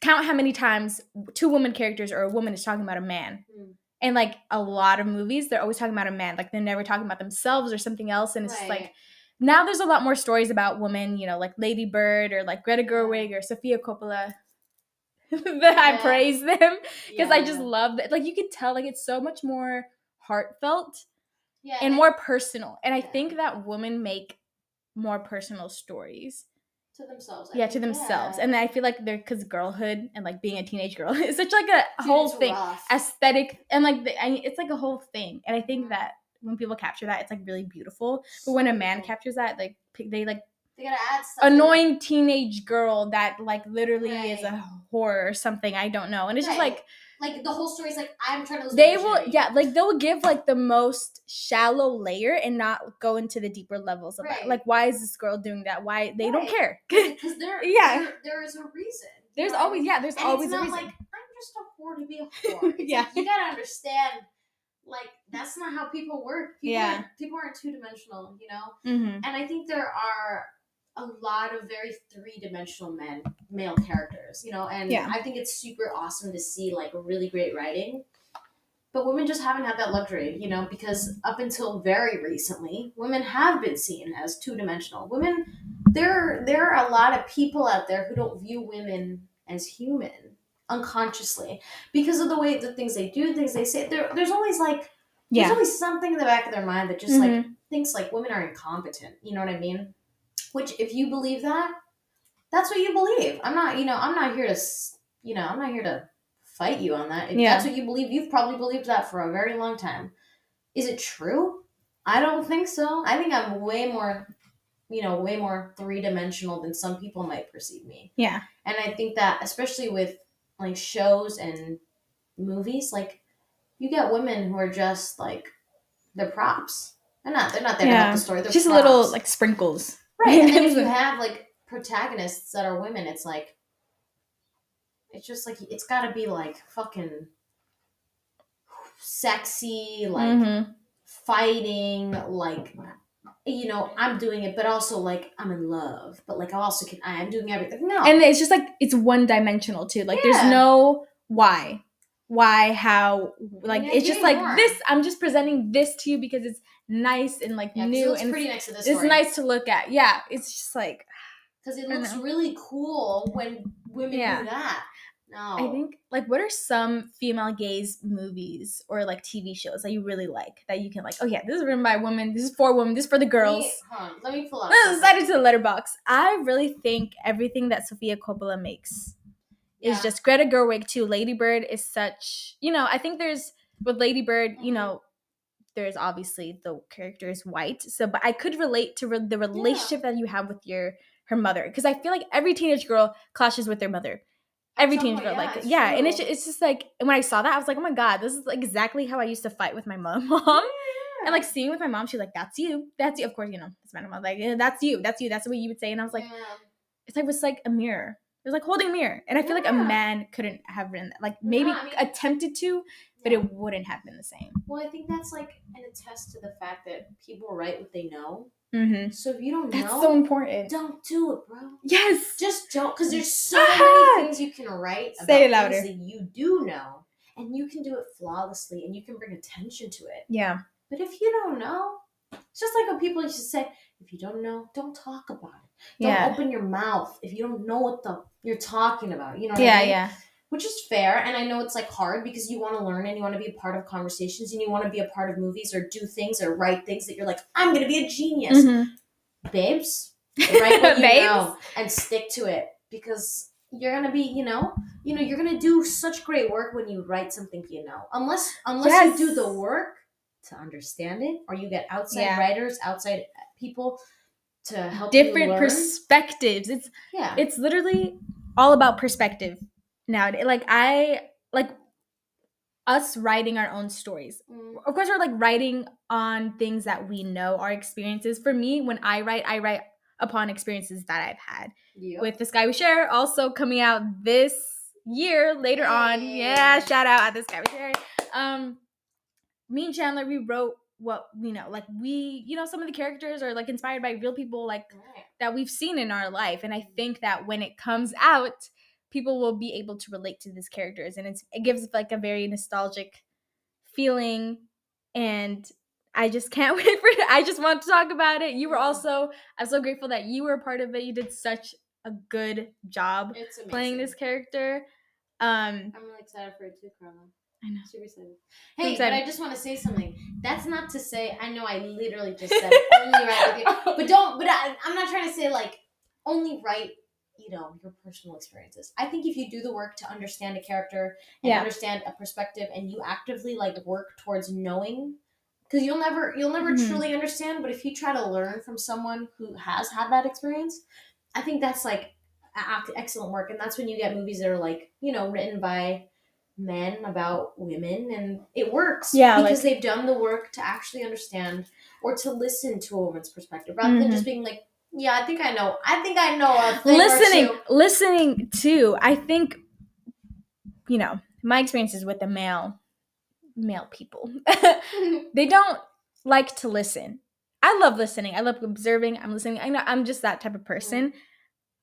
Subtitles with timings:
[0.00, 1.00] count how many times
[1.34, 3.72] two woman characters or a woman is talking about a man Mm.
[4.02, 6.84] and like a lot of movies they're always talking about a man like they're never
[6.84, 8.90] talking about themselves or something else and it's just like Right.
[9.40, 12.64] Now there's a lot more stories about women, you know, like Lady Bird or like
[12.64, 14.34] Greta Gerwig or Sofia Coppola.
[15.30, 16.02] that I Yeah.
[16.02, 18.12] praise them because I just love that.
[18.12, 19.86] Like you could tell, like it's so much more
[20.18, 20.96] heartfelt
[21.62, 22.78] yeah, and more personal.
[22.84, 23.06] And I Yeah.
[23.12, 24.38] think that women make
[24.94, 26.46] more personal stories.
[26.96, 27.50] to themselves.
[27.54, 28.38] I Yeah, to themselves.
[28.38, 28.44] yeah.
[28.44, 31.52] And I feel like they're because girlhood and like being a teenage girl is such
[31.52, 32.84] like a Dude, whole thing rough.
[32.92, 35.88] aesthetic and like the, I mean, it's like a whole thing and i think Mhm.
[35.90, 36.12] that
[36.44, 39.76] when people capture that it's like really beautiful but when a man captures that like
[39.98, 40.42] they like
[40.76, 41.26] they gotta add it.
[41.52, 44.62] annoying teenage girl that like literally is a Right.
[44.92, 46.84] whore or something i don't know and it's just like
[47.20, 48.66] Like the whole story is like I'm trying to.
[48.66, 53.16] lose they will yeah like they'll give like the most shallow layer and not go
[53.16, 56.30] into the deeper levels of that like why is this girl doing that why they
[56.30, 57.98] don't care because there, Yeah.
[57.98, 59.08] there, there is a reason.
[59.36, 61.96] there's always yeah there's And always it's a not reason like I'm just a whore
[62.00, 62.74] to be a whore.
[62.78, 63.00] Yeah.
[63.02, 64.12] like, you gotta understand.
[64.86, 66.60] Like that's not how people work.
[66.60, 67.00] People Yeah.
[67.00, 68.90] are, people aren't two dimensional, you know.
[68.90, 69.14] mm-hmm.
[69.24, 70.44] And I think there are
[70.96, 74.68] a lot of very three dimensional men, male characters, you know.
[74.68, 75.10] And Yeah.
[75.12, 78.04] I think it's super awesome to see like really great writing.
[78.92, 83.22] But women just haven't had that luxury, you know, because up until very recently, women
[83.22, 85.08] have been seen as two dimensional.
[85.08, 85.46] Women,
[85.90, 90.12] there, there are a lot of people out there who don't view women as human
[90.68, 91.60] unconsciously
[91.92, 93.88] because of the way the things they do, things they say.
[93.88, 94.90] There, there's always like
[95.30, 97.54] there's yeah always something in the back of their mind that just like Mhm.
[97.70, 99.16] thinks like women are incompetent.
[99.22, 99.94] You know what I mean?
[100.52, 101.72] Which, if you believe that,
[102.52, 103.40] that's what you believe.
[103.42, 104.56] I'm not, you know, I'm not here to,
[105.22, 106.08] you know, I'm not here to
[106.44, 107.30] fight you on that.
[107.32, 107.54] If Yeah.
[107.54, 110.12] that's what you believe, you've probably believed that for a very long time.
[110.76, 111.64] Is it true?
[112.06, 113.02] I don't think so.
[113.06, 114.28] I think I'm way more,
[114.88, 118.12] you know, way more three dimensional than some people might perceive me.
[118.16, 120.16] yeah And I think that, especially with
[120.58, 121.78] like shows and
[122.38, 123.20] movies, like
[123.78, 125.48] you get women who are just like
[126.14, 126.94] they're props.
[127.24, 127.52] They're not.
[127.52, 128.02] They're not there to Yeah.
[128.04, 128.40] help the story.
[128.42, 128.84] They're just a props.
[128.84, 130.40] little like sprinkles right.
[130.42, 133.56] And then if you have like protagonists that are women, it's like
[135.10, 137.26] it's just like it's got to be like fucking
[138.98, 140.74] sexy, like Mhm.
[141.04, 142.74] fighting, like
[143.46, 146.86] you know, I'm doing it, but also like I'm in love, but like I also
[146.86, 146.98] can.
[147.04, 147.86] I'm doing everything.
[147.86, 151.82] No, and it's just like it's one dimensional too like there's no why
[152.28, 153.32] why how
[153.62, 154.56] like Yeah, it's just like more.
[154.56, 158.22] this i'm just presenting this to you because it's nice and like yeah, new looks
[158.22, 158.86] and pretty it's, next to this.
[158.86, 161.06] it's nice to look at yeah it's just like
[161.62, 164.38] because it looks really cool when women Yeah.
[164.40, 164.84] do that.
[165.30, 165.56] No.
[165.58, 170.02] I think like what are some female gaze movies or like TV shows that you
[170.02, 172.44] really like that you can like, oh yeah, this is written by a woman, this
[172.44, 173.64] is for women, this is for the girls.
[173.64, 174.70] Let me, hold on, let me pull up.
[174.70, 175.00] Let's something.
[175.00, 175.90] slide into the Letterboxd.
[176.06, 179.16] I really think everything that Sofia Coppola makes
[179.80, 181.06] is just Greta Gerwig too.
[181.06, 183.52] Lady Bird is such, you know, I think there's
[183.82, 184.74] with Lady Bird, you Mhm.
[184.74, 185.02] know,
[185.74, 187.82] there's obviously the character is white.
[187.82, 190.94] So, but I could relate to re- the relationship that you have with your
[191.26, 194.22] her mother because I feel like every teenage girl clashes with their mother.
[194.76, 197.16] Every teenage girl, yeah, like it's yeah, and it's just, it's just like and when
[197.16, 199.44] I saw that, I was like, oh my god, this is exactly how I used
[199.44, 200.26] to fight with my mom.
[200.28, 200.64] mom.
[201.24, 203.58] And like seeing with my mom, she's like, "That's you, that's you." Of course, you
[203.58, 204.22] know, it's my mom.
[204.22, 206.24] Like, "Yeah, "That's you, that's you." That's what you would say, and I was like,
[206.24, 206.36] Yeah.
[207.06, 208.18] it's like it was like a mirror.
[208.44, 211.10] It was like holding a mirror, and I feel like a man couldn't have written
[211.10, 211.22] that.
[211.22, 212.82] Like maybe I mean- attempted to,
[213.22, 214.50] but it wouldn't have been the same.
[214.66, 218.04] Well, I think that's like an attest to the fact that people write what they
[218.08, 218.48] know.
[218.74, 219.10] Mm-hmm.
[219.12, 220.68] So if you don't That's know, so important.
[220.68, 221.58] don't do it, bro.
[221.84, 222.36] Yes.
[222.38, 224.14] Just don't, because there's so Ah!
[224.16, 225.74] many things you can write about Say it louder.
[225.80, 227.04] things that you do know,
[227.36, 230.24] and you can do it flawlessly, and you can bring attention to it.
[230.28, 230.58] Yeah.
[230.90, 231.98] But if you don't know,
[232.32, 233.68] it's just like when people used to say,
[234.00, 236.02] if you don't know, don't talk about it.
[236.02, 236.28] Don't Yeah.
[236.32, 239.38] open your mouth if you don't know what the you're talking about.
[239.38, 239.76] You know what Yeah.
[239.76, 239.88] I mean?
[239.88, 240.10] Yeah.
[240.50, 243.16] Which is fair, and I know it's like hard because you want to learn and
[243.16, 245.30] you want to be a part of conversations and you want to be a part
[245.30, 248.08] of movies or do things or write things that you're like, I'm gonna be a
[248.08, 248.58] genius.
[248.64, 248.86] Mhm.
[249.52, 251.24] Babes, write what you Babes?
[251.26, 254.72] know and stick to it because you're gonna be, you know,
[255.02, 258.02] you know, you're gonna do such great work when you write something you know.
[258.12, 259.18] Unless unless Yes.
[259.18, 259.96] you do the work
[260.50, 262.38] to understand it, or you get outside Yeah.
[262.38, 263.24] writers, outside
[263.58, 263.98] people
[264.66, 266.68] to help you Different perspectives.
[266.68, 268.18] It's yeah, it's literally
[268.56, 269.58] all about perspective
[270.08, 270.44] nowadays.
[270.44, 271.20] Like I
[271.52, 271.70] like
[272.86, 274.42] us writing our own stories.
[274.50, 278.38] Mm, Of course, we're like writing on things that we know, our experiences.
[278.38, 279.80] For me, when I write, I write
[280.20, 281.70] upon experiences that I've had.
[281.96, 282.20] yep.
[282.20, 284.54] with the Sky We Share, also coming out this
[285.06, 286.22] year later on.
[286.22, 287.92] Yeah, shout out at the Sky We Share.
[288.34, 288.78] Um,
[289.70, 291.66] me and Chandler, we wrote what we know.
[291.70, 294.84] Like we, you know, some of the characters are like inspired by real people like
[294.92, 295.24] Right.
[295.40, 296.60] that we've seen in our life.
[296.64, 298.68] And I think that when it comes out,
[299.14, 301.16] people will be able to relate to these characters.
[301.16, 303.22] And it's it gives like a very nostalgic
[303.94, 304.58] feeling.
[305.14, 305.64] And
[306.14, 307.30] I just can't wait for it.
[307.30, 308.56] I just want to talk about it.
[308.56, 311.04] You were also, I'm so grateful that you were a part of it.
[311.04, 313.36] You did such a good job
[313.68, 314.84] playing this character.
[315.38, 317.14] Um, I'm really excited for it too, Karla.
[317.64, 317.80] I know.
[317.86, 318.32] Super excited.
[318.76, 319.16] Hey, excited.
[319.16, 320.14] but I just want to say something.
[320.42, 321.38] That's not to say.
[321.40, 324.38] I know I literally just said only right with you, but don't.
[324.38, 325.78] But I, I'm not trying to say like
[326.26, 326.90] only write.
[327.36, 328.92] You know your personal experiences.
[328.96, 331.58] I think if you do the work to understand a character and Yeah.
[331.58, 335.16] understand a perspective, and you actively like work towards knowing,
[335.64, 336.86] because you'll never you'll never Mhm.
[336.88, 337.60] truly understand.
[337.62, 340.82] But if you try to learn from someone who has had that experience,
[341.34, 342.12] I think that's like
[342.96, 346.08] excellent work, and that's when you get movies that are like you know written by
[346.56, 351.02] men about women and it works Yeah, because like- they've done the work to actually
[351.02, 351.66] understand
[352.00, 353.98] or to listen to a woman's perspective rather Mhm.
[354.02, 354.64] than just being like
[354.96, 358.96] yeah i think i know i think i know a thing or listening, listening too.
[359.00, 359.56] I think,
[360.88, 362.80] you know, my experiences with the male,
[363.56, 364.30] male people,
[365.34, 365.78] they don't
[366.24, 367.20] like to listen.
[367.62, 368.34] I love listening.
[368.34, 369.18] I love observing.
[369.18, 369.58] I'm listening.
[369.60, 371.10] I know I'm just that type of person.
[371.10, 371.12] Mm.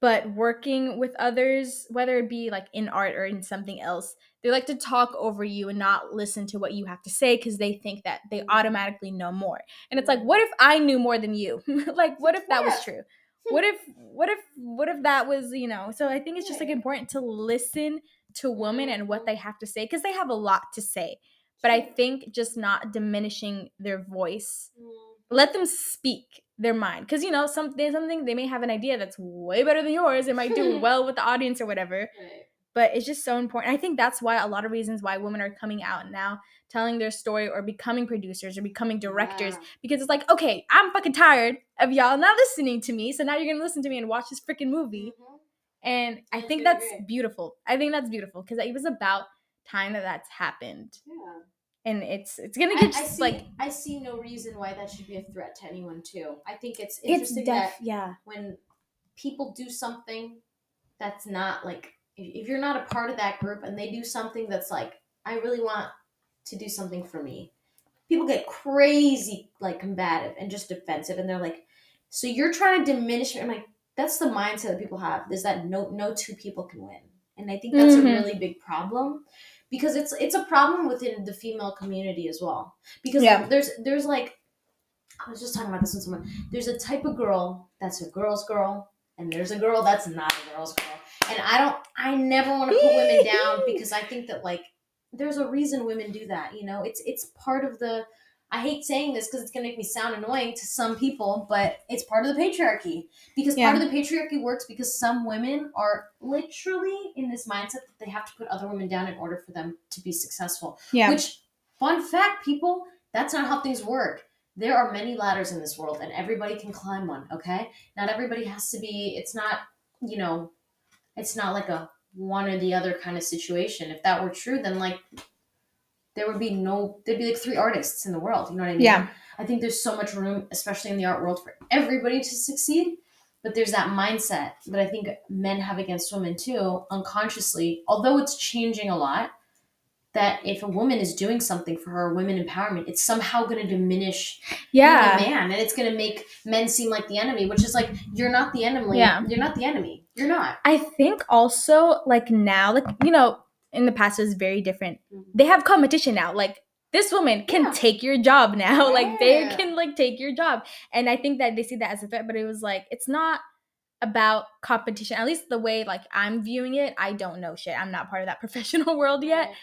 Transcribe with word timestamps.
But 0.02 0.32
working 0.32 0.98
with 0.98 1.12
others, 1.20 1.86
whether 1.90 2.18
it 2.18 2.30
be 2.30 2.50
like 2.50 2.68
in 2.74 2.90
art 2.90 3.16
or 3.16 3.24
in 3.24 3.44
something 3.44 3.80
else, 3.80 4.16
they 4.44 4.50
like 4.50 4.66
to 4.66 4.76
talk 4.76 5.12
over 5.18 5.44
you 5.44 5.70
and 5.70 5.78
not 5.78 6.14
listen 6.14 6.48
to 6.48 6.58
what 6.58 6.74
you 6.74 6.86
have 6.86 7.04
to 7.04 7.12
say 7.12 7.38
because 7.38 7.60
they 7.60 7.74
think 7.74 8.04
that 8.04 8.22
they 8.32 8.44
automatically 8.50 9.12
know 9.12 9.32
more. 9.32 9.62
And 9.92 10.00
it's 10.00 10.08
like, 10.08 10.22
what 10.24 10.42
if 10.42 10.50
I 10.60 10.80
knew 10.80 10.98
more 10.98 11.20
than 11.20 11.36
you? 11.36 11.62
like, 11.94 12.20
what 12.20 12.34
if 12.34 12.48
that 12.50 12.66
was 12.66 12.84
true? 12.84 13.02
What 13.50 13.64
if, 13.64 13.76
what 13.96 14.30
if, 14.30 14.40
what 14.56 14.88
if 14.88 15.04
that 15.04 15.28
was, 15.28 15.52
you 15.52 15.68
know? 15.68 15.92
So 15.96 16.08
I 16.08 16.20
think 16.20 16.38
it's 16.38 16.48
just 16.48 16.60
like 16.60 16.70
important 16.70 17.10
to 17.10 17.20
listen 17.20 18.02
to 18.36 18.52
women 18.52 18.90
and 18.90 19.08
what 19.08 19.28
they 19.28 19.36
have 19.36 19.60
to 19.60 19.68
say 19.68 19.84
because 19.84 20.02
they 20.02 20.14
have 20.14 20.30
a 20.30 20.36
lot 20.36 20.64
to 20.74 20.82
say. 20.82 21.18
But 21.62 21.70
I 21.70 21.82
think 21.82 22.34
just 22.34 22.58
not 22.58 22.92
diminishing 22.92 23.70
their 23.78 24.04
voice 24.04 24.72
Mm, 24.80 25.12
let 25.30 25.54
them 25.54 25.66
speak 25.66 26.44
their 26.62 26.74
mind 26.74 27.06
because 27.06 27.24
you 27.24 27.32
know 27.32 27.48
something 27.48 27.92
something 27.92 28.26
they 28.26 28.36
may 28.36 28.46
have 28.48 28.64
an 28.64 28.70
idea 28.70 28.98
that's 28.98 29.18
way 29.20 29.64
better 29.64 29.82
than 29.84 29.94
yours 29.94 30.28
it 30.28 30.36
might 30.36 30.56
do 30.56 30.80
well 30.86 31.06
with 31.06 31.16
the 31.16 31.24
audience 31.24 31.60
or 31.60 31.66
whatever 31.66 32.02
right. 32.02 32.44
but 32.74 32.92
it's 32.96 33.06
just 33.06 33.26
so 33.26 33.38
important 33.38 33.74
i 33.74 33.78
think 33.78 33.98
that's 33.98 34.22
why 34.22 34.36
a 34.38 34.48
lot 34.48 34.64
of 34.66 34.72
reasons 34.72 35.02
why 35.02 35.18
women 35.18 35.42
are 35.42 35.50
coming 35.50 35.82
out 35.84 36.12
now 36.12 36.40
telling 36.70 37.00
their 37.00 37.12
story 37.12 37.50
or 37.50 37.62
becoming 37.62 38.08
producers 38.08 38.58
or 38.58 38.62
becoming 38.62 39.00
directors 39.00 39.56
Yeah. 39.56 39.68
because 39.82 40.02
it's 40.02 40.10
like 40.10 40.30
okay 40.30 40.66
i'm 40.70 40.92
fucking 40.92 41.14
tired 41.14 41.58
of 41.80 41.92
y'all 41.92 42.18
not 42.18 42.38
listening 42.38 42.80
to 42.82 42.94
me 42.94 43.12
so 43.12 43.24
now 43.24 43.38
you're 43.38 43.52
gonna 43.54 43.64
listen 43.64 43.82
to 43.84 43.90
me 43.90 43.98
and 43.98 44.08
watch 44.08 44.26
this 44.30 44.40
freaking 44.40 44.70
movie 44.70 45.14
Mhm. 45.20 45.38
and 45.84 46.22
i 46.32 46.42
think 46.42 46.64
that's 46.64 46.88
great. 46.88 47.08
beautiful 47.08 47.56
i 47.68 47.78
think 47.78 47.92
that's 47.92 48.10
beautiful 48.10 48.44
because 48.44 48.60
it 48.64 48.74
was 48.74 48.86
about 48.86 49.24
time 49.68 49.94
that 49.94 50.04
that's 50.04 50.30
happened 50.30 50.92
yeah 51.08 51.40
and 51.86 52.04
it's 52.04 52.38
it's 52.40 52.58
gonna 52.58 52.76
get 52.76 52.96
I 52.96 53.02
just 53.02 53.16
see, 53.16 53.22
like 53.22 53.46
I 53.60 53.70
see 53.70 54.00
no 54.00 54.18
reason 54.20 54.58
why 54.58 54.74
that 54.74 54.90
should 54.90 55.08
be 55.08 55.18
a 55.18 55.24
threat 55.24 55.56
to 55.62 55.66
anyone 55.68 56.02
too. 56.04 56.38
I 56.48 56.54
think 56.56 56.80
it's 56.80 57.00
it's 57.04 57.06
interesting 57.06 57.46
def 57.46 57.54
that 57.54 57.74
yeah 57.82 58.14
when 58.26 58.58
people 59.16 59.54
do 59.58 59.70
something 59.70 60.42
that's 61.00 61.26
not 61.26 61.66
like 61.66 61.94
if 62.18 62.48
you're 62.48 62.60
not 62.60 62.78
a 62.78 62.94
part 62.94 63.10
of 63.10 63.18
that 63.18 63.40
group 63.40 63.64
and 63.64 63.78
they 63.78 63.92
do 63.92 64.04
something 64.04 64.48
that's 64.50 64.70
like 64.72 64.94
I 65.26 65.36
really 65.36 65.62
want 65.62 65.90
to 66.46 66.56
do 66.58 66.68
something 66.68 67.04
for 67.04 67.22
me. 67.24 67.54
People 68.10 68.28
get 68.28 68.48
crazy 68.48 69.52
like 69.60 69.80
combative 69.80 70.36
and 70.40 70.52
just 70.52 70.70
defensive 70.70 71.18
and 71.18 71.28
they're 71.30 71.40
like 71.40 71.66
so 72.10 72.28
you're 72.28 72.54
trying 72.54 72.84
to 72.84 72.94
diminish 72.94 73.34
me. 73.36 73.42
I'm 73.42 73.48
like 73.48 73.66
that's 73.98 74.18
the 74.20 74.26
mindset 74.26 74.70
that 74.70 74.80
people 74.80 74.98
have 75.00 75.32
is 75.32 75.44
that 75.44 75.66
no 75.66 75.90
no 75.90 76.14
two 76.14 76.36
people 76.36 76.66
can 76.66 76.82
win. 76.88 77.02
And 77.38 77.50
I 77.50 77.58
think 77.58 77.76
that's 77.76 77.96
Mhm. 77.96 78.00
a 78.00 78.04
really 78.04 78.36
big 78.38 78.60
problem 78.60 79.26
because 79.72 79.96
it's 79.96 80.14
it's 80.14 80.36
a 80.36 80.44
problem 80.46 80.88
within 80.88 81.24
the 81.26 81.34
female 81.34 81.72
community 81.72 82.28
as 82.28 82.40
well. 82.42 82.76
Because 83.04 83.24
Yeah. 83.24 83.48
there's 83.48 83.70
there's 83.84 84.06
like 84.06 84.38
I 85.26 85.30
was 85.30 85.40
just 85.40 85.54
talking 85.54 85.70
about 85.70 85.82
this 85.82 85.94
with 85.94 86.04
someone. 86.04 86.30
There's 86.52 86.68
a 86.68 86.78
type 86.78 87.06
of 87.06 87.16
girl 87.16 87.70
that's 87.80 88.02
a 88.02 88.10
girl's 88.10 88.44
girl, 88.46 88.92
and 89.18 89.32
there's 89.32 89.52
a 89.52 89.60
girl 89.60 89.82
that's 89.84 90.08
not 90.08 90.34
a 90.34 90.56
girl's 90.56 90.74
girl. 90.74 90.88
And 91.30 91.40
I 91.42 91.58
don't 91.60 91.76
I 91.98 92.16
never 92.16 92.50
want 92.52 92.72
to 92.72 92.78
put 92.80 92.96
women 92.96 93.26
down 93.26 93.62
because 93.66 93.92
I 93.92 94.02
think 94.02 94.28
that 94.28 94.44
like 94.44 94.62
there's 95.14 95.38
a 95.38 95.48
reason 95.50 95.86
women 95.86 96.12
do 96.12 96.26
that. 96.28 96.54
You 96.56 96.66
know, 96.66 96.84
it's 96.84 97.02
it's 97.06 97.26
part 97.36 97.66
of 97.66 97.80
the. 97.80 98.06
I 98.54 98.60
hate 98.60 98.84
saying 98.84 99.14
this 99.14 99.28
because 99.28 99.42
it's 99.42 99.52
gonna 99.52 99.68
make 99.68 99.78
me 99.78 99.84
sound 99.84 100.14
annoying 100.14 100.54
to 100.56 100.66
some 100.66 100.98
people, 100.98 101.46
but 101.50 101.80
it's 101.88 102.04
part 102.04 102.26
of 102.26 102.36
the 102.36 102.42
patriarchy. 102.42 103.08
Because 103.36 103.58
Yeah. 103.58 103.72
part 103.72 103.82
of 103.82 103.90
the 103.90 103.98
patriarchy 103.98 104.42
works 104.42 104.66
because 104.66 104.98
some 104.98 105.26
women 105.26 105.72
are 105.74 106.10
literally 106.20 107.14
in 107.16 107.30
this 107.30 107.48
mindset 107.48 107.74
that 107.74 108.00
they 108.00 108.10
have 108.10 108.26
to 108.26 108.34
put 108.38 108.48
other 108.50 108.68
women 108.68 108.90
down 108.90 109.08
in 109.08 109.18
order 109.18 109.38
for 109.38 109.52
them 109.54 109.78
to 109.92 110.02
be 110.02 110.12
successful. 110.12 110.80
Yeah. 110.92 111.10
Which, 111.10 111.42
fun 111.80 112.02
fact, 112.06 112.44
people, 112.44 112.86
that's 113.14 113.34
not 113.34 113.48
how 113.48 113.62
things 113.62 113.84
work. 113.84 114.26
There 114.58 114.76
are 114.78 114.92
many 114.92 115.16
ladders 115.16 115.54
in 115.54 115.62
this 115.62 115.78
world, 115.78 116.00
and 116.02 116.12
everybody 116.12 116.60
can 116.60 116.74
climb 116.74 117.08
one. 117.08 117.28
Okay, 117.32 117.72
not 117.96 118.10
everybody 118.10 118.44
has 118.44 118.70
to 118.72 118.80
be. 118.80 119.16
It's 119.18 119.34
not, 119.34 119.60
you 120.02 120.18
know, 120.18 120.52
it's 121.16 121.38
not 121.38 121.54
like 121.54 121.70
a 121.70 121.90
one 122.14 122.50
or 122.50 122.58
the 122.58 122.74
other 122.74 122.94
kind 122.94 123.16
of 123.16 123.24
situation. 123.24 123.92
If 123.92 124.04
that 124.04 124.22
were 124.22 124.30
true, 124.30 124.62
then 124.62 124.78
like 124.78 125.00
there 126.16 126.28
would 126.28 126.40
be 126.40 126.50
no. 126.52 127.00
There'd 127.06 127.20
be 127.20 127.26
like 127.28 127.38
three 127.38 127.56
artists 127.58 128.06
in 128.06 128.12
the 128.12 128.20
world. 128.20 128.50
You 128.50 128.58
know 128.58 128.64
what 128.64 128.70
I 128.70 128.74
mean? 128.74 128.82
Yeah. 128.82 129.08
I 129.38 129.46
think 129.46 129.62
there's 129.62 129.82
so 129.82 129.96
much 129.96 130.14
room, 130.14 130.48
especially 130.52 130.92
in 130.92 130.98
the 130.98 131.06
art 131.06 131.22
world, 131.22 131.42
for 131.44 131.56
everybody 131.72 132.20
to 132.20 132.30
succeed. 132.30 132.98
But 133.44 133.56
there's 133.56 133.72
that 133.72 133.88
mindset 133.90 134.52
that 134.68 134.80
I 134.80 134.86
think 134.86 135.08
men 135.30 135.60
have 135.62 135.80
against 135.80 136.14
women 136.14 136.36
too, 136.38 136.84
unconsciously, 136.92 137.82
although 137.88 138.18
it's 138.20 138.38
changing 138.38 138.90
a 138.90 138.98
lot. 138.98 139.32
That 140.14 140.42
if 140.46 140.62
a 140.62 140.68
woman 140.68 140.98
is 141.00 141.16
doing 141.16 141.40
something 141.40 141.78
for 141.78 141.92
her 141.92 142.14
women 142.14 142.38
empowerment, 142.46 142.90
it's 142.90 143.02
somehow 143.02 143.46
going 143.46 143.66
to 143.66 143.68
diminish 143.68 144.42
Yeah. 144.74 145.18
the 145.18 145.24
man, 145.30 145.44
and 145.52 145.54
it's 145.54 145.74
going 145.74 145.90
to 145.90 145.96
make 145.98 146.26
men 146.46 146.68
seem 146.68 146.90
like 146.90 147.08
the 147.08 147.18
enemy, 147.18 147.46
which 147.46 147.64
is 147.64 147.74
like 147.74 147.90
you're 148.14 148.30
not 148.30 148.52
the 148.52 148.66
enemy. 148.66 148.98
Yeah. 148.98 149.24
You're 149.26 149.40
not 149.40 149.56
the 149.56 149.64
enemy. 149.64 150.04
You're 150.16 150.28
not. 150.28 150.58
I 150.66 150.78
think 150.80 151.24
also 151.30 152.02
like 152.06 152.30
now, 152.30 152.74
like 152.74 152.84
you 153.06 153.12
know, 153.12 153.40
in 153.74 153.86
the 153.86 153.92
past 153.92 154.20
was 154.20 154.34
very 154.34 154.62
different. 154.62 155.00
Mm-hmm. 155.14 155.32
They 155.36 155.46
have 155.46 155.64
competition 155.64 156.16
now. 156.16 156.34
Like 156.34 156.60
this 156.94 157.12
woman 157.12 157.46
can 157.48 157.64
Yeah. 157.64 157.72
take 157.74 158.04
your 158.04 158.18
job 158.22 158.56
now. 158.68 158.94
Like 158.94 159.20
they 159.20 159.48
can 159.56 159.76
like 159.76 159.96
take 159.96 160.20
your 160.20 160.36
job. 160.36 160.66
And 160.94 161.10
I 161.10 161.18
think 161.18 161.40
that 161.40 161.56
they 161.56 161.64
see 161.64 161.78
that 161.78 161.92
as 161.92 162.04
a 162.04 162.08
threat, 162.08 162.28
but 162.28 162.36
it 162.36 162.46
was 162.46 162.62
like 162.62 162.86
it's 162.92 163.08
not 163.08 163.40
about 164.02 164.46
competition. 164.62 165.18
At 165.18 165.26
least 165.28 165.48
the 165.50 165.60
way 165.60 165.84
like 165.84 166.02
I'm 166.12 166.44
viewing 166.44 166.76
it, 166.76 166.94
I 166.98 167.14
don't 167.14 167.40
know 167.40 167.56
shit. 167.56 167.80
I'm 167.80 167.92
not 167.92 168.10
part 168.10 168.24
of 168.24 168.28
that 168.28 168.40
professional 168.46 168.98
world 168.98 169.24
yet. 169.24 169.54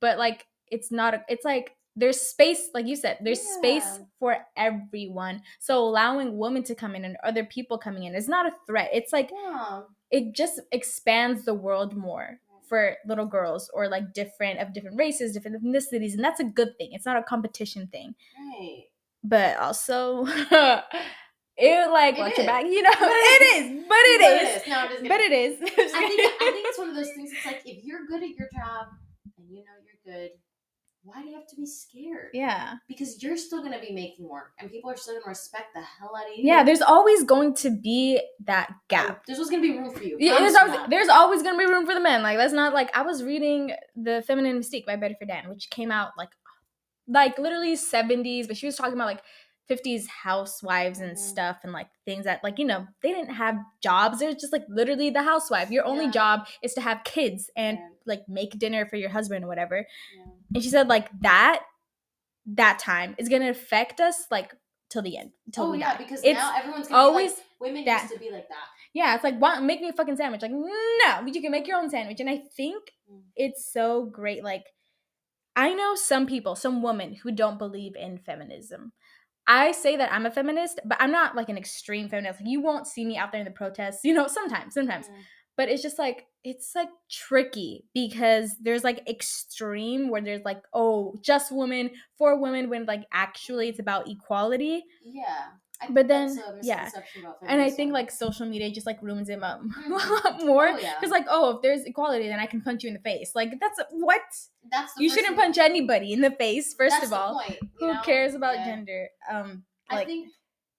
But 0.00 0.18
like 0.18 0.46
it's 0.68 0.92
not 0.92 1.14
a, 1.14 1.22
it's 1.28 1.44
like 1.44 1.72
there's 1.98 2.20
space, 2.20 2.68
like 2.74 2.86
you 2.86 2.94
said, 2.94 3.16
there's 3.22 3.40
space 3.40 4.00
for 4.18 4.36
everyone. 4.54 5.40
So 5.60 5.78
allowing 5.78 6.36
women 6.36 6.62
to 6.64 6.74
come 6.74 6.94
in 6.94 7.06
and 7.06 7.16
other 7.24 7.42
people 7.44 7.78
coming 7.78 8.04
in 8.04 8.14
is 8.14 8.28
not 8.28 8.44
a 8.46 8.52
threat. 8.66 8.90
It's 8.92 9.12
like 9.14 9.30
Yeah. 9.32 9.82
it 10.10 10.34
just 10.34 10.60
expands 10.72 11.46
the 11.46 11.54
world 11.54 11.96
more 11.96 12.38
for 12.68 12.96
little 13.06 13.26
girls 13.26 13.70
or 13.74 13.88
like 13.88 14.12
different 14.12 14.60
of 14.60 14.72
different 14.72 14.96
races, 14.98 15.32
different 15.32 15.62
ethnicities, 15.62 16.12
and 16.14 16.22
that's 16.24 16.40
a 16.40 16.44
good 16.44 16.76
thing. 16.78 16.90
It's 16.92 17.06
not 17.06 17.16
a 17.16 17.22
competition 17.22 17.88
thing, 17.88 18.14
Right. 18.36 18.84
but 19.24 19.56
also 19.58 20.24
it 21.56 21.90
like 21.90 22.16
It 22.16 22.20
watch 22.20 22.36
your 22.38 22.46
back, 22.46 22.64
you 22.64 22.82
know. 22.82 22.90
But 22.90 23.08
it 23.10 23.42
is, 23.56 23.84
but 23.88 23.96
it 23.98 24.20
But 24.20 24.62
is, 24.62 24.68
No, 24.68 24.78
I'm 24.78 24.88
just 24.90 25.02
but 25.08 25.20
it 25.20 25.32
is. 25.32 25.60
I 25.62 26.08
think 26.08 26.20
I 26.20 26.50
think 26.52 26.66
it's 26.68 26.78
one 26.82 26.88
of 26.90 26.94
those 26.96 27.10
things. 27.16 27.32
It's 27.32 27.46
like 27.46 27.62
if 27.64 27.84
you're 27.84 28.06
good 28.06 28.22
at 28.22 28.30
your 28.30 28.48
job 28.52 28.88
and 29.38 29.48
you 29.50 29.58
know 29.64 29.76
you're 29.84 30.14
good, 30.14 30.30
why 31.06 31.22
do 31.22 31.28
you 31.28 31.34
have 31.36 31.46
to 31.46 31.56
be 31.56 31.64
scared? 31.66 32.30
yeah, 32.34 32.74
Because 32.88 33.22
you're 33.22 33.36
still 33.36 33.62
gonna 33.62 33.80
be 33.80 33.92
making 33.92 34.28
work, 34.28 34.52
and 34.58 34.70
people 34.70 34.90
are 34.90 34.96
still 34.96 35.14
gonna 35.14 35.26
respect 35.28 35.66
the 35.74 35.80
hell 35.80 36.14
out 36.16 36.24
of 36.30 36.36
you. 36.36 36.44
yeah. 36.44 36.62
There's 36.64 36.82
always 36.82 37.22
going 37.24 37.54
to 37.54 37.70
be 37.70 38.20
that 38.44 38.70
gap. 38.88 39.24
There's 39.26 39.38
always 39.38 39.50
gonna 39.50 39.62
be 39.62 39.78
room 39.78 39.90
for 39.94 40.02
you. 40.02 40.16
Yeah, 40.20 40.38
there's 40.40 40.54
always, 40.56 40.74
that. 40.74 40.90
there's 40.90 41.08
always 41.08 41.42
gonna 41.42 41.58
be 41.58 41.64
room 41.66 41.86
for 41.86 41.94
the 41.94 42.00
men. 42.00 42.22
Like 42.22 42.36
that's 42.36 42.52
not 42.52 42.74
like 42.74 42.94
I 42.96 43.02
was 43.02 43.22
reading 43.22 43.72
the 43.94 44.22
Feminine 44.26 44.58
Mystique 44.60 44.84
by 44.84 44.96
Betty 44.96 45.14
Friedan, 45.22 45.48
which 45.48 45.70
came 45.70 45.90
out 45.90 46.10
like 46.18 46.30
like 47.08 47.38
literally 47.38 47.74
70s, 47.76 48.48
but 48.48 48.56
she 48.56 48.66
was 48.66 48.74
talking 48.76 48.94
about 48.94 49.06
like 49.06 49.22
50s 49.70 50.06
housewives 50.08 51.00
and 51.00 51.12
Mhm. 51.16 51.18
stuff 51.18 51.58
and 51.64 51.72
like 51.72 51.88
things 52.04 52.24
that 52.24 52.42
like 52.44 52.58
you 52.58 52.64
know 52.64 52.86
they 53.02 53.12
didn't 53.12 53.34
have 53.34 53.56
jobs. 53.82 54.18
They're 54.20 54.32
just 54.32 54.52
like 54.52 54.64
literally 54.68 55.10
the 55.10 55.22
housewife. 55.22 55.70
Your 55.70 55.84
only 55.84 56.04
Yeah. 56.06 56.10
job 56.12 56.48
is 56.62 56.74
to 56.74 56.80
have 56.80 57.02
kids 57.04 57.50
and 57.56 57.78
Yeah. 57.78 57.88
like 58.06 58.28
make 58.28 58.58
dinner 58.58 58.86
for 58.86 58.94
your 58.96 59.10
husband 59.10 59.44
or 59.44 59.48
whatever. 59.48 59.86
Yeah. 60.16 60.24
And 60.54 60.62
she 60.62 60.70
said 60.70 60.88
like 60.88 61.08
that 61.20 61.62
that 62.54 62.78
time 62.78 63.14
is 63.18 63.28
gonna 63.28 63.50
affect 63.50 64.00
us 64.00 64.26
like 64.30 64.54
till 64.88 65.02
the 65.02 65.16
end 65.18 65.30
till 65.52 65.64
Oh 65.64 65.72
yeah, 65.72 65.92
die. 65.92 65.98
because 66.04 66.20
It's 66.22 66.38
now 66.38 66.54
everyone's 66.56 66.88
gonna 66.88 67.00
always 67.00 67.32
be 67.32 67.38
like, 67.38 67.46
women 67.60 67.84
that- 67.86 68.02
used 68.02 68.14
to 68.14 68.20
be 68.20 68.30
like 68.30 68.48
that. 68.48 68.64
Yeah, 68.94 69.14
it's 69.14 69.24
like, 69.24 69.38
want 69.40 69.62
make 69.64 69.80
me 69.82 69.88
a 69.88 69.92
fucking 69.92 70.16
sandwich. 70.16 70.40
Like, 70.42 70.52
no, 70.52 71.26
you 71.26 71.42
can 71.42 71.50
make 71.50 71.66
your 71.66 71.76
own 71.78 71.90
sandwich. 71.90 72.20
And 72.20 72.30
I 72.30 72.38
think 72.56 72.84
Mm. 73.12 73.22
it's 73.34 73.70
so 73.70 74.06
great. 74.06 74.42
Like, 74.42 74.64
I 75.54 75.74
know 75.74 75.94
some 75.94 76.26
people, 76.26 76.54
some 76.56 76.82
women 76.82 77.14
who 77.14 77.30
don't 77.32 77.58
believe 77.58 77.94
in 77.96 78.18
feminism. 78.18 78.92
I 79.46 79.72
say 79.72 79.96
that 79.96 80.12
I'm 80.12 80.24
a 80.26 80.30
feminist, 80.30 80.80
but 80.84 80.96
I'm 81.00 81.12
not 81.12 81.36
like 81.36 81.48
an 81.48 81.58
extreme 81.58 82.08
feminist. 82.08 82.40
Like, 82.40 82.48
you 82.48 82.60
won't 82.60 82.86
see 82.86 83.04
me 83.04 83.16
out 83.18 83.32
there 83.32 83.40
in 83.40 83.44
the 83.44 83.50
protests, 83.50 84.00
you 84.04 84.14
know, 84.14 84.28
sometimes, 84.28 84.74
sometimes. 84.74 85.08
Mm. 85.08 85.12
But 85.56 85.68
it's 85.68 85.82
just 85.82 85.98
like, 85.98 86.26
it's 86.44 86.74
like 86.74 86.90
tricky 87.10 87.84
because 87.94 88.56
there's 88.60 88.84
like 88.84 89.08
extreme 89.08 90.08
where 90.10 90.20
there's 90.20 90.44
like, 90.44 90.62
oh, 90.72 91.14
just 91.22 91.50
women 91.50 91.90
for 92.18 92.38
women 92.40 92.68
when 92.68 92.84
like 92.86 93.04
actually 93.12 93.68
it's 93.68 93.78
about 93.80 94.08
equality. 94.08 94.84
Yeah. 95.04 95.24
I 95.80 95.88
But 95.90 96.08
then- 96.08 96.38
yeah. 96.62 96.88
And 97.46 97.60
I 97.60 97.70
think 97.70 97.92
like 97.92 98.10
social 98.10 98.46
media 98.46 98.70
just 98.70 98.86
like 98.86 99.02
ruins 99.02 99.28
it 99.28 99.42
up 99.42 99.60
a 99.86 99.90
lot 99.90 100.44
more. 100.44 100.68
Oh, 100.68 100.78
yeah. 100.78 100.94
Because 100.98 101.10
like, 101.10 101.26
oh, 101.28 101.56
if 101.56 101.62
there's 101.62 101.84
equality, 101.84 102.28
then 102.28 102.38
I 102.38 102.46
can 102.46 102.60
punch 102.62 102.82
you 102.82 102.88
in 102.88 102.94
the 102.94 103.00
face. 103.00 103.32
Like 103.34 103.58
that's 103.60 103.80
what 103.90 104.20
that's 104.70 104.92
you 104.98 105.08
shouldn't 105.10 105.28
thing- 105.28 105.36
punch 105.36 105.58
anybody 105.58 106.12
in 106.12 106.20
the 106.20 106.30
face. 106.30 106.74
First 106.74 106.96
that's 106.96 107.06
of 107.06 107.12
all, 107.12 107.34
point, 107.42 107.58
who 107.78 107.92
know? 107.92 108.00
cares 108.02 108.34
about 108.34 108.56
Yeah. 108.56 108.64
gender? 108.66 109.08
Um, 109.30 109.64
I 109.90 109.96
like 109.96 110.06
think 110.06 110.28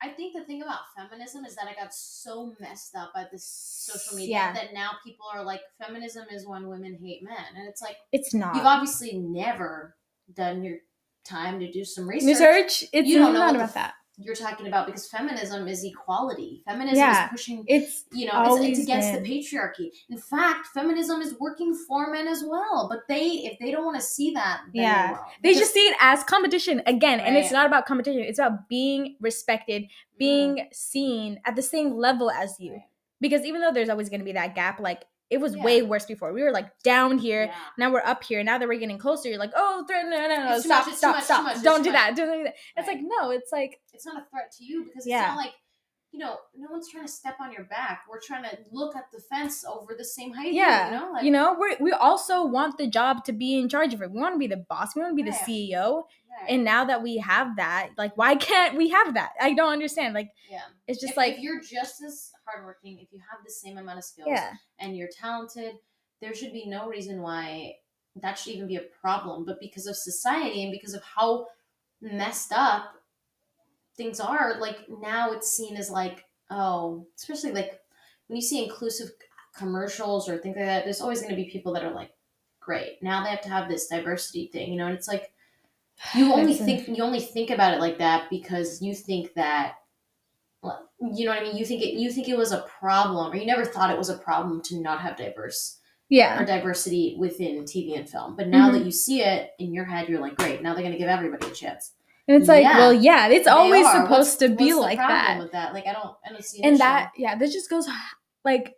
I 0.02 0.10
think 0.10 0.36
the 0.36 0.44
thing 0.44 0.62
about 0.62 0.80
feminism 0.96 1.44
is 1.46 1.56
that 1.56 1.68
it 1.68 1.76
got 1.78 1.94
so 1.94 2.54
messed 2.60 2.96
up 2.96 3.14
by 3.16 3.26
this 3.32 3.46
social 3.46 4.16
media 4.16 4.36
Yeah. 4.36 4.54
that 4.54 4.74
now 4.74 4.92
people 5.04 5.26
are 5.34 5.44
like, 5.44 5.62
feminism 5.84 6.26
is 6.32 6.46
when 6.48 6.68
women 6.68 6.98
hate 7.02 7.24
men, 7.24 7.36
and 7.56 7.68
it's 7.68 7.82
like 7.82 7.98
it's 8.12 8.34
not 8.34 8.56
you've 8.56 8.66
obviously 8.66 9.18
never 9.18 9.96
done 10.34 10.64
your 10.64 10.78
time 11.26 11.60
to 11.60 11.72
do 11.72 11.84
some 11.84 12.08
research. 12.08 12.28
research. 12.28 12.84
It's 12.94 13.08
You 13.08 13.18
don't 13.18 13.34
know 13.34 13.50
about 13.50 13.60
f- 13.62 13.74
that. 13.74 13.94
You're 14.20 14.36
talking 14.36 14.66
about 14.68 14.88
because 14.88 15.08
feminism 15.08 15.68
is 15.68 15.84
equality. 15.84 16.64
Feminism 16.66 16.98
Yeah. 16.98 17.26
is 17.26 17.30
pushing. 17.32 17.64
It's 17.68 18.06
You 18.12 18.26
know, 18.26 18.56
it's, 18.58 18.66
it's 18.66 18.80
against 18.88 19.14
been. 19.14 19.22
the 19.24 19.30
patriarchy. 19.30 19.92
In 20.10 20.18
fact, 20.18 20.68
feminism 20.74 21.22
is 21.22 21.36
working 21.40 21.76
for 21.88 22.12
men 22.12 22.28
as 22.28 22.44
well. 22.44 22.88
But 22.90 23.02
they, 23.08 23.26
if 23.46 23.60
they 23.60 23.70
don't 23.72 23.86
want 23.86 23.98
to 23.98 24.02
see 24.02 24.32
that, 24.34 24.62
Yeah. 24.74 25.08
they, 25.08 25.14
they 25.14 25.50
Because- 25.50 25.60
just 25.60 25.74
see 25.74 25.88
it 25.88 25.98
as 26.02 26.24
competition 26.24 26.82
again, 26.88 27.20
and 27.20 27.38
it's 27.38 27.52
not 27.52 27.68
about 27.68 27.86
competition. 27.86 28.22
It's 28.22 28.40
about 28.40 28.68
being 28.68 29.18
respected, 29.20 29.84
being 30.18 30.68
seen 30.74 31.40
at 31.46 31.56
the 31.56 31.62
same 31.62 31.94
level 31.94 32.32
as 32.32 32.60
you. 32.60 32.72
Right. 32.74 32.82
Because 33.22 33.46
even 33.46 33.62
though 33.62 33.72
there's 33.72 33.90
always 33.90 34.10
going 34.10 34.20
to 34.22 34.26
be 34.26 34.34
that 34.34 34.56
gap, 34.56 34.80
like 34.80 35.06
it 35.30 35.40
was 35.40 35.56
Yeah. 35.56 35.64
way 35.64 35.82
worse 35.82 36.06
before. 36.06 36.32
We 36.34 36.42
were 36.44 36.52
like 36.52 36.70
down 36.84 37.18
here. 37.18 37.46
Yeah. 37.46 37.54
now 37.78 37.92
we're 37.92 38.02
up 38.06 38.24
here. 38.24 38.44
Now 38.44 38.58
that 38.58 38.68
we're 38.68 38.80
getting 38.80 38.98
closer, 38.98 39.30
you're 39.30 39.40
like, 39.40 39.52
oh, 39.56 39.84
threat, 39.88 40.06
no, 40.06 40.12
no, 40.28 40.28
no, 40.50 40.56
It's 40.56 40.66
stop, 40.66 40.86
much, 40.88 40.96
stop, 40.96 41.16
much, 41.16 41.24
stop. 41.26 41.44
much, 41.44 41.64
Don't 41.64 41.84
do 41.84 41.92
that. 41.92 42.16
Don't 42.16 42.38
do 42.38 42.44
that. 42.46 42.56
It's 42.78 42.88
like, 42.88 43.00
no, 43.02 43.32
it's 43.32 43.52
like, 43.52 43.80
it's 43.94 44.06
not 44.06 44.18
a 44.18 44.26
threat 44.30 44.52
to 44.58 44.64
you 44.64 44.84
because 44.86 45.06
it's 45.06 45.08
Yeah. 45.08 45.28
not 45.28 45.38
like 45.38 45.54
you 46.12 46.20
know 46.20 46.38
no 46.56 46.70
one's 46.72 46.90
trying 46.90 47.06
to 47.06 47.12
step 47.12 47.36
on 47.42 47.52
your 47.52 47.66
back 47.66 48.04
we're 48.10 48.20
trying 48.22 48.42
to 48.42 48.58
look 48.72 48.96
at 48.96 49.04
the 49.12 49.20
fence 49.30 49.66
over 49.66 49.94
the 49.94 50.06
same 50.06 50.32
height 50.34 50.54
yeah, 50.54 50.86
you 50.90 50.98
know 51.00 51.12
like 51.12 51.24
you 51.26 51.30
know, 51.32 51.58
we 51.60 51.76
we 51.82 51.92
also 51.92 52.46
want 52.46 52.78
the 52.78 52.88
job 52.88 53.26
to 53.26 53.34
be 53.34 53.60
in 53.60 53.68
charge 53.68 53.94
of 53.94 54.02
it. 54.02 54.10
We 54.10 54.20
want 54.22 54.34
to 54.34 54.40
be 54.40 54.48
the 54.48 54.64
boss. 54.70 54.96
We 54.96 55.02
want 55.02 55.18
to 55.18 55.22
be 55.24 55.30
the 55.30 55.36
CEO. 55.36 56.04
right. 56.06 56.50
And 56.50 56.64
now 56.64 56.86
that 56.86 57.04
we 57.04 57.18
have 57.18 57.58
that, 57.58 57.90
like, 57.98 58.16
why 58.16 58.36
can't 58.36 58.78
we 58.78 58.90
have 58.90 59.16
that? 59.16 59.32
I 59.42 59.54
don't 59.54 59.74
understand. 59.74 60.14
Like, 60.14 60.30
yeah 60.50 60.62
it's 60.88 61.02
just 61.02 61.12
if, 61.12 61.18
like, 61.18 61.34
if 61.34 61.40
you're 61.40 61.60
just 61.62 62.02
as 62.02 62.32
hardworking 62.48 63.00
if 63.00 63.12
you 63.12 63.20
have 63.32 63.44
the 63.46 63.52
same 63.52 63.78
amount 63.78 63.98
of 63.98 64.04
skills 64.04 64.30
yeah, 64.30 64.54
and 64.80 64.96
you're 64.96 65.10
talented 65.10 65.76
there 66.22 66.34
should 66.34 66.54
be 66.54 66.66
no 66.66 66.88
reason 66.88 67.22
why 67.22 67.76
that 68.22 68.38
should 68.38 68.54
even 68.54 68.68
be 68.68 68.78
a 68.78 68.86
problem. 69.02 69.46
But 69.46 69.60
because 69.60 69.88
of 69.88 69.96
society 69.96 70.64
and 70.64 70.72
because 70.72 70.94
of 70.94 71.04
how 71.04 71.48
messed 72.02 72.52
up 72.52 72.94
things 73.96 74.20
are 74.20 74.60
like 74.60 74.86
now 75.02 75.32
it's 75.32 75.52
seen 75.52 75.76
as 75.76 75.90
like 75.90 76.24
oh 76.52 77.08
especially 77.18 77.52
like 77.52 77.80
when 78.28 78.36
you 78.36 78.42
see 78.42 78.64
inclusive 78.64 79.10
commercials 79.58 80.30
or 80.30 80.38
things 80.38 80.56
like 80.56 80.66
that 80.66 80.84
there's 80.84 81.02
always 81.02 81.22
going 81.22 81.32
to 81.32 81.36
be 81.36 81.50
people 81.50 81.74
that 81.74 81.84
are 81.84 81.96
like 81.96 82.12
great 82.60 83.02
now 83.02 83.24
they 83.24 83.32
have 83.32 83.42
to 83.42 83.50
have 83.50 83.68
this 83.68 83.88
diversity 83.88 84.46
thing 84.54 84.72
you 84.72 84.78
know 84.78 84.86
and 84.86 84.96
it's 84.96 85.08
like 85.08 85.32
you 86.14 86.32
only 86.36 86.54
think 86.54 86.88
you 86.88 87.04
only 87.04 87.20
think 87.20 87.50
about 87.50 87.74
it 87.74 87.80
like 87.80 87.98
that 87.98 88.30
because 88.30 88.80
you 88.80 88.94
think 88.94 89.34
that 89.34 89.78
you 91.14 91.26
know 91.26 91.32
what 91.32 91.42
I 91.42 91.44
mean? 91.44 91.58
You 91.58 91.66
think 91.66 91.82
it 91.82 91.94
you 91.94 92.12
think 92.12 92.28
it 92.28 92.38
was 92.38 92.52
a 92.52 92.62
problem 92.80 93.32
or 93.32 93.36
you 93.36 93.46
never 93.46 93.66
thought 93.66 93.92
it 93.92 93.98
was 93.98 94.10
a 94.10 94.18
problem 94.18 94.62
to 94.64 94.80
not 94.82 95.02
have 95.02 95.16
diverse 95.18 95.80
yeah, 96.10 96.40
or 96.42 96.46
diversity 96.46 97.16
within 97.20 97.64
TV 97.66 97.98
and 97.98 98.10
film. 98.10 98.36
But 98.38 98.48
now 98.48 98.70
Mhm. 98.70 98.74
that 98.74 98.86
you 98.86 98.92
see 98.92 99.22
it 99.22 99.52
in 99.60 99.74
your 99.74 99.84
head, 99.86 100.08
you're 100.08 100.22
like, 100.22 100.38
great, 100.38 100.62
now 100.64 100.74
they're 100.74 100.84
gonna 100.84 100.98
give 100.98 101.10
everybody 101.10 101.48
a 101.48 101.52
chance. 101.52 101.92
and 102.30 102.36
it's 102.38 102.48
like, 102.50 102.64
Yeah. 102.64 102.78
well, 102.78 102.94
yeah, 102.94 103.28
it's 103.28 103.48
always 103.48 103.86
are. 103.86 104.02
supposed 104.04 104.10
What's- 104.10 104.36
to 104.38 104.50
be 104.50 104.74
like 104.74 104.98
problem 104.98 105.18
that. 105.38 105.40
with 105.40 105.52
that. 105.54 105.74
Like 105.74 105.86
I 105.88 105.94
don't 105.94 106.16
I 106.26 106.32
don't 106.32 106.44
see 106.44 106.60
an 106.60 106.66
and 106.66 106.74
issue. 106.76 106.80
that 106.80 107.12
yeah 107.18 107.36
this 107.36 107.54
just 107.54 107.70
goes 107.70 107.88
like 108.46 108.76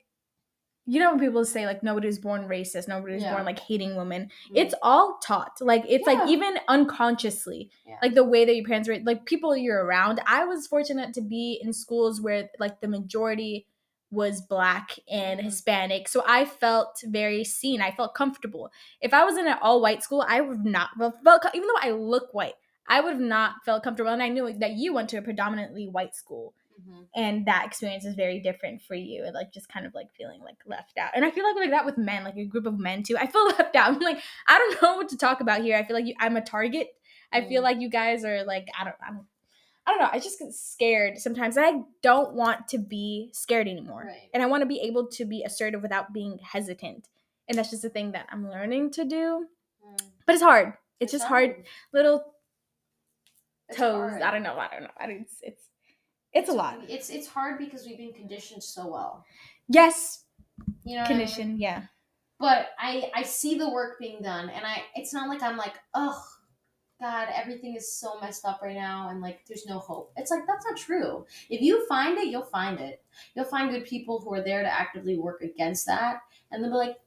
you 0.91 0.99
know 0.99 1.11
when 1.11 1.19
people 1.19 1.45
say 1.45 1.65
like 1.65 1.83
nobody 1.83 2.07
was 2.07 2.17
born 2.19 2.47
racist, 2.47 2.87
nobody 2.87 3.13
was 3.13 3.23
Yeah. 3.23 3.33
born 3.33 3.45
like 3.45 3.59
hating 3.59 3.95
women. 3.95 4.23
Mm. 4.51 4.57
It's 4.61 4.73
all 4.81 5.19
taught. 5.21 5.61
Like 5.61 5.83
it's 5.87 6.07
Yeah. 6.07 6.13
like 6.13 6.29
even 6.29 6.57
unconsciously, 6.67 7.69
Yeah. 7.85 7.97
like 8.01 8.15
the 8.15 8.23
way 8.23 8.43
that 8.45 8.55
your 8.55 8.65
parents 8.65 8.89
were 8.89 8.97
like 8.99 9.25
people 9.25 9.55
you're 9.55 9.83
around. 9.85 10.21
I 10.25 10.45
was 10.45 10.67
fortunate 10.67 11.13
to 11.13 11.21
be 11.21 11.59
in 11.63 11.73
schools 11.73 12.19
where 12.21 12.49
like 12.59 12.81
the 12.81 12.87
majority 12.87 13.67
was 14.11 14.41
black 14.41 14.97
and 15.07 15.39
Mhm. 15.39 15.43
Hispanic. 15.43 16.07
So 16.07 16.23
I 16.27 16.43
felt 16.45 17.03
very 17.05 17.43
seen. 17.43 17.81
I 17.81 17.91
felt 17.91 18.15
comfortable. 18.15 18.71
If 19.01 19.13
I 19.13 19.23
was 19.23 19.37
in 19.37 19.47
an 19.47 19.57
all 19.61 19.81
white 19.81 20.01
school, 20.01 20.25
I 20.27 20.41
would 20.41 20.65
not 20.65 20.89
felt 20.97 21.45
even 21.53 21.67
though 21.67 21.81
I 21.81 21.91
look 21.91 22.33
white, 22.33 22.55
I 22.87 23.01
would 23.01 23.13
have 23.13 23.21
not 23.21 23.63
felt 23.63 23.83
comfortable. 23.83 24.11
And 24.11 24.23
I 24.23 24.29
knew 24.29 24.51
that 24.53 24.71
you 24.71 24.93
went 24.93 25.09
to 25.09 25.17
a 25.17 25.21
predominantly 25.21 25.87
white 25.87 26.15
school 26.15 26.55
Mhm. 26.79 27.07
and 27.15 27.45
that 27.45 27.65
experience 27.65 28.05
is 28.05 28.15
very 28.15 28.39
different 28.39 28.81
for 28.81 28.95
you 28.95 29.23
and 29.25 29.33
like 29.33 29.51
just 29.51 29.67
kind 29.69 29.85
of 29.85 29.93
like 29.93 30.11
feeling 30.13 30.41
like 30.41 30.57
left 30.65 30.97
out 30.97 31.11
and 31.15 31.25
i 31.25 31.31
feel 31.31 31.43
like 31.43 31.55
like 31.55 31.71
that 31.71 31.85
with 31.85 31.97
men 31.97 32.23
like 32.23 32.37
a 32.37 32.45
group 32.45 32.65
of 32.65 32.79
men 32.79 33.03
too 33.03 33.17
i 33.17 33.27
feel 33.27 33.45
left 33.57 33.75
out 33.75 33.87
i'm 33.93 33.99
like 33.99 34.19
i 34.47 34.57
don't 34.57 34.81
know 34.81 34.95
what 34.95 35.09
to 35.09 35.17
talk 35.17 35.41
about 35.41 35.61
here 35.61 35.75
i 35.77 35.83
feel 35.83 35.95
like 35.95 36.05
you, 36.05 36.13
i'm 36.19 36.37
a 36.37 36.41
target 36.41 36.87
i 37.33 37.41
feel 37.43 37.61
Mm. 37.61 37.65
like 37.65 37.79
you 37.81 37.89
guys 37.89 38.23
are 38.23 38.43
like 38.43 38.67
i 38.79 38.83
don't 38.83 38.95
i 39.05 39.11
don't 39.11 39.25
I 39.87 39.91
don't 39.93 40.01
know. 40.01 40.09
I 40.11 40.19
just 40.19 40.37
get 40.37 40.53
scared 40.53 41.17
sometimes. 41.17 41.57
And 41.57 41.65
I 41.65 41.81
don't 42.03 42.33
want 42.35 42.67
to 42.67 42.77
be 42.77 43.31
scared 43.33 43.67
anymore. 43.67 44.03
Right. 44.05 44.29
And 44.35 44.43
I 44.43 44.45
want 44.45 44.61
to 44.61 44.67
be 44.67 44.79
able 44.81 45.07
to 45.07 45.25
be 45.25 45.41
assertive 45.43 45.81
without 45.81 46.13
being 46.13 46.37
hesitant. 46.43 47.07
And 47.47 47.57
that's 47.57 47.71
just 47.71 47.83
a 47.85 47.89
thing 47.89 48.11
that 48.11 48.27
I'm 48.29 48.47
learning 48.51 48.91
to 48.91 49.05
do. 49.05 49.47
Mm. 49.83 49.99
But 50.27 50.35
it's 50.35 50.43
hard. 50.43 50.73
It's, 50.99 51.11
just 51.11 51.25
hard. 51.25 51.63
Little 51.91 52.23
It's 53.67 53.79
toes. 53.79 54.11
hard. 54.11 54.21
I 54.21 54.29
don't 54.29 54.43
know. 54.43 54.59
I 54.59 54.67
don't 54.71 54.83
know. 54.83 54.89
I 54.99 55.07
don't, 55.07 55.21
it's, 55.21 55.37
it's 55.41 55.63
it's 56.33 56.49
a 56.49 56.53
lot. 56.53 56.79
It's 56.87 57.09
it's 57.09 57.27
hard 57.27 57.57
because 57.57 57.85
we've 57.85 57.97
been 57.97 58.13
conditioned 58.13 58.63
so 58.63 58.87
well. 58.87 59.25
Yes, 59.67 60.23
You 60.83 60.95
know, 60.95 61.01
what 61.03 61.11
I 61.11 61.13
mean? 61.13 61.19
condition. 61.19 61.57
Yeah. 61.59 61.83
but 62.39 62.69
I 62.79 63.11
I 63.15 63.23
see 63.23 63.57
the 63.57 63.69
work 63.69 63.99
being 63.99 64.21
done, 64.21 64.49
and 64.49 64.65
I 64.65 64.83
it's 64.95 65.13
not 65.13 65.29
like 65.29 65.41
I'm 65.43 65.57
like 65.57 65.75
ugh, 65.93 66.21
God, 67.01 67.29
everything 67.33 67.75
is 67.75 67.93
so 67.93 68.19
messed 68.21 68.45
up 68.45 68.59
right 68.61 68.75
now, 68.75 69.09
and 69.09 69.21
like 69.21 69.45
there's 69.47 69.65
no 69.65 69.79
hope. 69.79 70.11
It's 70.17 70.31
like 70.31 70.45
that's 70.47 70.65
not 70.65 70.77
true. 70.77 71.25
If 71.49 71.61
you 71.61 71.85
find 71.87 72.17
it, 72.17 72.27
you'll 72.27 72.43
find 72.43 72.79
it. 72.79 73.03
You'll 73.35 73.45
find 73.45 73.71
good 73.71 73.85
people 73.85 74.19
who 74.19 74.33
are 74.33 74.43
there 74.43 74.61
to 74.63 74.69
actively 74.81 75.17
work 75.17 75.41
against 75.41 75.85
that, 75.87 76.21
and 76.51 76.63
they'll 76.63 76.71
be 76.71 76.77
like. 76.77 76.97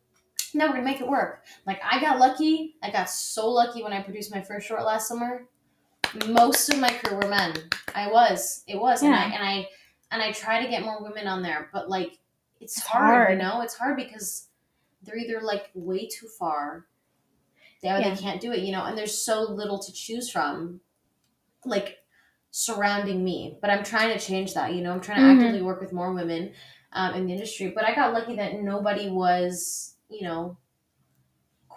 No, 0.55 0.67
we're 0.67 0.73
gonna 0.73 0.85
make 0.85 1.01
it 1.01 1.09
work. 1.09 1.45
Like 1.67 1.81
I 1.83 1.99
got 1.99 2.19
lucky. 2.19 2.77
I 2.83 2.91
got 2.91 3.09
so 3.09 3.49
lucky 3.49 3.83
when 3.83 3.95
I 3.95 4.03
produced 4.03 4.35
my 4.35 4.43
first 4.43 4.67
short 4.67 4.85
last 4.85 5.09
summer. 5.09 5.47
Most 6.29 6.69
of 6.73 6.79
my 6.79 6.93
crew 6.93 7.17
were 7.17 7.29
men. 7.29 7.55
I 7.95 8.11
was. 8.11 8.65
It 8.67 8.79
was, 8.79 9.03
and 9.03 9.15
I 9.15 9.25
and 9.25 9.43
I 9.43 9.69
and 10.11 10.23
I 10.23 10.33
try 10.33 10.63
to 10.63 10.69
get 10.71 10.83
more 10.83 11.03
women 11.03 11.27
on 11.27 11.43
there, 11.43 11.71
but 11.73 11.89
like 11.89 12.19
it's, 12.61 12.77
It's 12.79 12.87
hard, 12.87 13.05
hard. 13.15 13.31
You 13.33 13.39
know, 13.45 13.61
it's 13.63 13.75
hard 13.75 13.97
because 13.97 14.49
they're 15.03 15.17
either 15.17 15.41
like 15.41 15.71
way 15.75 16.07
too 16.07 16.29
far, 16.39 16.87
they 17.83 17.89
Yeah. 17.89 18.11
they 18.15 18.21
can't 18.21 18.41
do 18.41 18.53
it. 18.53 18.61
You 18.61 18.73
know, 18.73 18.85
and 18.85 18.97
there's 18.97 19.25
so 19.25 19.43
little 19.43 19.79
to 19.79 19.93
choose 19.93 20.31
from, 20.31 20.81
like 21.65 21.99
surrounding 22.51 23.25
me. 23.25 23.59
But 23.61 23.71
I'm 23.71 23.83
trying 23.85 24.13
to 24.17 24.25
change 24.25 24.55
that. 24.55 24.75
You 24.75 24.83
know, 24.83 24.93
I'm 24.93 25.01
trying 25.01 25.19
to 25.19 25.25
Mhm. 25.25 25.39
actively 25.41 25.63
work 25.63 25.81
with 25.81 25.93
more 25.93 26.13
women 26.13 26.53
um, 26.93 27.15
in 27.15 27.27
the 27.27 27.33
industry. 27.33 27.69
But 27.75 27.85
I 27.85 27.95
got 27.95 28.13
lucky 28.13 28.37
that 28.37 28.61
nobody 28.61 29.09
was, 29.09 29.97
you 30.11 30.23
know, 30.23 30.59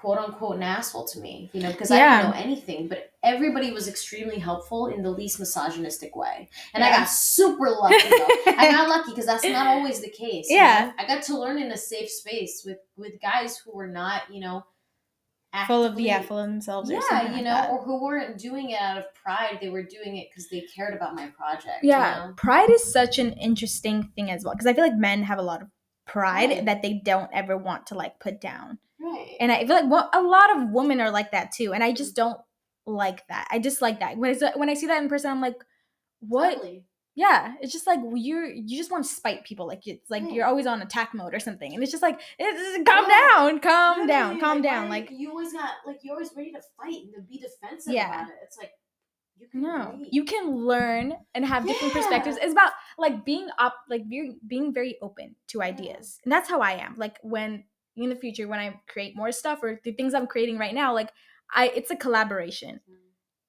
quote 0.06 0.20
unquote 0.20 0.56
an 0.58 0.64
asshole 0.64 1.08
to 1.08 1.20
me. 1.20 1.50
You 1.54 1.64
know, 1.64 1.72
because 1.72 1.90
I 1.90 1.98
Yeah. 1.98 2.22
didn't 2.22 2.36
know 2.36 2.42
anything, 2.44 2.88
but 2.88 3.12
everybody 3.24 3.72
was 3.72 3.88
extremely 3.88 4.38
helpful 4.38 4.86
in 4.88 5.02
the 5.02 5.10
least 5.10 5.40
misogynistic 5.40 6.16
way. 6.16 6.48
And 6.76 6.84
I 6.84 6.92
got 6.92 7.06
super 7.10 7.72
lucky 7.72 8.08
though. 8.10 8.28
I 8.58 8.72
got 8.72 8.88
lucky 8.88 9.10
because 9.12 9.26
that's 9.26 9.44
not 9.44 9.66
always 9.66 10.02
the 10.02 10.10
case. 10.12 10.48
you 10.50 10.58
Yeah. 10.58 10.92
know? 10.96 11.04
I 11.04 11.08
got 11.08 11.24
to 11.24 11.40
learn 11.40 11.58
in 11.58 11.72
a 11.72 11.78
safe 11.78 12.10
space 12.10 12.62
with 12.66 12.78
with 12.98 13.20
guys 13.20 13.58
who 13.58 13.72
were 13.76 13.88
not, 13.88 14.22
you 14.32 14.42
know, 14.42 14.64
full 15.68 15.84
of 15.84 15.92
actively- 15.94 16.06
yeah, 16.08 16.22
full 16.22 16.38
of 16.38 16.48
themselves. 16.48 16.92
or 16.92 16.94
yeah, 16.96 17.22
you 17.24 17.34
like 17.34 17.44
know, 17.44 17.50
that. 17.50 17.70
or 17.72 17.82
who 17.84 18.04
weren't 18.04 18.38
doing 18.38 18.70
it 18.72 18.80
out 18.82 18.98
of 18.98 19.06
pride. 19.16 19.58
They 19.62 19.70
were 19.70 19.84
doing 19.84 20.18
it 20.18 20.28
because 20.30 20.50
they 20.50 20.62
cared 20.76 20.94
about 20.94 21.16
my 21.16 21.28
project. 21.28 21.80
yeah, 21.84 22.24
you 22.24 22.28
know? 22.30 22.34
pride 22.36 22.70
is 22.70 22.92
such 22.94 23.18
an 23.18 23.34
interesting 23.34 24.04
thing 24.16 24.30
as 24.30 24.44
well 24.44 24.54
because 24.54 24.68
I 24.68 24.74
feel 24.74 24.84
like 24.84 24.96
men 24.98 25.24
have 25.24 25.40
a 25.40 25.42
lot 25.42 25.62
of 25.64 25.70
pride 26.06 26.50
Right. 26.50 26.66
that 26.66 26.82
they 26.82 26.94
don't 26.94 27.30
ever 27.34 27.58
want 27.58 27.88
to 27.88 27.96
like 27.96 28.20
put 28.20 28.40
down, 28.42 28.80
right. 29.00 29.36
and 29.40 29.52
I 29.52 29.66
feel 29.66 29.76
like 29.76 29.90
well, 29.90 30.10
a 30.14 30.22
lot 30.22 30.56
of 30.58 30.70
women 30.70 31.02
are 31.02 31.12
like 31.12 31.32
that 31.32 31.52
too, 31.52 31.74
and 31.74 31.84
I 31.84 31.92
just 31.92 32.16
mm-hmm. 32.16 32.30
don't 32.30 32.42
like 32.86 33.28
that. 33.28 33.48
I 33.52 33.60
dislike 33.60 34.00
that 34.00 34.18
when 34.18 34.36
I 34.44 34.52
when 34.56 34.70
I 34.70 34.74
see 34.76 34.88
that 34.88 35.02
in 35.02 35.10
person, 35.10 35.32
I'm 35.32 35.42
like, 35.42 35.58
what? 36.20 36.56
Totally. 36.56 36.86
Yeah, 37.18 37.54
it's 37.62 37.72
just 37.72 37.88
like 37.88 38.00
you're 38.14 38.46
you 38.46 38.78
just 38.78 38.92
want 38.92 39.06
to 39.06 39.10
spite 39.10 39.46
people, 39.46 39.66
like 39.68 39.88
it's 39.88 40.10
like 40.10 40.24
Right. 40.24 40.34
you're 40.34 40.46
always 40.46 40.68
on 40.68 40.82
attack 40.82 41.14
mode 41.14 41.34
or 41.34 41.40
something, 41.40 41.74
and 41.74 41.82
it's 41.82 41.92
just 41.92 42.04
like 42.04 42.20
it's, 42.38 42.90
calm 42.90 43.06
Yeah. 43.08 43.28
down, 43.30 43.60
calm 43.60 44.06
down, 44.06 44.40
calm 44.42 44.58
like, 44.58 44.64
down, 44.64 44.90
like. 44.90 45.10
you 45.12 45.30
always 45.30 45.54
got 45.54 45.72
like 45.88 46.00
you're 46.04 46.14
always 46.14 46.32
ready 46.36 46.52
to 46.52 46.62
fight 46.78 47.04
and 47.06 47.14
to 47.16 47.22
be 47.22 47.38
defensive 47.40 47.94
Yeah. 47.94 48.08
about 48.10 48.30
it. 48.30 48.36
It's 48.44 48.58
like 48.58 48.72
you 49.38 49.48
can 49.48 49.62
No, 49.62 50.00
you 50.12 50.24
can 50.24 50.56
learn 50.56 51.14
and 51.34 51.46
have 51.46 51.68
different 51.68 51.94
Yeah. 51.94 52.02
perspectives. 52.02 52.38
It's 52.42 52.52
about 52.54 52.72
like 52.98 53.26
being 53.26 53.48
up, 53.58 53.76
like 53.90 54.08
being 54.08 54.40
being 54.48 54.74
very 54.74 54.98
open 55.02 55.36
to 55.48 55.60
Yeah. 55.60 55.66
ideas, 55.66 56.20
and 56.24 56.32
that's 56.32 56.50
how 56.50 56.62
I 56.62 56.74
am. 56.74 56.96
Like 56.98 57.20
when 57.22 57.66
in 57.96 58.10
the 58.10 58.16
future, 58.16 58.48
when 58.48 58.60
I 58.60 58.80
create 58.88 59.16
more 59.16 59.32
stuff 59.32 59.64
or 59.64 59.80
the 59.84 59.94
things 59.94 60.14
I'm 60.14 60.28
creating 60.28 60.58
right 60.58 60.74
now, 60.74 60.94
like 60.94 61.12
I, 61.54 61.70
it's 61.70 61.92
a 61.92 61.96
collaboration, 61.96 62.82
mm. 62.90 62.96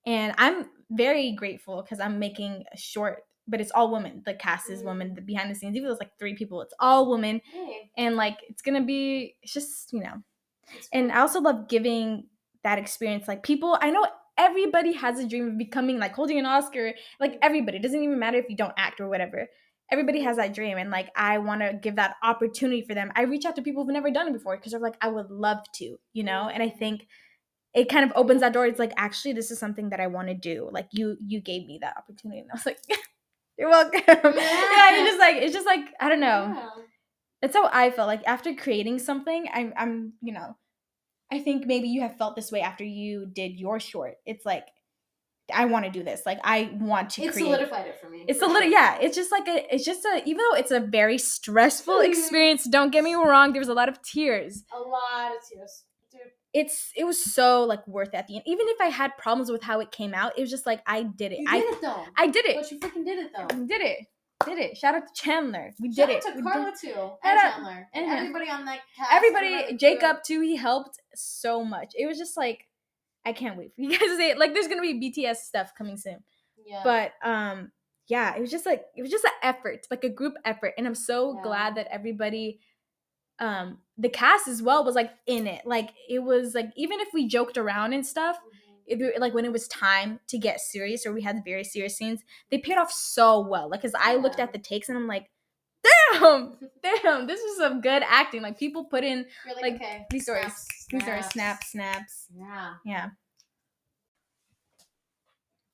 and 0.07 0.35
I'm 0.39 0.71
very 0.91 1.33
grateful 1.33 1.83
because 1.83 1.99
I'm 1.99 2.19
making 2.19 2.65
a 2.73 2.77
short, 2.77 3.25
but 3.49 3.61
it's 3.61 3.73
all 3.73 3.91
women. 3.91 4.23
The 4.25 4.35
cast 4.35 4.71
is 4.71 4.85
women. 4.85 5.15
The 5.15 5.21
mm. 5.23 5.27
behind 5.27 5.51
the 5.51 5.55
scenes, 5.55 5.77
even 5.77 5.87
though 5.87 5.93
it's 5.93 6.01
like 6.01 6.19
three 6.19 6.35
people, 6.35 6.61
it's 6.63 6.75
all 6.79 7.11
women, 7.11 7.41
and 7.97 8.17
like 8.17 8.39
it's 8.49 8.63
gonna 8.63 8.85
be, 8.85 9.37
it's 9.43 9.53
just 9.53 9.93
you 9.93 10.01
know, 10.01 10.23
it's 10.75 10.89
and 10.93 11.11
I 11.13 11.21
also 11.21 11.41
love 11.41 11.69
giving 11.69 12.29
that 12.63 12.79
experience. 12.79 13.29
Like 13.29 13.43
people, 13.43 13.79
I 13.81 13.91
know 13.91 14.07
everybody 14.39 14.93
has 14.93 15.19
a 15.19 15.27
dream 15.27 15.49
of 15.49 15.59
becoming 15.59 15.99
like 15.99 16.15
holding 16.15 16.39
an 16.39 16.47
Oscar. 16.47 16.95
Like 17.21 17.39
everybody, 17.43 17.79
it 17.79 17.83
doesn't 17.83 18.03
even 18.03 18.19
matter 18.19 18.39
if 18.39 18.47
you 18.49 18.57
don't 18.57 18.75
act 18.77 19.01
or 19.01 19.09
whatever. 19.09 19.49
Everybody 19.91 20.21
has 20.23 20.37
that 20.37 20.53
dream, 20.55 20.79
and 20.79 20.91
like 20.91 21.11
I 21.15 21.39
want 21.39 21.61
to 21.61 21.79
give 21.81 21.97
that 21.97 22.17
opportunity 22.23 22.83
for 22.83 22.95
them. 22.95 23.13
I 23.15 23.23
reach 23.23 23.45
out 23.45 23.55
to 23.57 23.63
people 23.63 23.85
who've 23.85 23.93
never 23.93 24.11
done 24.11 24.27
it 24.29 24.33
before 24.33 24.57
because 24.57 24.73
they're 24.73 24.81
like, 24.81 24.97
I 25.01 25.09
would 25.09 25.31
love 25.31 25.59
to, 25.75 25.97
you 26.13 26.25
know. 26.25 26.49
Mm. 26.49 26.55
And 26.55 26.63
I 26.63 26.69
think 26.71 27.07
it 27.75 27.89
kind 27.89 28.05
of 28.05 28.13
opens 28.17 28.41
that 28.41 28.53
door. 28.53 28.67
It's 28.67 28.81
like 28.81 28.93
actually, 28.97 29.35
this 29.35 29.51
is 29.51 29.59
something 29.61 29.91
that 29.91 30.01
I 30.01 30.09
want 30.09 30.29
to 30.29 30.35
do. 30.35 30.69
Like 30.73 30.89
you, 30.93 31.17
you 31.25 31.41
gave 31.41 31.67
me 31.67 31.79
that 31.83 31.97
opportunity, 31.97 32.41
and 32.41 32.51
I 32.51 32.55
was 32.55 32.67
like, 32.67 32.79
you're 33.59 33.71
welcome. 33.71 34.01
yeah, 34.07 34.23
it's 34.25 35.09
just 35.11 35.21
like 35.21 35.37
it's 35.37 35.55
just 35.55 35.67
like 35.67 35.85
I 36.01 36.09
don't 36.09 36.21
know 36.21 36.53
Yeah. 36.57 36.69
that's 37.43 37.57
how 37.57 37.69
I 37.73 37.91
felt. 37.91 38.09
Like 38.09 38.23
after 38.27 38.55
creating 38.55 38.99
something, 38.99 39.47
I'm 39.55 39.73
I'm 39.77 40.13
you 40.23 40.33
know, 40.33 40.57
I 41.31 41.39
think 41.41 41.67
maybe 41.67 41.89
you 41.89 42.03
have 42.03 42.17
felt 42.17 42.37
this 42.37 42.53
way 42.53 42.61
after 42.61 42.85
you 42.85 43.27
did 43.27 43.59
your 43.59 43.81
short. 43.81 44.15
It's 44.27 44.45
like 44.47 44.67
I 45.55 45.65
want 45.67 45.85
to 45.85 45.91
do 45.91 46.03
this. 46.03 46.23
Like 46.27 46.41
I 46.43 46.71
want 46.81 47.11
to 47.11 47.23
It 47.23 47.33
create. 47.33 47.45
solidified 47.45 47.87
it 47.87 48.01
for 48.01 48.09
me. 48.11 48.25
It's 48.27 48.39
for 48.41 48.47
a 48.47 48.49
little 48.49 48.63
sure. 48.63 48.71
yeah. 48.71 48.99
It's 49.01 49.17
just 49.17 49.31
like 49.31 49.47
a. 49.47 49.73
It's 49.75 49.85
just 49.85 50.05
a. 50.05 50.23
Even 50.25 50.39
though 50.39 50.57
it's 50.59 50.71
a 50.73 50.81
very 50.81 51.19
stressful 51.19 51.99
Mhm. 51.99 52.09
experience. 52.09 52.65
Don't 52.65 52.91
get 52.91 53.05
me 53.05 53.15
wrong. 53.15 53.53
There 53.53 53.61
was 53.61 53.69
a 53.69 53.75
lot 53.75 53.89
of 53.89 54.03
tears. 54.03 54.65
A 54.75 54.79
lot 54.81 55.33
of 55.37 55.39
tears, 55.49 55.85
dude. 56.11 56.21
It's 56.53 56.91
it 56.97 57.05
was 57.05 57.23
so 57.23 57.63
like 57.65 57.87
worth 57.87 58.09
it 58.09 58.15
at 58.17 58.27
the 58.27 58.37
end. 58.37 58.45
Even 58.47 58.67
if 58.69 58.81
I 58.81 58.87
had 58.87 59.17
problems 59.19 59.51
with 59.51 59.63
how 59.63 59.79
it 59.81 59.91
came 59.93 60.15
out, 60.15 60.33
it 60.37 60.41
was 60.41 60.51
just 60.51 60.67
like 60.67 60.81
I 60.87 61.03
did 61.05 61.31
it. 61.33 61.39
You 61.39 61.45
I 61.49 61.61
did 61.61 61.75
it 61.75 61.81
though. 61.81 62.05
I 62.17 62.27
did 62.27 62.45
it. 62.47 62.57
But 62.57 62.71
you 62.73 62.79
freaking 62.81 63.05
did 63.05 63.19
it 63.19 63.31
though. 63.37 63.47
Did 63.67 63.81
it. 63.83 63.99
Did 64.45 64.59
it. 64.59 64.77
Shout 64.77 64.95
out 64.95 65.03
to 65.07 65.13
Chandler. 65.23 65.73
We 65.81 65.93
Shout 65.93 66.09
did 66.09 66.17
it. 66.19 66.23
to 66.23 66.29
We 66.31 66.43
did- 66.43 66.45
Karla 66.45 66.73
too, 66.79 66.89
Shout 66.89 67.19
and 67.25 67.41
Chandler, 67.41 67.89
and 67.95 68.05
and 68.07 68.19
everybody 68.19 68.51
on 68.51 68.65
that 68.67 68.81
cast. 68.97 69.13
everybody 69.13 69.47
everybody 69.47 69.65
on 69.69 69.73
the 69.73 69.79
jacob 69.79 70.17
too 70.25 70.41
he 70.41 70.57
helped 70.57 70.99
so 71.15 71.65
much 71.65 71.93
it 71.97 72.07
was 72.07 72.19
just 72.19 72.37
like 72.37 72.67
i 73.25 73.33
can't 73.33 73.57
wait 73.57 73.75
for 73.75 73.81
you 73.81 73.91
guys 73.99 73.99
to 74.01 74.17
say 74.17 74.31
it 74.31 74.39
like 74.39 74.53
there's 74.53 74.69
gonna 74.69 74.83
be 74.83 75.01
bts 75.01 75.37
stuff 75.37 75.73
coming 75.77 75.97
soon. 75.97 76.23
Yeah. 76.65 76.83
but 76.85 77.13
um 77.29 77.73
yeah 78.09 78.35
it 78.37 78.41
was 78.41 78.51
just 78.51 78.67
like 78.67 78.85
it 78.95 79.03
was 79.03 79.11
just 79.11 79.25
an 79.25 79.31
effort 79.43 79.87
like 79.91 80.05
a 80.05 80.09
group 80.09 80.35
effort 80.45 80.75
and 80.77 80.87
i'm 80.87 80.95
so 80.95 81.35
Yeah. 81.37 81.43
glad 81.43 81.75
that 81.77 81.89
everybody 81.91 82.61
um 83.39 83.79
the 83.99 84.09
cast 84.09 84.49
as 84.49 84.63
well 84.63 84.85
was 84.85 84.95
like 84.95 85.11
in 85.27 85.47
it 85.47 85.63
like 85.67 85.91
it 86.09 86.21
was 86.21 86.55
like 86.55 86.71
even 86.77 87.01
if 87.01 87.09
we 87.15 87.27
joked 87.27 87.57
around 87.59 87.93
and 87.95 88.07
stuff 88.07 88.37
Mhm. 88.37 88.66
If 88.87 89.01
it, 89.01 89.21
like 89.21 89.35
when 89.35 89.45
it 89.45 89.53
was 89.53 89.69
time 89.69 90.21
to 90.29 90.39
get 90.39 90.61
serious 90.61 91.07
or 91.07 91.13
we 91.13 91.23
had 91.23 91.45
very 91.45 91.65
serious 91.65 91.97
scenes 91.97 92.23
they 92.51 92.59
paid 92.59 92.77
off 92.79 92.93
so 92.93 93.41
well. 93.41 93.69
Like 93.71 93.83
because 93.83 93.95
i 94.01 94.15
looked 94.17 94.41
at 94.41 94.53
the 94.53 94.59
takes 94.59 94.89
and 94.89 94.97
i'm 94.99 95.07
like 95.07 95.29
damn 96.13 96.53
damn 96.83 97.27
this 97.27 97.41
is 97.41 97.59
some 97.59 97.81
good 97.81 98.03
acting. 98.07 98.43
Like 98.43 98.59
people 98.59 98.85
put 98.85 99.05
in 99.05 99.27
like, 99.47 99.63
like, 99.63 99.75
okay, 99.75 100.07
these 100.11 100.25
stories 100.25 100.45
snaps, 100.45 100.87
these 100.91 101.03
are 101.09 101.23
snaps. 101.23 101.71
snaps. 101.73 102.27
Yeah. 102.37 102.75
yeah. 102.85 103.09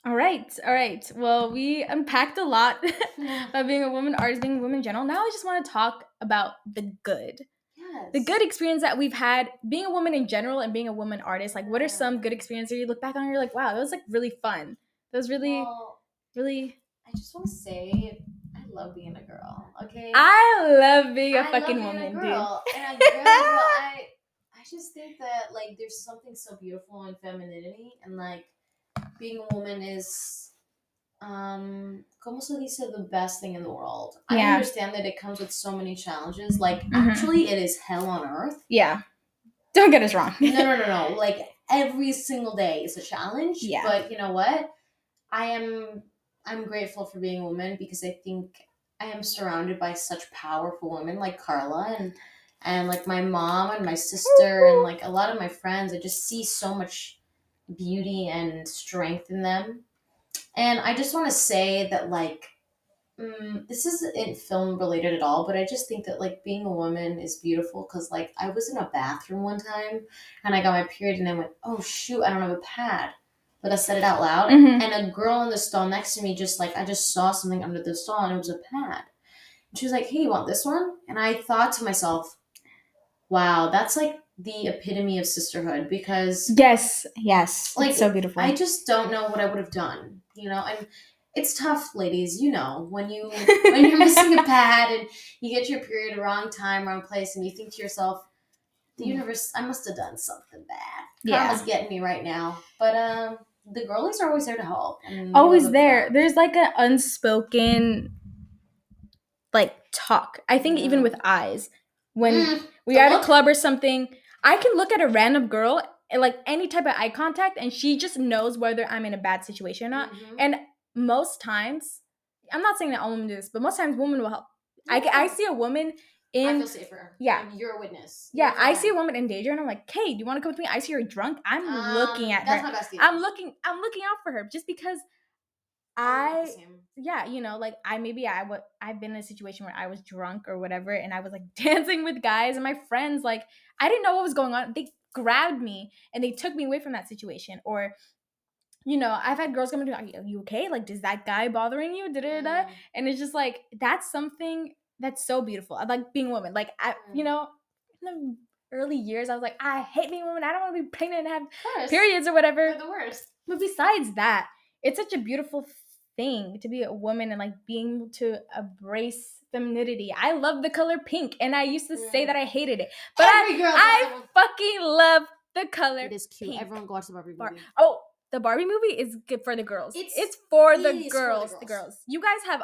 All 0.05 0.15
right 0.17 0.53
all 0.67 0.75
right. 0.75 1.11
Well 1.15 1.53
we 1.53 1.85
unpacked 1.85 2.39
a 2.39 2.45
lot 2.45 2.79
Yeah. 3.19 3.47
about 3.51 3.67
being 3.67 3.85
a 3.85 3.91
woman 3.91 4.15
artist 4.17 4.43
being 4.43 4.59
a 4.59 4.63
woman 4.63 4.79
in 4.79 4.83
general. 4.83 5.05
Now 5.05 5.23
i 5.23 5.31
just 5.33 5.45
want 5.45 5.65
to 5.65 5.71
talk 5.71 6.05
about 6.21 6.53
the 6.71 6.93
good 7.03 7.41
Yes. 7.93 8.11
the 8.13 8.21
good 8.25 8.43
experience 8.43 8.83
that 8.83 8.97
we've 8.99 9.13
had 9.13 9.49
being 9.69 9.85
a 9.87 9.91
woman 9.91 10.15
in 10.15 10.27
general 10.29 10.61
and 10.61 10.73
being 10.73 10.89
a 10.89 10.93
woman 10.93 11.21
artist 11.21 11.55
like 11.55 11.67
what 11.69 11.83
are 11.83 11.89
some 11.89 12.21
good 12.21 12.33
experiences 12.33 12.79
you 12.79 12.87
look 12.87 13.01
back 13.01 13.17
on 13.17 13.23
and 13.23 13.31
you're 13.31 13.41
like 13.41 13.55
wow 13.55 13.75
that 13.75 13.81
was 13.81 13.91
like 13.93 14.03
really 14.09 14.31
fun 14.43 14.77
that 15.13 15.19
was 15.19 15.29
really 15.29 15.61
Well, 15.61 16.01
really 16.35 16.79
I 17.07 17.11
just 17.13 17.35
want 17.35 17.47
to 17.49 17.53
say 17.55 18.19
I 18.57 18.61
love 18.73 18.95
being 18.95 19.15
a 19.17 19.23
girl. 19.23 19.69
Okay. 19.85 20.13
I 20.15 20.77
love 20.81 21.15
being 21.15 21.35
a 21.35 21.41
I 21.41 21.51
fucking 21.51 21.77
being 21.77 21.87
woman, 21.87 22.03
a 22.03 22.11
dude. 22.13 22.21
girl. 22.23 22.63
And 22.75 22.97
a 22.97 22.99
girl, 23.11 23.25
I, 23.27 24.07
I 24.55 24.63
just 24.71 24.95
think 24.95 25.19
that 25.19 25.53
like 25.53 25.77
there's 25.79 26.01
something 26.03 26.35
so 26.35 26.57
beautiful 26.57 27.05
in 27.05 27.15
femininity, 27.17 27.93
and 28.03 28.17
like 28.17 28.47
being 29.19 29.45
a 29.51 29.55
woman 29.55 29.83
is, 29.83 30.52
um, 31.23 32.05
como 32.21 32.41
se 32.41 32.59
dice, 32.59 32.79
the 32.93 33.07
best 33.11 33.41
thing 33.41 33.55
in 33.55 33.63
the 33.63 33.71
world. 33.71 34.17
I 34.29 34.37
Yeah. 34.37 34.55
understand 34.55 34.95
that 34.95 35.07
it 35.07 35.19
comes 35.19 35.39
with 35.41 35.53
so 35.53 35.71
many 35.73 35.95
challenges. 35.95 36.59
Like 36.59 36.83
Mhm. 36.83 37.09
actually, 37.11 37.49
it 37.49 37.59
is 37.63 37.79
hell 37.79 38.09
on 38.11 38.27
earth. 38.27 38.65
Yeah. 38.69 39.03
Don't 39.73 39.91
get 39.91 40.03
us 40.03 40.15
wrong. 40.15 40.35
no, 40.41 40.51
no, 40.51 40.77
no, 40.87 41.09
no. 41.11 41.15
Like 41.17 41.49
every 41.71 42.13
single 42.13 42.55
day 42.57 42.85
is 42.85 42.97
a 42.97 43.03
challenge. 43.03 43.59
Yeah. 43.63 43.83
But 43.85 44.11
you 44.11 44.19
know 44.19 44.33
what? 44.33 44.71
I 45.31 45.47
am 45.47 46.03
I'm 46.45 46.65
grateful 46.65 47.05
for 47.07 47.21
being 47.21 47.41
a 47.41 47.45
woman 47.47 47.77
because 47.79 48.03
I 48.03 48.19
think 48.25 48.57
I 49.01 49.07
am 49.07 49.23
surrounded 49.23 49.79
by 49.79 49.95
such 49.95 50.31
powerful 50.33 50.91
women 50.91 51.19
like 51.19 51.39
Karla 51.41 51.95
and 51.99 52.15
and 52.63 52.89
like 52.89 53.07
my 53.07 53.21
mom 53.23 53.71
and 53.75 53.85
my 53.85 53.95
sister 53.95 54.67
and 54.67 54.83
like 54.83 55.03
a 55.05 55.09
lot 55.11 55.31
of 55.31 55.39
my 55.41 55.49
friends. 55.49 55.93
I 55.93 55.99
just 56.01 56.27
see 56.29 56.45
so 56.45 56.75
much 56.75 57.21
beauty 57.77 58.29
and 58.29 58.67
strength 58.69 59.31
in 59.31 59.43
them. 59.43 59.85
And 60.57 60.81
I 60.81 60.95
just 60.95 61.15
want 61.15 61.27
to 61.27 61.33
say 61.33 61.89
that 61.91 62.11
like 62.11 62.47
mm, 63.21 63.67
this 63.69 63.87
isn't 63.87 64.37
film 64.37 64.79
related 64.79 65.15
at 65.15 65.23
all, 65.23 65.47
but 65.47 65.57
I 65.57 65.65
just 65.65 65.89
think 65.89 66.07
that 66.07 66.21
like 66.21 66.45
being 66.45 66.65
a 66.67 66.73
woman 66.73 67.19
is 67.19 67.37
beautiful 67.37 67.83
because 67.89 68.11
like 68.11 68.33
I 68.39 68.51
was 68.51 68.71
in 68.71 68.79
a 68.79 68.91
bathroom 68.93 69.43
one 69.43 69.59
time 69.59 70.01
and 70.45 70.55
I 70.55 70.63
got 70.63 70.73
my 70.73 70.89
period 70.89 71.21
and 71.21 71.29
I 71.29 71.35
went, 71.35 71.51
oh 71.65 71.81
shoot, 71.81 72.23
I 72.23 72.31
don't 72.31 72.43
have 72.43 72.51
a 72.51 72.57
pad. 72.63 73.11
But 73.63 73.71
I 73.73 73.77
said 73.77 73.99
it 73.99 74.03
out 74.03 74.21
loud, 74.21 74.51
Mhm. 74.51 74.83
and 74.83 74.93
a 75.09 75.13
girl 75.13 75.43
in 75.43 75.51
the 75.51 75.57
stall 75.57 75.89
next 75.89 76.15
to 76.17 76.23
me 76.23 76.35
just 76.35 76.59
like 76.59 76.77
I 76.77 76.85
just 76.85 77.13
saw 77.13 77.31
something 77.31 77.63
under 77.63 77.81
the 77.81 77.95
stall 77.95 78.25
and 78.25 78.35
it 78.35 78.39
was 78.39 78.49
a 78.51 78.59
pad. 78.59 79.05
And 79.71 79.79
she 79.79 79.87
was 79.87 79.93
like, 79.93 80.07
"Hey, 80.09 80.23
you 80.23 80.31
want 80.31 80.49
this 80.49 80.65
one?" 80.65 80.97
And 81.09 81.17
I 81.19 81.35
thought 81.35 81.71
to 81.75 81.85
myself, 81.85 82.37
"Wow, 83.29 83.71
that's 83.71 83.97
like 83.97 84.17
the 84.37 84.67
epitome 84.67 85.19
of 85.19 85.27
sisterhood." 85.27 85.89
Because 85.89 86.51
Yes, 86.57 87.07
yes. 87.17 87.75
Like, 87.77 87.91
it's 87.91 88.01
so 88.01 88.11
beautiful. 88.11 88.43
I 88.43 88.53
just 88.53 88.85
don't 88.85 89.13
know 89.13 89.29
what 89.29 89.39
I 89.39 89.47
would 89.47 89.59
have 89.59 89.71
done, 89.71 90.22
you 90.35 90.49
know. 90.49 90.65
And 90.67 90.87
it's 91.35 91.55
tough, 91.59 91.95
ladies. 91.95 92.41
You 92.41 92.53
know, 92.53 92.87
when 92.91 93.11
you 93.11 93.31
when 93.65 93.89
you're 93.89 93.99
missing 93.99 94.39
a 94.39 94.43
pad 94.43 94.91
and 94.99 95.09
you 95.41 95.51
get 95.59 95.69
your 95.69 95.81
period 95.81 96.19
a 96.19 96.21
wrong 96.23 96.51
time, 96.51 96.87
wrong 96.89 97.03
place, 97.03 97.37
and 97.37 97.45
you 97.45 97.53
think 97.53 97.75
to 97.75 97.83
yourself, 97.83 98.23
the 98.99 99.05
Mm. 99.05 99.09
universe, 99.09 99.51
I 99.55 99.63
must 99.63 99.87
have 99.89 99.97
done 99.97 100.19
something 100.19 100.65
bad. 100.69 101.05
Yeah. 101.25 101.47
Karma's 101.49 101.63
getting 101.63 101.89
me 101.89 102.01
right 102.01 102.25
now. 102.25 102.59
But 102.79 102.97
um, 102.97 103.39
the 103.71 103.87
girlies 103.87 104.21
are 104.21 104.29
always 104.29 104.47
there 104.47 104.57
to 104.57 104.65
help. 104.65 105.01
Always 105.35 105.71
there. 105.71 106.07
for 106.07 106.13
There's 106.13 106.35
like 106.37 106.55
an 106.57 106.73
unspoken 106.77 108.13
like 109.53 109.75
talk. 109.93 110.41
I 110.49 110.59
think 110.59 110.79
even 110.79 111.03
with 111.03 111.15
eyes. 111.25 111.71
When 112.15 112.35
Mm, 112.35 112.67
we 112.87 112.99
are 112.99 113.07
at 113.07 113.21
a 113.21 113.25
club 113.25 113.47
or 113.47 113.55
something, 113.55 114.09
I 114.45 114.57
can 114.57 114.77
look 114.77 114.93
at 114.93 115.01
a 115.01 115.09
random 115.09 115.47
girl 115.47 115.81
like 116.21 116.37
any 116.47 116.69
type 116.69 116.87
of 116.87 116.95
eye 116.97 117.09
contact 117.09 117.57
and 117.61 117.73
she 117.73 117.97
just 117.97 118.19
knows 118.19 118.59
whether 118.59 118.85
I'm 118.87 119.05
in 119.05 119.15
a 119.15 119.19
bad 119.19 119.45
situation 119.45 119.87
or 119.87 119.91
not. 119.91 120.13
mhm. 120.13 120.37
And 120.39 120.57
most 120.95 121.41
times, 121.41 122.01
I'm 122.53 122.63
not 122.63 122.77
saying 122.79 122.91
that 122.91 123.01
all 123.01 123.11
women 123.11 123.27
do 123.29 123.35
this, 123.37 123.49
but 123.53 123.63
most 123.63 123.77
times 123.79 123.97
women 123.97 124.21
will 124.21 124.29
help. 124.29 124.45
I, 124.89 125.01
I 125.13 125.27
see 125.29 125.47
a 125.47 125.53
woman 125.53 125.93
I 126.35 126.39
in 126.39 126.59
feel 126.59 126.67
safer. 126.67 127.17
yeah. 127.21 127.49
And 127.49 127.59
You're 127.59 127.77
a 127.77 127.81
witness. 127.81 128.31
yeah, 128.33 128.53
You're 128.53 128.61
I 128.63 128.75
see 128.75 128.89
a 128.89 128.95
woman 128.95 129.17
in 129.17 129.27
danger 129.27 129.51
and 129.53 129.61
I'm 129.61 129.67
like, 129.67 129.91
hey, 129.91 130.13
do 130.13 130.19
you 130.19 130.25
want 130.27 130.39
to 130.39 130.41
come 130.43 130.51
with 130.51 130.59
me? 130.59 130.67
I 130.69 130.79
see 130.81 130.93
her 130.95 131.03
drunk. 131.03 131.39
I'm 131.47 131.67
Um, 131.69 131.95
looking 131.95 132.33
at 132.33 132.45
that's 132.47 132.63
her. 132.63 132.73
my 132.73 132.79
bestie. 132.79 132.99
I'm 133.01 133.19
looking 133.21 133.55
I'm 133.65 133.81
looking 133.81 134.03
out 134.03 134.19
for 134.25 134.33
her 134.33 134.49
just 134.51 134.67
because 134.67 134.99
I 135.97 136.47
yeah, 136.97 137.27
you 137.27 137.41
know, 137.43 137.59
like 137.59 137.75
I 137.85 137.99
maybe 137.99 138.27
I 138.27 138.43
would 138.45 138.61
I've 138.81 139.01
been 139.01 139.11
in 139.13 139.19
a 139.19 139.23
situation 139.23 139.67
where 139.67 139.75
I 139.77 139.87
was 139.89 140.01
drunk 140.01 140.49
or 140.49 140.59
whatever 140.59 140.93
and 140.93 141.13
I 141.13 141.21
was 141.21 141.33
like 141.33 141.43
dancing 141.57 142.03
with 142.05 142.23
guys 142.23 142.57
and 142.57 142.65
my 142.65 142.75
friends 142.89 143.23
like 143.23 143.45
I 143.81 143.89
didn't 143.89 144.03
know 144.03 144.15
what 144.15 144.23
was 144.23 144.35
going 144.35 144.55
on. 144.55 144.73
They 144.75 144.89
grabbed 145.13 145.61
me 145.63 145.93
and 146.15 146.23
they 146.23 146.31
took 146.33 146.55
me 146.55 146.65
away 146.65 146.81
from 146.81 146.93
that 146.93 147.09
situation 147.09 147.61
or 147.65 147.95
you 148.85 148.97
know, 148.97 149.17
I've 149.23 149.39
had 149.39 149.55
girls 149.55 149.71
come 149.71 149.79
to 149.79 149.87
me, 149.87 149.93
are 149.93 150.03
you- 150.03 150.23
you 150.27 150.41
okay? 150.41 150.69
Like, 150.69 150.87
does 150.87 151.03
that 151.03 151.25
guy 151.25 151.47
bothering 151.47 151.95
you? 151.95 152.13
Da, 152.13 152.21
da, 152.21 152.41
da. 152.41 152.65
Mm. 152.65 152.71
And 152.97 153.09
it's 153.09 153.21
just 153.21 153.33
like, 153.33 153.61
that's 153.81 154.11
something 154.11 154.75
that's 154.99 155.25
so 155.25 155.41
beautiful. 155.41 155.77
I 155.77 155.85
like 155.85 156.13
being 156.13 156.27
a 156.27 156.31
woman. 156.31 156.53
Like, 156.53 156.71
I, 156.81 156.97
you 157.15 157.21
Mm. 157.23 157.27
know, 157.27 157.49
in 158.05 158.37
the 158.73 158.77
early 158.77 158.97
years, 158.97 159.29
I 159.29 159.35
was 159.35 159.43
like, 159.43 159.55
I 159.61 159.83
hate 159.83 160.11
being 160.11 160.23
a 160.25 160.27
woman. 160.27 160.43
I 160.43 160.51
don't 160.51 160.63
want 160.63 160.77
to 160.77 160.83
be 160.83 160.89
pregnant 160.89 161.29
and 161.29 161.47
have 161.77 161.91
periods 161.91 162.27
or 162.27 162.33
whatever. 162.33 162.71
They're 162.71 162.79
the 162.79 162.89
worst. 162.89 163.23
But 163.47 163.61
besides 163.61 164.15
that, 164.15 164.49
it's 164.83 164.99
such 164.99 165.13
a 165.13 165.19
beautiful 165.19 165.65
thing 166.17 166.59
to 166.61 166.69
be 166.69 166.83
a 166.83 166.93
woman 166.93 167.31
and 167.33 167.39
like 167.39 167.55
being 167.67 167.97
able 167.97 168.09
to 168.11 168.39
embrace 168.59 169.37
femininity. 169.53 170.13
I 170.17 170.33
love 170.33 170.63
the 170.63 170.71
color 170.71 170.99
pink, 171.05 171.37
and 171.41 171.55
I 171.55 171.63
used 171.65 171.89
to 171.89 171.97
say 171.97 172.25
Mm. 172.25 172.27
that 172.29 172.37
I 172.37 172.45
hated 172.45 172.81
it, 172.81 172.89
but 173.17 173.27
Every 173.27 173.63
I, 173.63 173.71
I 173.75 174.23
fucking 174.35 174.81
love 174.81 175.23
the 175.55 175.67
color. 175.67 176.07
It 176.07 176.13
is 176.13 176.27
cute. 176.27 176.51
pink. 176.51 176.63
Everyone 176.63 176.87
go 176.87 176.95
watch 176.95 177.07
the 177.09 177.13
Barbie 177.13 177.33
Bar- 177.33 177.55
oh, 177.79 178.01
the 178.31 178.41
Barbie 178.41 178.65
movie 178.65 178.95
is 178.99 179.17
good 179.29 179.45
for 179.45 179.55
the 179.57 179.63
girls. 179.63 179.95
It's, 179.95 180.17
It's- 180.17 180.37
for, 180.49 180.77
the 180.79 180.89
is 180.89 180.95
for 180.97 181.03
the 181.03 181.09
girls, 181.11 181.51
the 181.61 181.67
girls. 181.67 181.83
girls. 181.85 181.97
You 182.09 182.21
guys 182.21 182.41
have 182.47 182.63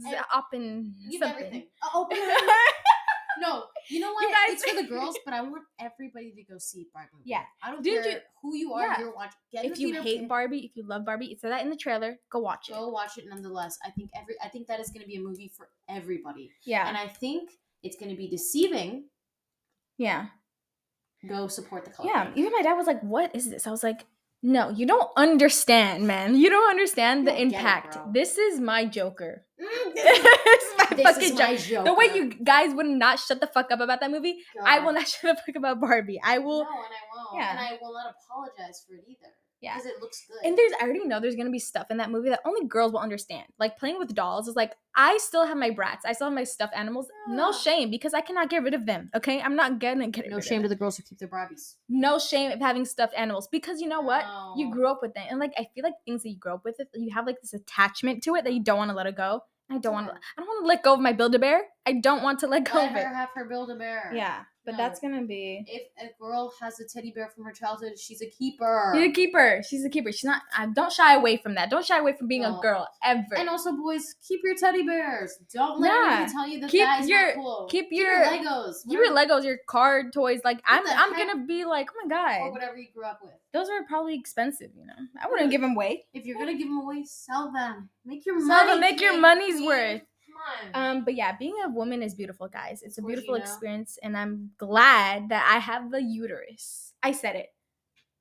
z- 0.00 0.16
and 0.52 0.94
Give 1.10 1.18
something. 1.20 1.44
everything. 1.46 1.66
Oh, 1.82 2.06
no, 3.40 3.64
you 3.88 4.00
know 4.00 4.12
what? 4.12 4.22
You 4.22 4.28
guys- 4.30 4.62
it's 4.62 4.64
for 4.70 4.76
the 4.82 4.88
girls, 4.94 5.16
but 5.24 5.34
I 5.34 5.40
want 5.42 5.62
everybody 5.80 6.32
to 6.32 6.42
go 6.44 6.58
see 6.58 6.86
Barbie. 6.92 7.08
movie. 7.14 7.24
Yeah. 7.30 7.42
I 7.62 7.70
don't 7.72 7.82
Didn't 7.82 8.02
care 8.04 8.12
you- 8.12 8.18
who 8.42 8.56
you 8.56 8.72
are. 8.74 8.82
Yeah. 8.86 8.98
You're 9.00 9.14
watching. 9.14 9.38
Get 9.52 9.64
if 9.64 9.74
the 9.74 9.80
you 9.80 9.88
theater, 9.92 10.02
hate 10.02 10.28
Barbie, 10.28 10.58
if 10.66 10.76
you 10.76 10.86
love 10.86 11.04
Barbie, 11.04 11.26
it 11.32 11.40
said 11.40 11.50
that 11.52 11.62
in 11.62 11.70
the 11.70 11.76
trailer. 11.76 12.18
Go 12.30 12.38
watch 12.40 12.68
it. 12.68 12.72
go 12.74 12.88
watch 12.88 13.18
it 13.18 13.24
nonetheless. 13.28 13.78
I 13.84 13.90
think 13.90 14.10
every. 14.14 14.34
I 14.42 14.48
think 14.48 14.66
that 14.68 14.80
is 14.80 14.90
going 14.90 15.02
to 15.02 15.06
be 15.08 15.16
a 15.16 15.20
movie 15.20 15.50
for 15.56 15.68
everybody, 15.88 16.50
Yeah, 16.64 16.86
and 16.88 16.96
I 16.96 17.06
think 17.08 17.50
it's 17.82 17.96
going 17.96 18.10
to 18.10 18.16
be 18.16 18.28
deceiving. 18.28 19.04
yeah. 19.96 20.26
Go 21.28 21.48
support 21.48 21.84
the 21.84 21.90
color. 21.90 22.08
Yeah, 22.08 22.30
even 22.36 22.52
my 22.52 22.62
dad 22.62 22.74
was 22.74 22.86
like, 22.86 23.00
"What 23.02 23.34
is 23.34 23.50
this?" 23.50 23.66
I 23.66 23.70
was 23.72 23.82
like, 23.82 24.06
"No, 24.42 24.70
you 24.70 24.86
don't 24.86 25.10
understand, 25.16 26.06
man. 26.06 26.36
You 26.36 26.50
don't 26.50 26.70
understand 26.70 27.26
the 27.26 27.32
don't 27.32 27.48
get 27.48 27.52
it, 27.52 27.56
impact. 27.56 27.98
this 28.12 28.38
is 28.38 28.60
my 28.60 28.84
Joker. 28.84 29.44
My 29.58 30.94
this 30.94 31.02
fucking 31.02 31.22
is 31.22 31.38
my 31.38 31.56
Joker. 31.56 31.84
The 31.84 31.94
way 31.94 32.06
you 32.14 32.32
guys 32.44 32.72
would 32.74 32.86
not 32.86 33.18
shut 33.18 33.40
the 33.40 33.46
fuck 33.48 33.70
up 33.70 33.80
about 33.80 34.00
that 34.00 34.10
movie, 34.10 34.38
I 34.64 34.78
will 34.78 34.92
not 34.92 35.06
shut 35.12 35.36
the 35.36 35.42
fuck 35.42 35.56
up 35.56 35.56
about 35.56 35.80
Barbie. 35.80 36.20
I 36.22 36.38
will." 36.38 36.64
No, 36.64 36.70
and 36.70 36.94
I 36.94 37.02
won't. 37.14 37.40
Yeah. 37.42 37.50
And 37.50 37.58
I 37.58 37.78
will 37.80 37.92
not 37.92 38.14
apologize 38.14 38.84
for 38.86 38.94
it 38.94 39.04
either. 39.08 39.32
Yeah. 39.60 39.74
Because 39.74 39.86
it 39.86 40.00
looks 40.00 40.24
good. 40.26 40.46
And 40.46 40.56
there's, 40.56 40.72
I 40.80 40.84
already 40.84 41.04
know 41.04 41.20
there's 41.20 41.36
gonna 41.36 41.50
be 41.50 41.58
stuff 41.58 41.90
in 41.90 41.96
that 41.96 42.10
movie 42.10 42.28
that 42.28 42.40
only 42.44 42.66
girls 42.66 42.92
will 42.92 43.00
understand. 43.00 43.44
Like 43.58 43.78
playing 43.78 43.98
with 43.98 44.14
dolls 44.14 44.48
is 44.48 44.56
like, 44.56 44.74
I 44.94 45.18
still 45.18 45.46
have 45.46 45.56
my 45.56 45.70
Bratz. 45.70 46.00
I 46.04 46.12
still 46.12 46.28
have 46.28 46.34
my 46.34 46.44
stuffed 46.44 46.74
animals. 46.76 47.08
No 47.28 47.48
ah. 47.48 47.52
shame 47.52 47.90
because 47.90 48.14
I 48.14 48.20
cannot 48.20 48.50
get 48.50 48.62
rid 48.62 48.74
of 48.74 48.86
them. 48.86 49.10
Okay, 49.16 49.40
I'm 49.40 49.56
not 49.56 49.78
gonna 49.78 50.08
get 50.08 50.28
no 50.28 50.40
shame 50.40 50.62
to 50.62 50.68
the 50.68 50.76
girls 50.76 50.96
who 50.96 51.02
keep 51.02 51.18
their 51.18 51.28
Barbies. 51.28 51.74
No 51.88 52.18
shame 52.18 52.52
of 52.52 52.60
having 52.60 52.84
stuffed 52.84 53.14
animals 53.16 53.48
because 53.48 53.80
you 53.80 53.88
know 53.88 54.00
what? 54.00 54.24
You 54.56 54.70
grew 54.70 54.88
up 54.88 55.00
with 55.02 55.12
it, 55.16 55.22
and 55.30 55.38
like 55.38 55.52
I 55.56 55.68
feel 55.74 55.84
like 55.84 55.94
things 56.04 56.22
that 56.22 56.30
you 56.30 56.38
grow 56.38 56.54
up 56.54 56.64
with, 56.64 56.80
you 56.94 57.12
have 57.14 57.26
like 57.26 57.40
this 57.40 57.54
attachment 57.54 58.22
to 58.24 58.34
it 58.36 58.44
that 58.44 58.52
you 58.52 58.62
don't 58.62 58.78
want 58.78 58.90
to 58.90 58.96
let 58.96 59.06
it 59.06 59.16
go. 59.16 59.42
I 59.70 59.78
don't 59.78 59.92
want 59.92 60.08
to. 60.08 60.14
I 60.14 60.40
don't 60.40 60.46
want 60.46 60.64
to 60.64 60.68
let 60.68 60.82
go 60.82 60.94
of 60.94 61.00
my 61.00 61.12
Build 61.12 61.34
a 61.34 61.38
Bear. 61.38 61.62
I 61.88 61.92
don't 61.92 62.22
want 62.22 62.40
to 62.40 62.46
let 62.46 62.64
go 62.64 62.78
Let 62.78 62.90
of 62.90 62.96
it. 62.96 63.06
have 63.06 63.30
her 63.34 63.46
build 63.46 63.70
a 63.70 63.74
bear. 63.74 64.12
Yeah, 64.14 64.42
but 64.68 64.76
No. 64.76 64.84
that's 64.84 65.00
gonna 65.00 65.22
be. 65.24 65.64
If 65.66 65.84
a 65.98 66.12
girl 66.20 66.52
has 66.60 66.78
a 66.78 66.84
teddy 66.86 67.10
bear 67.10 67.30
from 67.34 67.44
her 67.44 67.52
childhood, 67.52 67.98
she's 67.98 68.20
a 68.20 68.26
keeper. 68.28 68.92
She's 68.94 69.08
a 69.08 69.12
keeper. 69.12 69.62
She's 69.66 69.82
a 69.84 69.88
keeper. 69.88 70.12
She's 70.12 70.24
not. 70.24 70.42
I 70.54 70.66
don't 70.66 70.92
shy 70.92 71.14
away 71.14 71.38
from 71.38 71.54
that. 71.54 71.70
Don't 71.70 71.84
shy 71.84 71.98
away 71.98 72.12
from 72.18 72.28
being 72.28 72.44
a 72.44 72.58
girl 72.60 72.86
ever. 73.02 73.34
And 73.36 73.48
also, 73.48 73.72
boys, 73.72 74.14
keep 74.28 74.40
your 74.44 74.54
teddy 74.56 74.82
bears. 74.82 75.38
Don't 75.54 75.80
let 75.80 75.88
Yeah. 75.90 76.28
tell 76.30 76.46
you 76.46 76.60
that 76.60 76.70
Keep 76.70 76.82
that 76.82 77.00
is 77.00 77.08
your- 77.08 77.26
not 77.28 77.34
cool. 77.36 77.68
keep 77.70 77.86
your 77.90 78.12
your- 78.12 78.24
Legos. 78.26 78.74
Keep 78.88 78.98
your 78.98 79.10
Legos, 79.12 79.44
your 79.44 79.58
card 79.66 80.12
toys. 80.12 80.40
Like 80.44 80.60
I'm, 80.66 80.86
I'm 80.86 81.14
heck? 81.14 81.28
gonna 81.28 81.46
be 81.46 81.64
like, 81.64 81.88
oh 81.90 82.06
my 82.06 82.08
god. 82.14 82.40
Or 82.42 82.52
whatever 82.52 82.76
you 82.76 82.88
grew 82.94 83.04
up 83.06 83.20
with. 83.22 83.32
those 83.54 83.70
are 83.70 83.82
probably 83.84 84.14
expensive. 84.14 84.70
You 84.76 84.84
know, 84.86 84.94
I 85.22 85.28
wouldn't 85.28 85.50
give 85.50 85.62
them 85.62 85.72
away. 85.72 86.04
If 86.12 86.26
you're 86.26 86.38
gonna 86.38 86.54
give 86.58 86.68
them 86.68 86.80
away, 86.80 87.04
sell 87.06 87.50
them. 87.52 87.88
Make 88.04 88.26
your 88.26 88.38
Sell 88.40 88.48
money. 88.48 88.70
them, 88.72 88.80
make 88.80 89.00
your 89.00 89.18
money's 89.18 89.62
worth. 89.62 90.02
Um, 90.74 91.04
but 91.04 91.14
yeah, 91.14 91.36
being 91.36 91.54
a 91.64 91.68
woman 91.68 92.02
is 92.02 92.14
beautiful, 92.14 92.48
guys. 92.48 92.82
It's 92.82 92.98
a 92.98 93.02
beautiful 93.02 93.34
experience, 93.36 93.98
and 94.02 94.16
I'm 94.16 94.50
glad 94.58 95.28
that 95.30 95.48
I 95.52 95.58
have 95.58 95.90
the 95.90 96.02
uterus. 96.02 96.92
I 97.02 97.12
said 97.12 97.36
it, 97.36 97.52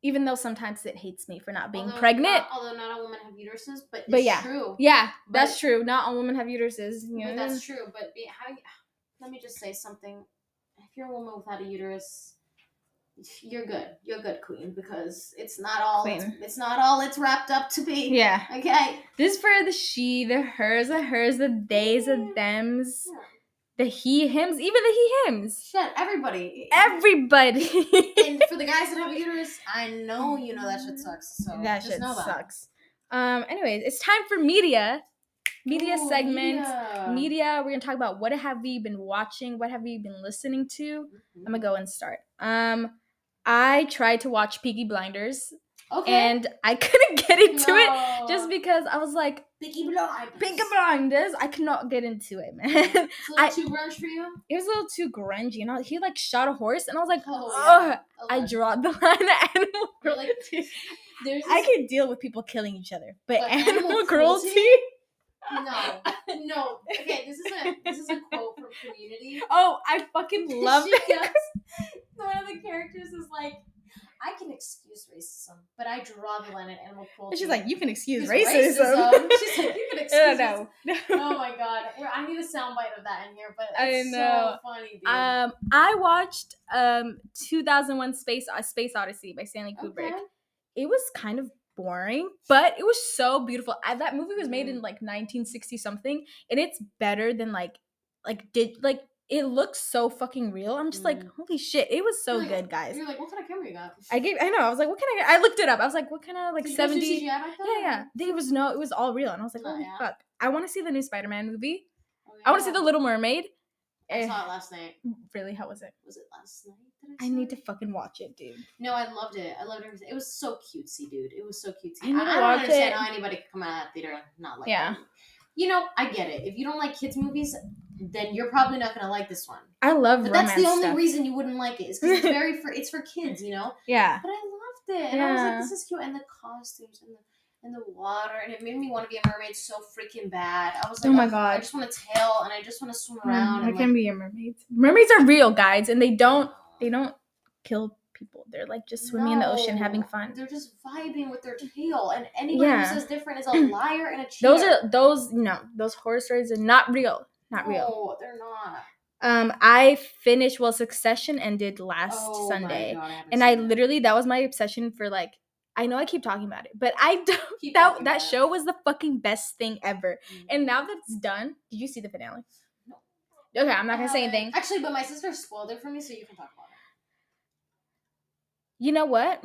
even 0.03 0.25
though 0.25 0.35
sometimes 0.35 0.85
it 0.85 0.95
hates 0.95 1.27
me 1.27 1.39
for 1.39 1.51
not 1.51 1.71
being 1.71 1.85
Although 1.85 1.99
pregnant. 1.99 2.33
Not, 2.33 2.47
although 2.51 2.75
not 2.75 2.91
all 2.91 3.03
women 3.05 3.19
have 3.25 3.33
uteruses, 3.33 3.79
but 3.91 4.05
But 4.09 4.23
yeah. 4.23 4.41
true. 4.41 4.75
yeah, 4.79 5.11
that's 5.31 5.59
true. 5.59 5.83
Not 5.83 6.07
all 6.07 6.17
women 6.17 6.35
have 6.35 6.47
uteruses. 6.47 7.03
You 7.07 7.25
But 7.25 7.35
know? 7.35 7.47
that's 7.47 7.61
true. 7.63 7.85
But 7.91 8.13
be, 8.15 8.29
having, 8.39 8.61
let 9.19 9.31
me 9.31 9.39
just 9.41 9.57
say 9.59 9.73
something. 9.73 10.23
If 10.77 10.95
you're 10.95 11.07
a 11.07 11.11
woman 11.11 11.33
without 11.37 11.61
a 11.61 11.65
uterus, 11.65 12.35
you're 13.41 13.65
good. 13.65 13.87
You're 14.03 14.21
good, 14.21 14.41
queen, 14.45 14.73
because 14.75 15.33
it's 15.37 15.59
not 15.59 15.81
all. 15.81 16.05
It's, 16.05 16.25
it's 16.41 16.57
not 16.57 16.79
all 16.79 17.01
it's 17.01 17.17
wrapped 17.17 17.49
up 17.51 17.69
to 17.71 17.81
be. 17.81 18.09
Yeah. 18.09 18.43
Okay. 18.57 18.99
This 19.17 19.35
is 19.35 19.41
for 19.41 19.49
the 19.65 19.71
she, 19.71 20.25
the 20.25 20.41
hers, 20.41 20.89
the 20.89 21.01
hers, 21.01 21.37
the 21.37 21.63
theys, 21.69 22.05
the 22.05 22.31
thems, 22.35 23.05
Yeah. 23.07 23.19
the 23.79 23.85
he, 23.85 24.27
hims, 24.27 24.59
even 24.59 24.81
the 24.83 24.91
he, 24.91 25.11
hims. 25.25 25.67
Shit, 25.71 25.91
everybody. 25.97 26.69
Everybody. 26.71 27.63
and 28.25 28.43
for 28.49 28.55
the 28.57 28.65
guys 28.65 28.89
that 28.89 28.97
have 28.97 29.11
a 29.11 29.17
uterus, 29.19 29.57
I 29.73 29.89
know 29.89 30.37
you 30.37 30.55
know 30.55 30.65
that 30.65 30.81
shit 30.85 30.99
sucks. 30.99 31.37
So 31.43 31.59
that 31.63 31.83
shit 31.83 31.99
know 31.99 32.15
that. 32.15 32.25
sucks. 32.25 32.67
Um. 33.11 33.45
Anyways, 33.49 33.83
it's 33.85 33.99
time 33.99 34.21
for 34.27 34.37
media. 34.37 35.01
media 35.65 35.95
Ooh, 35.99 36.07
segment. 36.09 36.59
media. 36.59 37.11
Media, 37.13 37.61
we're 37.63 37.71
gonna 37.71 37.81
talk 37.81 37.95
about 37.95 38.19
what 38.19 38.31
have 38.31 38.61
we 38.61 38.79
been 38.79 38.99
watching, 38.99 39.57
what 39.57 39.71
have 39.71 39.81
we 39.81 39.97
been 39.97 40.21
listening 40.21 40.67
to. 40.77 40.83
Mhm. 41.05 41.43
I'm 41.47 41.53
gonna 41.53 41.59
go 41.59 41.75
and 41.75 41.89
start. 41.89 42.19
Um, 42.39 42.91
I 43.47 43.85
tried 43.85 44.21
to 44.21 44.29
watch 44.29 44.61
Peaky 44.61 44.85
Blinders 44.85 45.53
Okay. 45.89 46.11
and 46.11 46.45
I 46.65 46.75
couldn't 46.85 47.25
get 47.27 47.39
into 47.39 47.71
it 47.73 48.27
just 48.27 48.49
because 48.49 48.83
I 48.91 48.97
was 48.97 49.13
like, 49.13 49.45
Peaky 49.61 49.83
Blinders. 49.89 50.33
Peaky 50.37 50.61
Blinders, 50.69 51.31
I 51.39 51.47
cannot 51.47 51.89
get 51.89 52.03
into 52.03 52.39
it, 52.39 52.53
man. 52.55 52.69
It's 52.69 52.93
a 52.95 52.99
little 53.31 53.45
I- 53.45 53.49
too 53.49 53.69
grunge 53.69 53.93
for 53.93 54.05
you. 54.05 54.35
it 54.49 54.55
was 54.55 54.65
a 54.65 54.67
little 54.67 54.87
too 54.93 55.09
grungy, 55.09 55.61
and 55.61 55.71
I, 55.71 55.81
he 55.81 55.97
like 55.99 56.17
shot 56.17 56.49
a 56.49 56.53
horse, 56.53 56.89
and 56.89 56.97
I 56.97 57.01
was 57.01 57.07
like, 57.09 57.23
Oh, 57.25 57.87
yeah. 57.87 57.99
Oh, 58.21 58.27
I 58.29 58.39
love- 58.39 58.49
draw 58.49 58.75
the 58.75 58.89
line 59.01 59.29
at 59.29 59.55
animal 59.55 59.87
cruelty. 60.01 60.67
like, 61.25 61.43
I 61.49 61.61
can 61.61 61.85
deal 61.87 62.09
with 62.09 62.19
people 62.19 62.43
killing 62.43 62.75
each 62.75 62.91
other, 62.91 63.15
but, 63.25 63.39
But 63.39 63.49
animal, 63.49 63.85
animal 63.91 64.05
cruelty? 64.05 64.49
cruelty? 64.51 64.69
No, 65.53 66.01
no. 66.45 66.79
Okay, 66.99 67.25
this 67.27 67.39
is 67.39 67.45
a 67.51 67.75
this 67.85 67.97
is 67.99 68.09
a 68.09 68.19
quote 68.31 68.55
from 68.55 68.65
Community. 68.81 69.41
Oh, 69.49 69.77
I 69.87 70.05
fucking 70.13 70.47
love 70.63 70.83
She 70.85 70.91
it. 70.91 71.07
goes- 71.21 71.29
One 72.15 72.37
of 72.37 72.47
the 72.47 72.57
characters 72.59 73.07
is 73.13 73.27
like, 73.31 73.53
I 74.21 74.33
can 74.37 74.51
excuse 74.51 75.07
racism, 75.15 75.57
but 75.77 75.85
I 75.87 75.99
draw 75.99 76.39
the 76.39 76.51
line 76.51 76.69
at 76.69 76.79
animal 76.85 77.05
cruelty. 77.15 77.33
And 77.35 77.39
she's 77.39 77.47
like, 77.49 77.67
you 77.67 77.77
can 77.77 77.87
excuse 77.87 78.23
Excuse 78.29 78.77
racism. 78.79 79.29
She's 79.39 79.57
like, 79.59 79.75
you 79.75 79.87
can 79.91 79.99
excuse. 80.03 80.37
no, 80.39 80.67
no. 80.85 80.95
Oh 81.11 81.37
my 81.37 81.55
god, 81.55 81.85
I 82.13 82.25
need 82.27 82.37
a 82.39 82.43
soundbite 82.43 82.97
of 82.97 83.03
that 83.03 83.27
in 83.29 83.35
here, 83.35 83.53
but 83.55 83.67
I 83.79 83.87
it's 83.89 84.11
know. 84.11 84.55
so 84.55 84.57
funny, 84.63 84.89
dude. 84.93 85.07
Um, 85.07 85.53
I 85.71 85.95
watched 85.95 86.55
um 86.73 87.19
2001 87.47 88.15
Space 88.15 88.47
uh, 88.53 88.61
Space 88.63 88.93
Odyssey 88.95 89.33
by 89.37 89.43
Stanley 89.43 89.75
Kubrick. 89.81 90.07
Okay. 90.11 90.19
It 90.75 90.87
was 90.87 91.01
kind 91.15 91.39
of 91.39 91.49
boring, 91.77 92.27
but 92.49 92.77
it 92.79 92.83
was 92.83 92.97
so 93.15 93.45
beautiful. 93.45 93.75
I, 93.85 93.95
that 93.95 94.15
movie 94.15 94.33
was 94.35 94.49
made 94.49 94.67
in 94.67 94.77
Mhm. 94.79 94.83
like 94.83 95.01
1960 95.01 95.77
something, 95.77 96.25
and 96.51 96.59
it's 96.59 96.81
better 96.99 97.33
than 97.33 97.51
like 97.53 97.77
like 98.25 98.51
did 98.51 98.83
like 98.83 99.01
it 99.29 99.43
looks 99.43 99.79
so 99.79 100.09
fucking 100.09 100.51
real. 100.53 100.73
I'm 100.77 100.89
just 100.89 101.03
like, 101.03 101.19
Mm. 101.21 101.29
holy 101.37 101.57
shit, 101.57 101.91
it 101.91 102.01
was 102.03 102.23
so 102.23 102.33
You're 102.33 102.41
like- 102.43 102.49
good, 102.49 102.69
guys. 102.69 102.95
You're 102.97 103.05
like, 103.05 103.19
what 103.19 103.29
kind 103.29 103.43
of 103.43 103.47
camera 103.49 103.67
you 103.67 103.73
got? 103.73 103.93
I 104.09 104.19
gave 104.19 104.37
I 104.39 104.49
know 104.49 104.59
I 104.59 104.69
was 104.69 104.79
like, 104.79 104.87
what 104.87 104.97
can 104.99 105.07
I 105.13 105.17
get? 105.19 105.29
I 105.29 105.37
looked 105.41 105.59
it 105.59 105.67
up. 105.69 105.79
I 105.81 105.85
was 105.85 105.93
like, 105.93 106.09
what 106.09 106.21
kind 106.25 106.37
of 106.37 106.53
like 106.53 106.63
Did 106.63 106.71
you 106.71 106.77
guys 106.77 106.87
do 106.93 107.01
70? 107.01 107.21
CGI 107.25 107.39
back 107.41 107.57
then? 107.57 107.67
Yeah, 107.75 107.81
yeah. 107.81 108.03
There 108.15 108.33
was 108.33 108.51
no, 108.53 108.69
it 108.71 108.79
was 108.79 108.91
all 108.93 109.13
real, 109.13 109.29
and 109.31 109.41
I 109.41 109.43
was 109.43 109.53
like, 109.53 109.63
Oh, 109.65 109.71
holy 109.71 109.83
yeah. 109.83 109.97
fuck. 109.97 110.23
I 110.39 110.47
want 110.49 110.65
to 110.65 110.71
see 110.71 110.81
the 110.81 110.91
new 110.91 111.01
Spider-Man 111.01 111.47
movie. 111.47 111.87
Oh, 112.27 112.31
I 112.45 112.51
want 112.51 112.61
to 112.61 112.63
see 112.65 112.69
yeah. 112.71 112.79
the 112.79 112.85
Little 112.85 113.01
Mermaid. 113.01 113.45
I 114.09 114.13
Eh, 114.19 114.27
saw 114.27 114.45
it 114.45 114.47
last 114.47 114.71
night. 114.71 114.95
really, 115.35 115.53
how 115.53 115.67
was 115.67 115.81
it? 115.81 115.93
Was 116.05 116.15
it 116.15 116.23
last 116.31 116.65
night? 116.65 116.77
That 117.07 117.17
I 117.21 117.27
saw 117.29 117.33
need 117.33 117.49
to 117.51 117.55
fucking 117.55 117.91
watch 117.93 118.21
it, 118.21 118.35
dude. 118.35 118.55
No, 118.79 118.93
I 118.93 119.11
loved 119.11 119.37
it. 119.37 119.55
I 119.59 119.63
loved 119.63 119.85
everything. 119.85 120.09
It 120.09 120.13
was 120.13 120.31
so 120.31 120.55
cutesy, 120.57 121.09
dude. 121.09 121.33
It 121.33 121.45
was 121.45 121.61
so 121.61 121.69
cutesy. 121.71 122.03
I 122.03 122.07
need 122.07 122.13
to 122.13 122.21
I, 122.21 122.25
don't 122.25 122.41
watch 122.41 122.59
understand 122.59 122.93
it. 122.93 122.97
how 122.97 123.11
anybody 123.11 123.35
could 123.37 123.45
come 123.51 123.63
out 123.63 123.69
of 123.69 123.75
that 123.85 123.93
theater 123.93 124.11
and 124.11 124.21
not 124.39 124.59
like 124.59 124.69
Yeah. 124.69 124.93
it. 124.93 124.97
You 125.55 125.67
know, 125.69 125.85
I 125.97 126.11
get 126.11 126.29
it. 126.29 126.43
If 126.45 126.57
you 126.57 126.65
don't 126.65 126.77
like 126.77 126.99
kids' 126.99 127.17
movies, 127.17 127.55
then 127.99 128.35
you're 128.35 128.49
probably 128.49 128.77
not 128.77 128.93
gonna 128.93 129.09
like 129.09 129.27
this 129.27 129.47
one. 129.47 129.61
I 129.81 129.93
love 129.93 130.23
But 130.23 130.33
that's 130.33 130.53
the 130.55 130.67
only 130.67 130.83
stuff. 130.83 130.95
reason 130.97 131.25
you 131.25 131.33
wouldn't 131.33 131.55
like 131.55 131.79
it. 131.81 131.85
Is 131.89 131.99
because 131.99 132.17
it's 132.19 132.27
very 132.27 132.61
for 132.61 132.71
it's 132.71 132.89
for 132.91 133.01
kids, 133.01 133.41
you 133.41 133.51
know. 133.51 133.73
Yeah. 133.87 134.19
But 134.21 134.29
I 134.29 134.33
loved 134.33 135.01
it, 135.01 135.13
and 135.13 135.21
I 135.21 135.31
was 135.31 135.41
like, 135.41 135.59
this 135.61 135.71
is 135.71 135.85
cute, 135.85 136.01
and 136.01 136.13
the 136.15 136.21
costumes 136.41 137.01
and 137.01 137.15
the 137.15 137.19
and 137.63 137.73
the 137.75 137.81
water, 137.91 138.35
and 138.43 138.53
it 138.53 138.61
made 138.61 138.77
me 138.77 138.91
want 138.91 139.03
to 139.05 139.09
be 139.09 139.17
a 139.17 139.27
mermaid 139.27 139.55
so 139.55 139.73
freaking 139.97 140.29
bad. 140.29 140.73
I 140.83 140.89
was 140.89 141.03
like, 141.03 141.09
Oh 141.11 141.17
like, 141.17 141.25
my 141.25 141.31
god, 141.31 141.55
I 141.55 141.57
just 141.57 141.73
want 141.73 141.89
a 141.89 142.13
tail, 142.13 142.31
and 142.43 142.53
I 142.53 142.61
just 142.61 142.79
want 142.81 142.93
to 142.93 142.99
swim 142.99 143.17
mm, 143.19 143.25
around. 143.27 143.63
I 143.63 143.71
can 143.71 143.87
like, 143.87 143.93
be 143.95 144.07
a 144.09 144.13
mermaid. 144.13 144.55
Mermaids 144.69 145.09
are 145.17 145.25
real, 145.25 145.49
guys, 145.51 145.89
and 145.89 145.99
they 145.99 146.11
don't 146.11 146.51
they 146.79 146.89
don't 146.89 147.15
kill 147.63 147.97
people. 148.13 148.45
They're 148.49 148.65
like 148.65 148.87
just 148.87 149.07
swimming 149.07 149.33
in 149.33 149.39
the 149.39 149.47
ocean 149.51 149.77
having 149.77 150.03
fun. 150.03 150.33
They're 150.35 150.47
just 150.47 150.73
vibing 150.83 151.29
with 151.29 151.41
their 151.41 151.55
tail, 151.55 152.11
and 152.15 152.27
anybody 152.37 152.69
Yeah. 152.69 152.87
who 152.87 152.93
says 152.99 153.05
different 153.05 153.39
is 153.39 153.47
a 153.47 153.51
liar 153.71 154.07
and 154.11 154.21
a 154.21 154.25
cheater. 154.25 154.51
Those 154.53 154.63
are 154.63 154.89
those 154.89 155.31
no, 155.31 155.59
those 155.75 155.93
horror 155.93 156.19
stories 156.19 156.51
are 156.51 156.57
not 156.57 156.91
real. 156.93 157.27
Not 157.51 157.67
real. 157.67 157.87
No, 157.89 158.17
they're 158.19 158.37
not. 158.37 158.79
Um, 159.19 159.51
I 159.61 159.95
finished 160.21 160.59
well 160.59 160.71
Succession 160.73 161.39
ended 161.39 161.79
last 161.79 162.19
Oh 162.21 162.49
Sunday. 162.49 162.93
God, 162.93 163.03
I 163.03 163.23
And 163.31 163.43
I 163.43 163.55
literally 163.55 163.99
that 163.99 164.13
was 164.15 164.25
my 164.27 164.37
obsession 164.39 164.91
for 164.91 165.09
like 165.09 165.33
I 165.75 165.85
know 165.87 165.97
I 165.97 166.05
keep 166.05 166.23
talking 166.23 166.45
about 166.45 166.65
it, 166.65 166.71
but 166.75 166.93
I 166.99 167.15
don't 167.25 167.39
Keep 167.61 167.73
that 167.75 168.03
that 168.03 168.17
it. 168.17 168.21
show 168.25 168.47
was 168.47 168.65
the 168.65 168.75
fucking 168.83 169.19
best 169.19 169.57
thing 169.57 169.79
ever. 169.83 170.17
Mm. 170.33 170.45
And 170.49 170.65
now 170.65 170.81
that 170.85 170.97
it's 170.99 171.15
done, 171.19 171.55
did 171.71 171.79
you 171.79 171.87
see 171.87 171.99
the 172.01 172.09
finale? 172.09 172.41
No. 172.87 172.95
Okay, 173.63 173.71
I'm 173.71 173.87
not 173.87 173.97
gonna 173.97 174.09
say 174.09 174.23
anything. 174.23 174.51
Actually, 174.53 174.79
but 174.81 174.91
my 174.91 175.03
sister 175.03 175.31
spoiled 175.33 175.71
it 175.71 175.81
for 175.81 175.89
me, 175.89 175.99
so 176.01 176.13
you 176.13 176.25
can 176.25 176.35
talk 176.35 176.49
about 176.55 176.65
it. 176.65 176.66
You 178.79 178.91
know 178.91 179.05
what? 179.05 179.43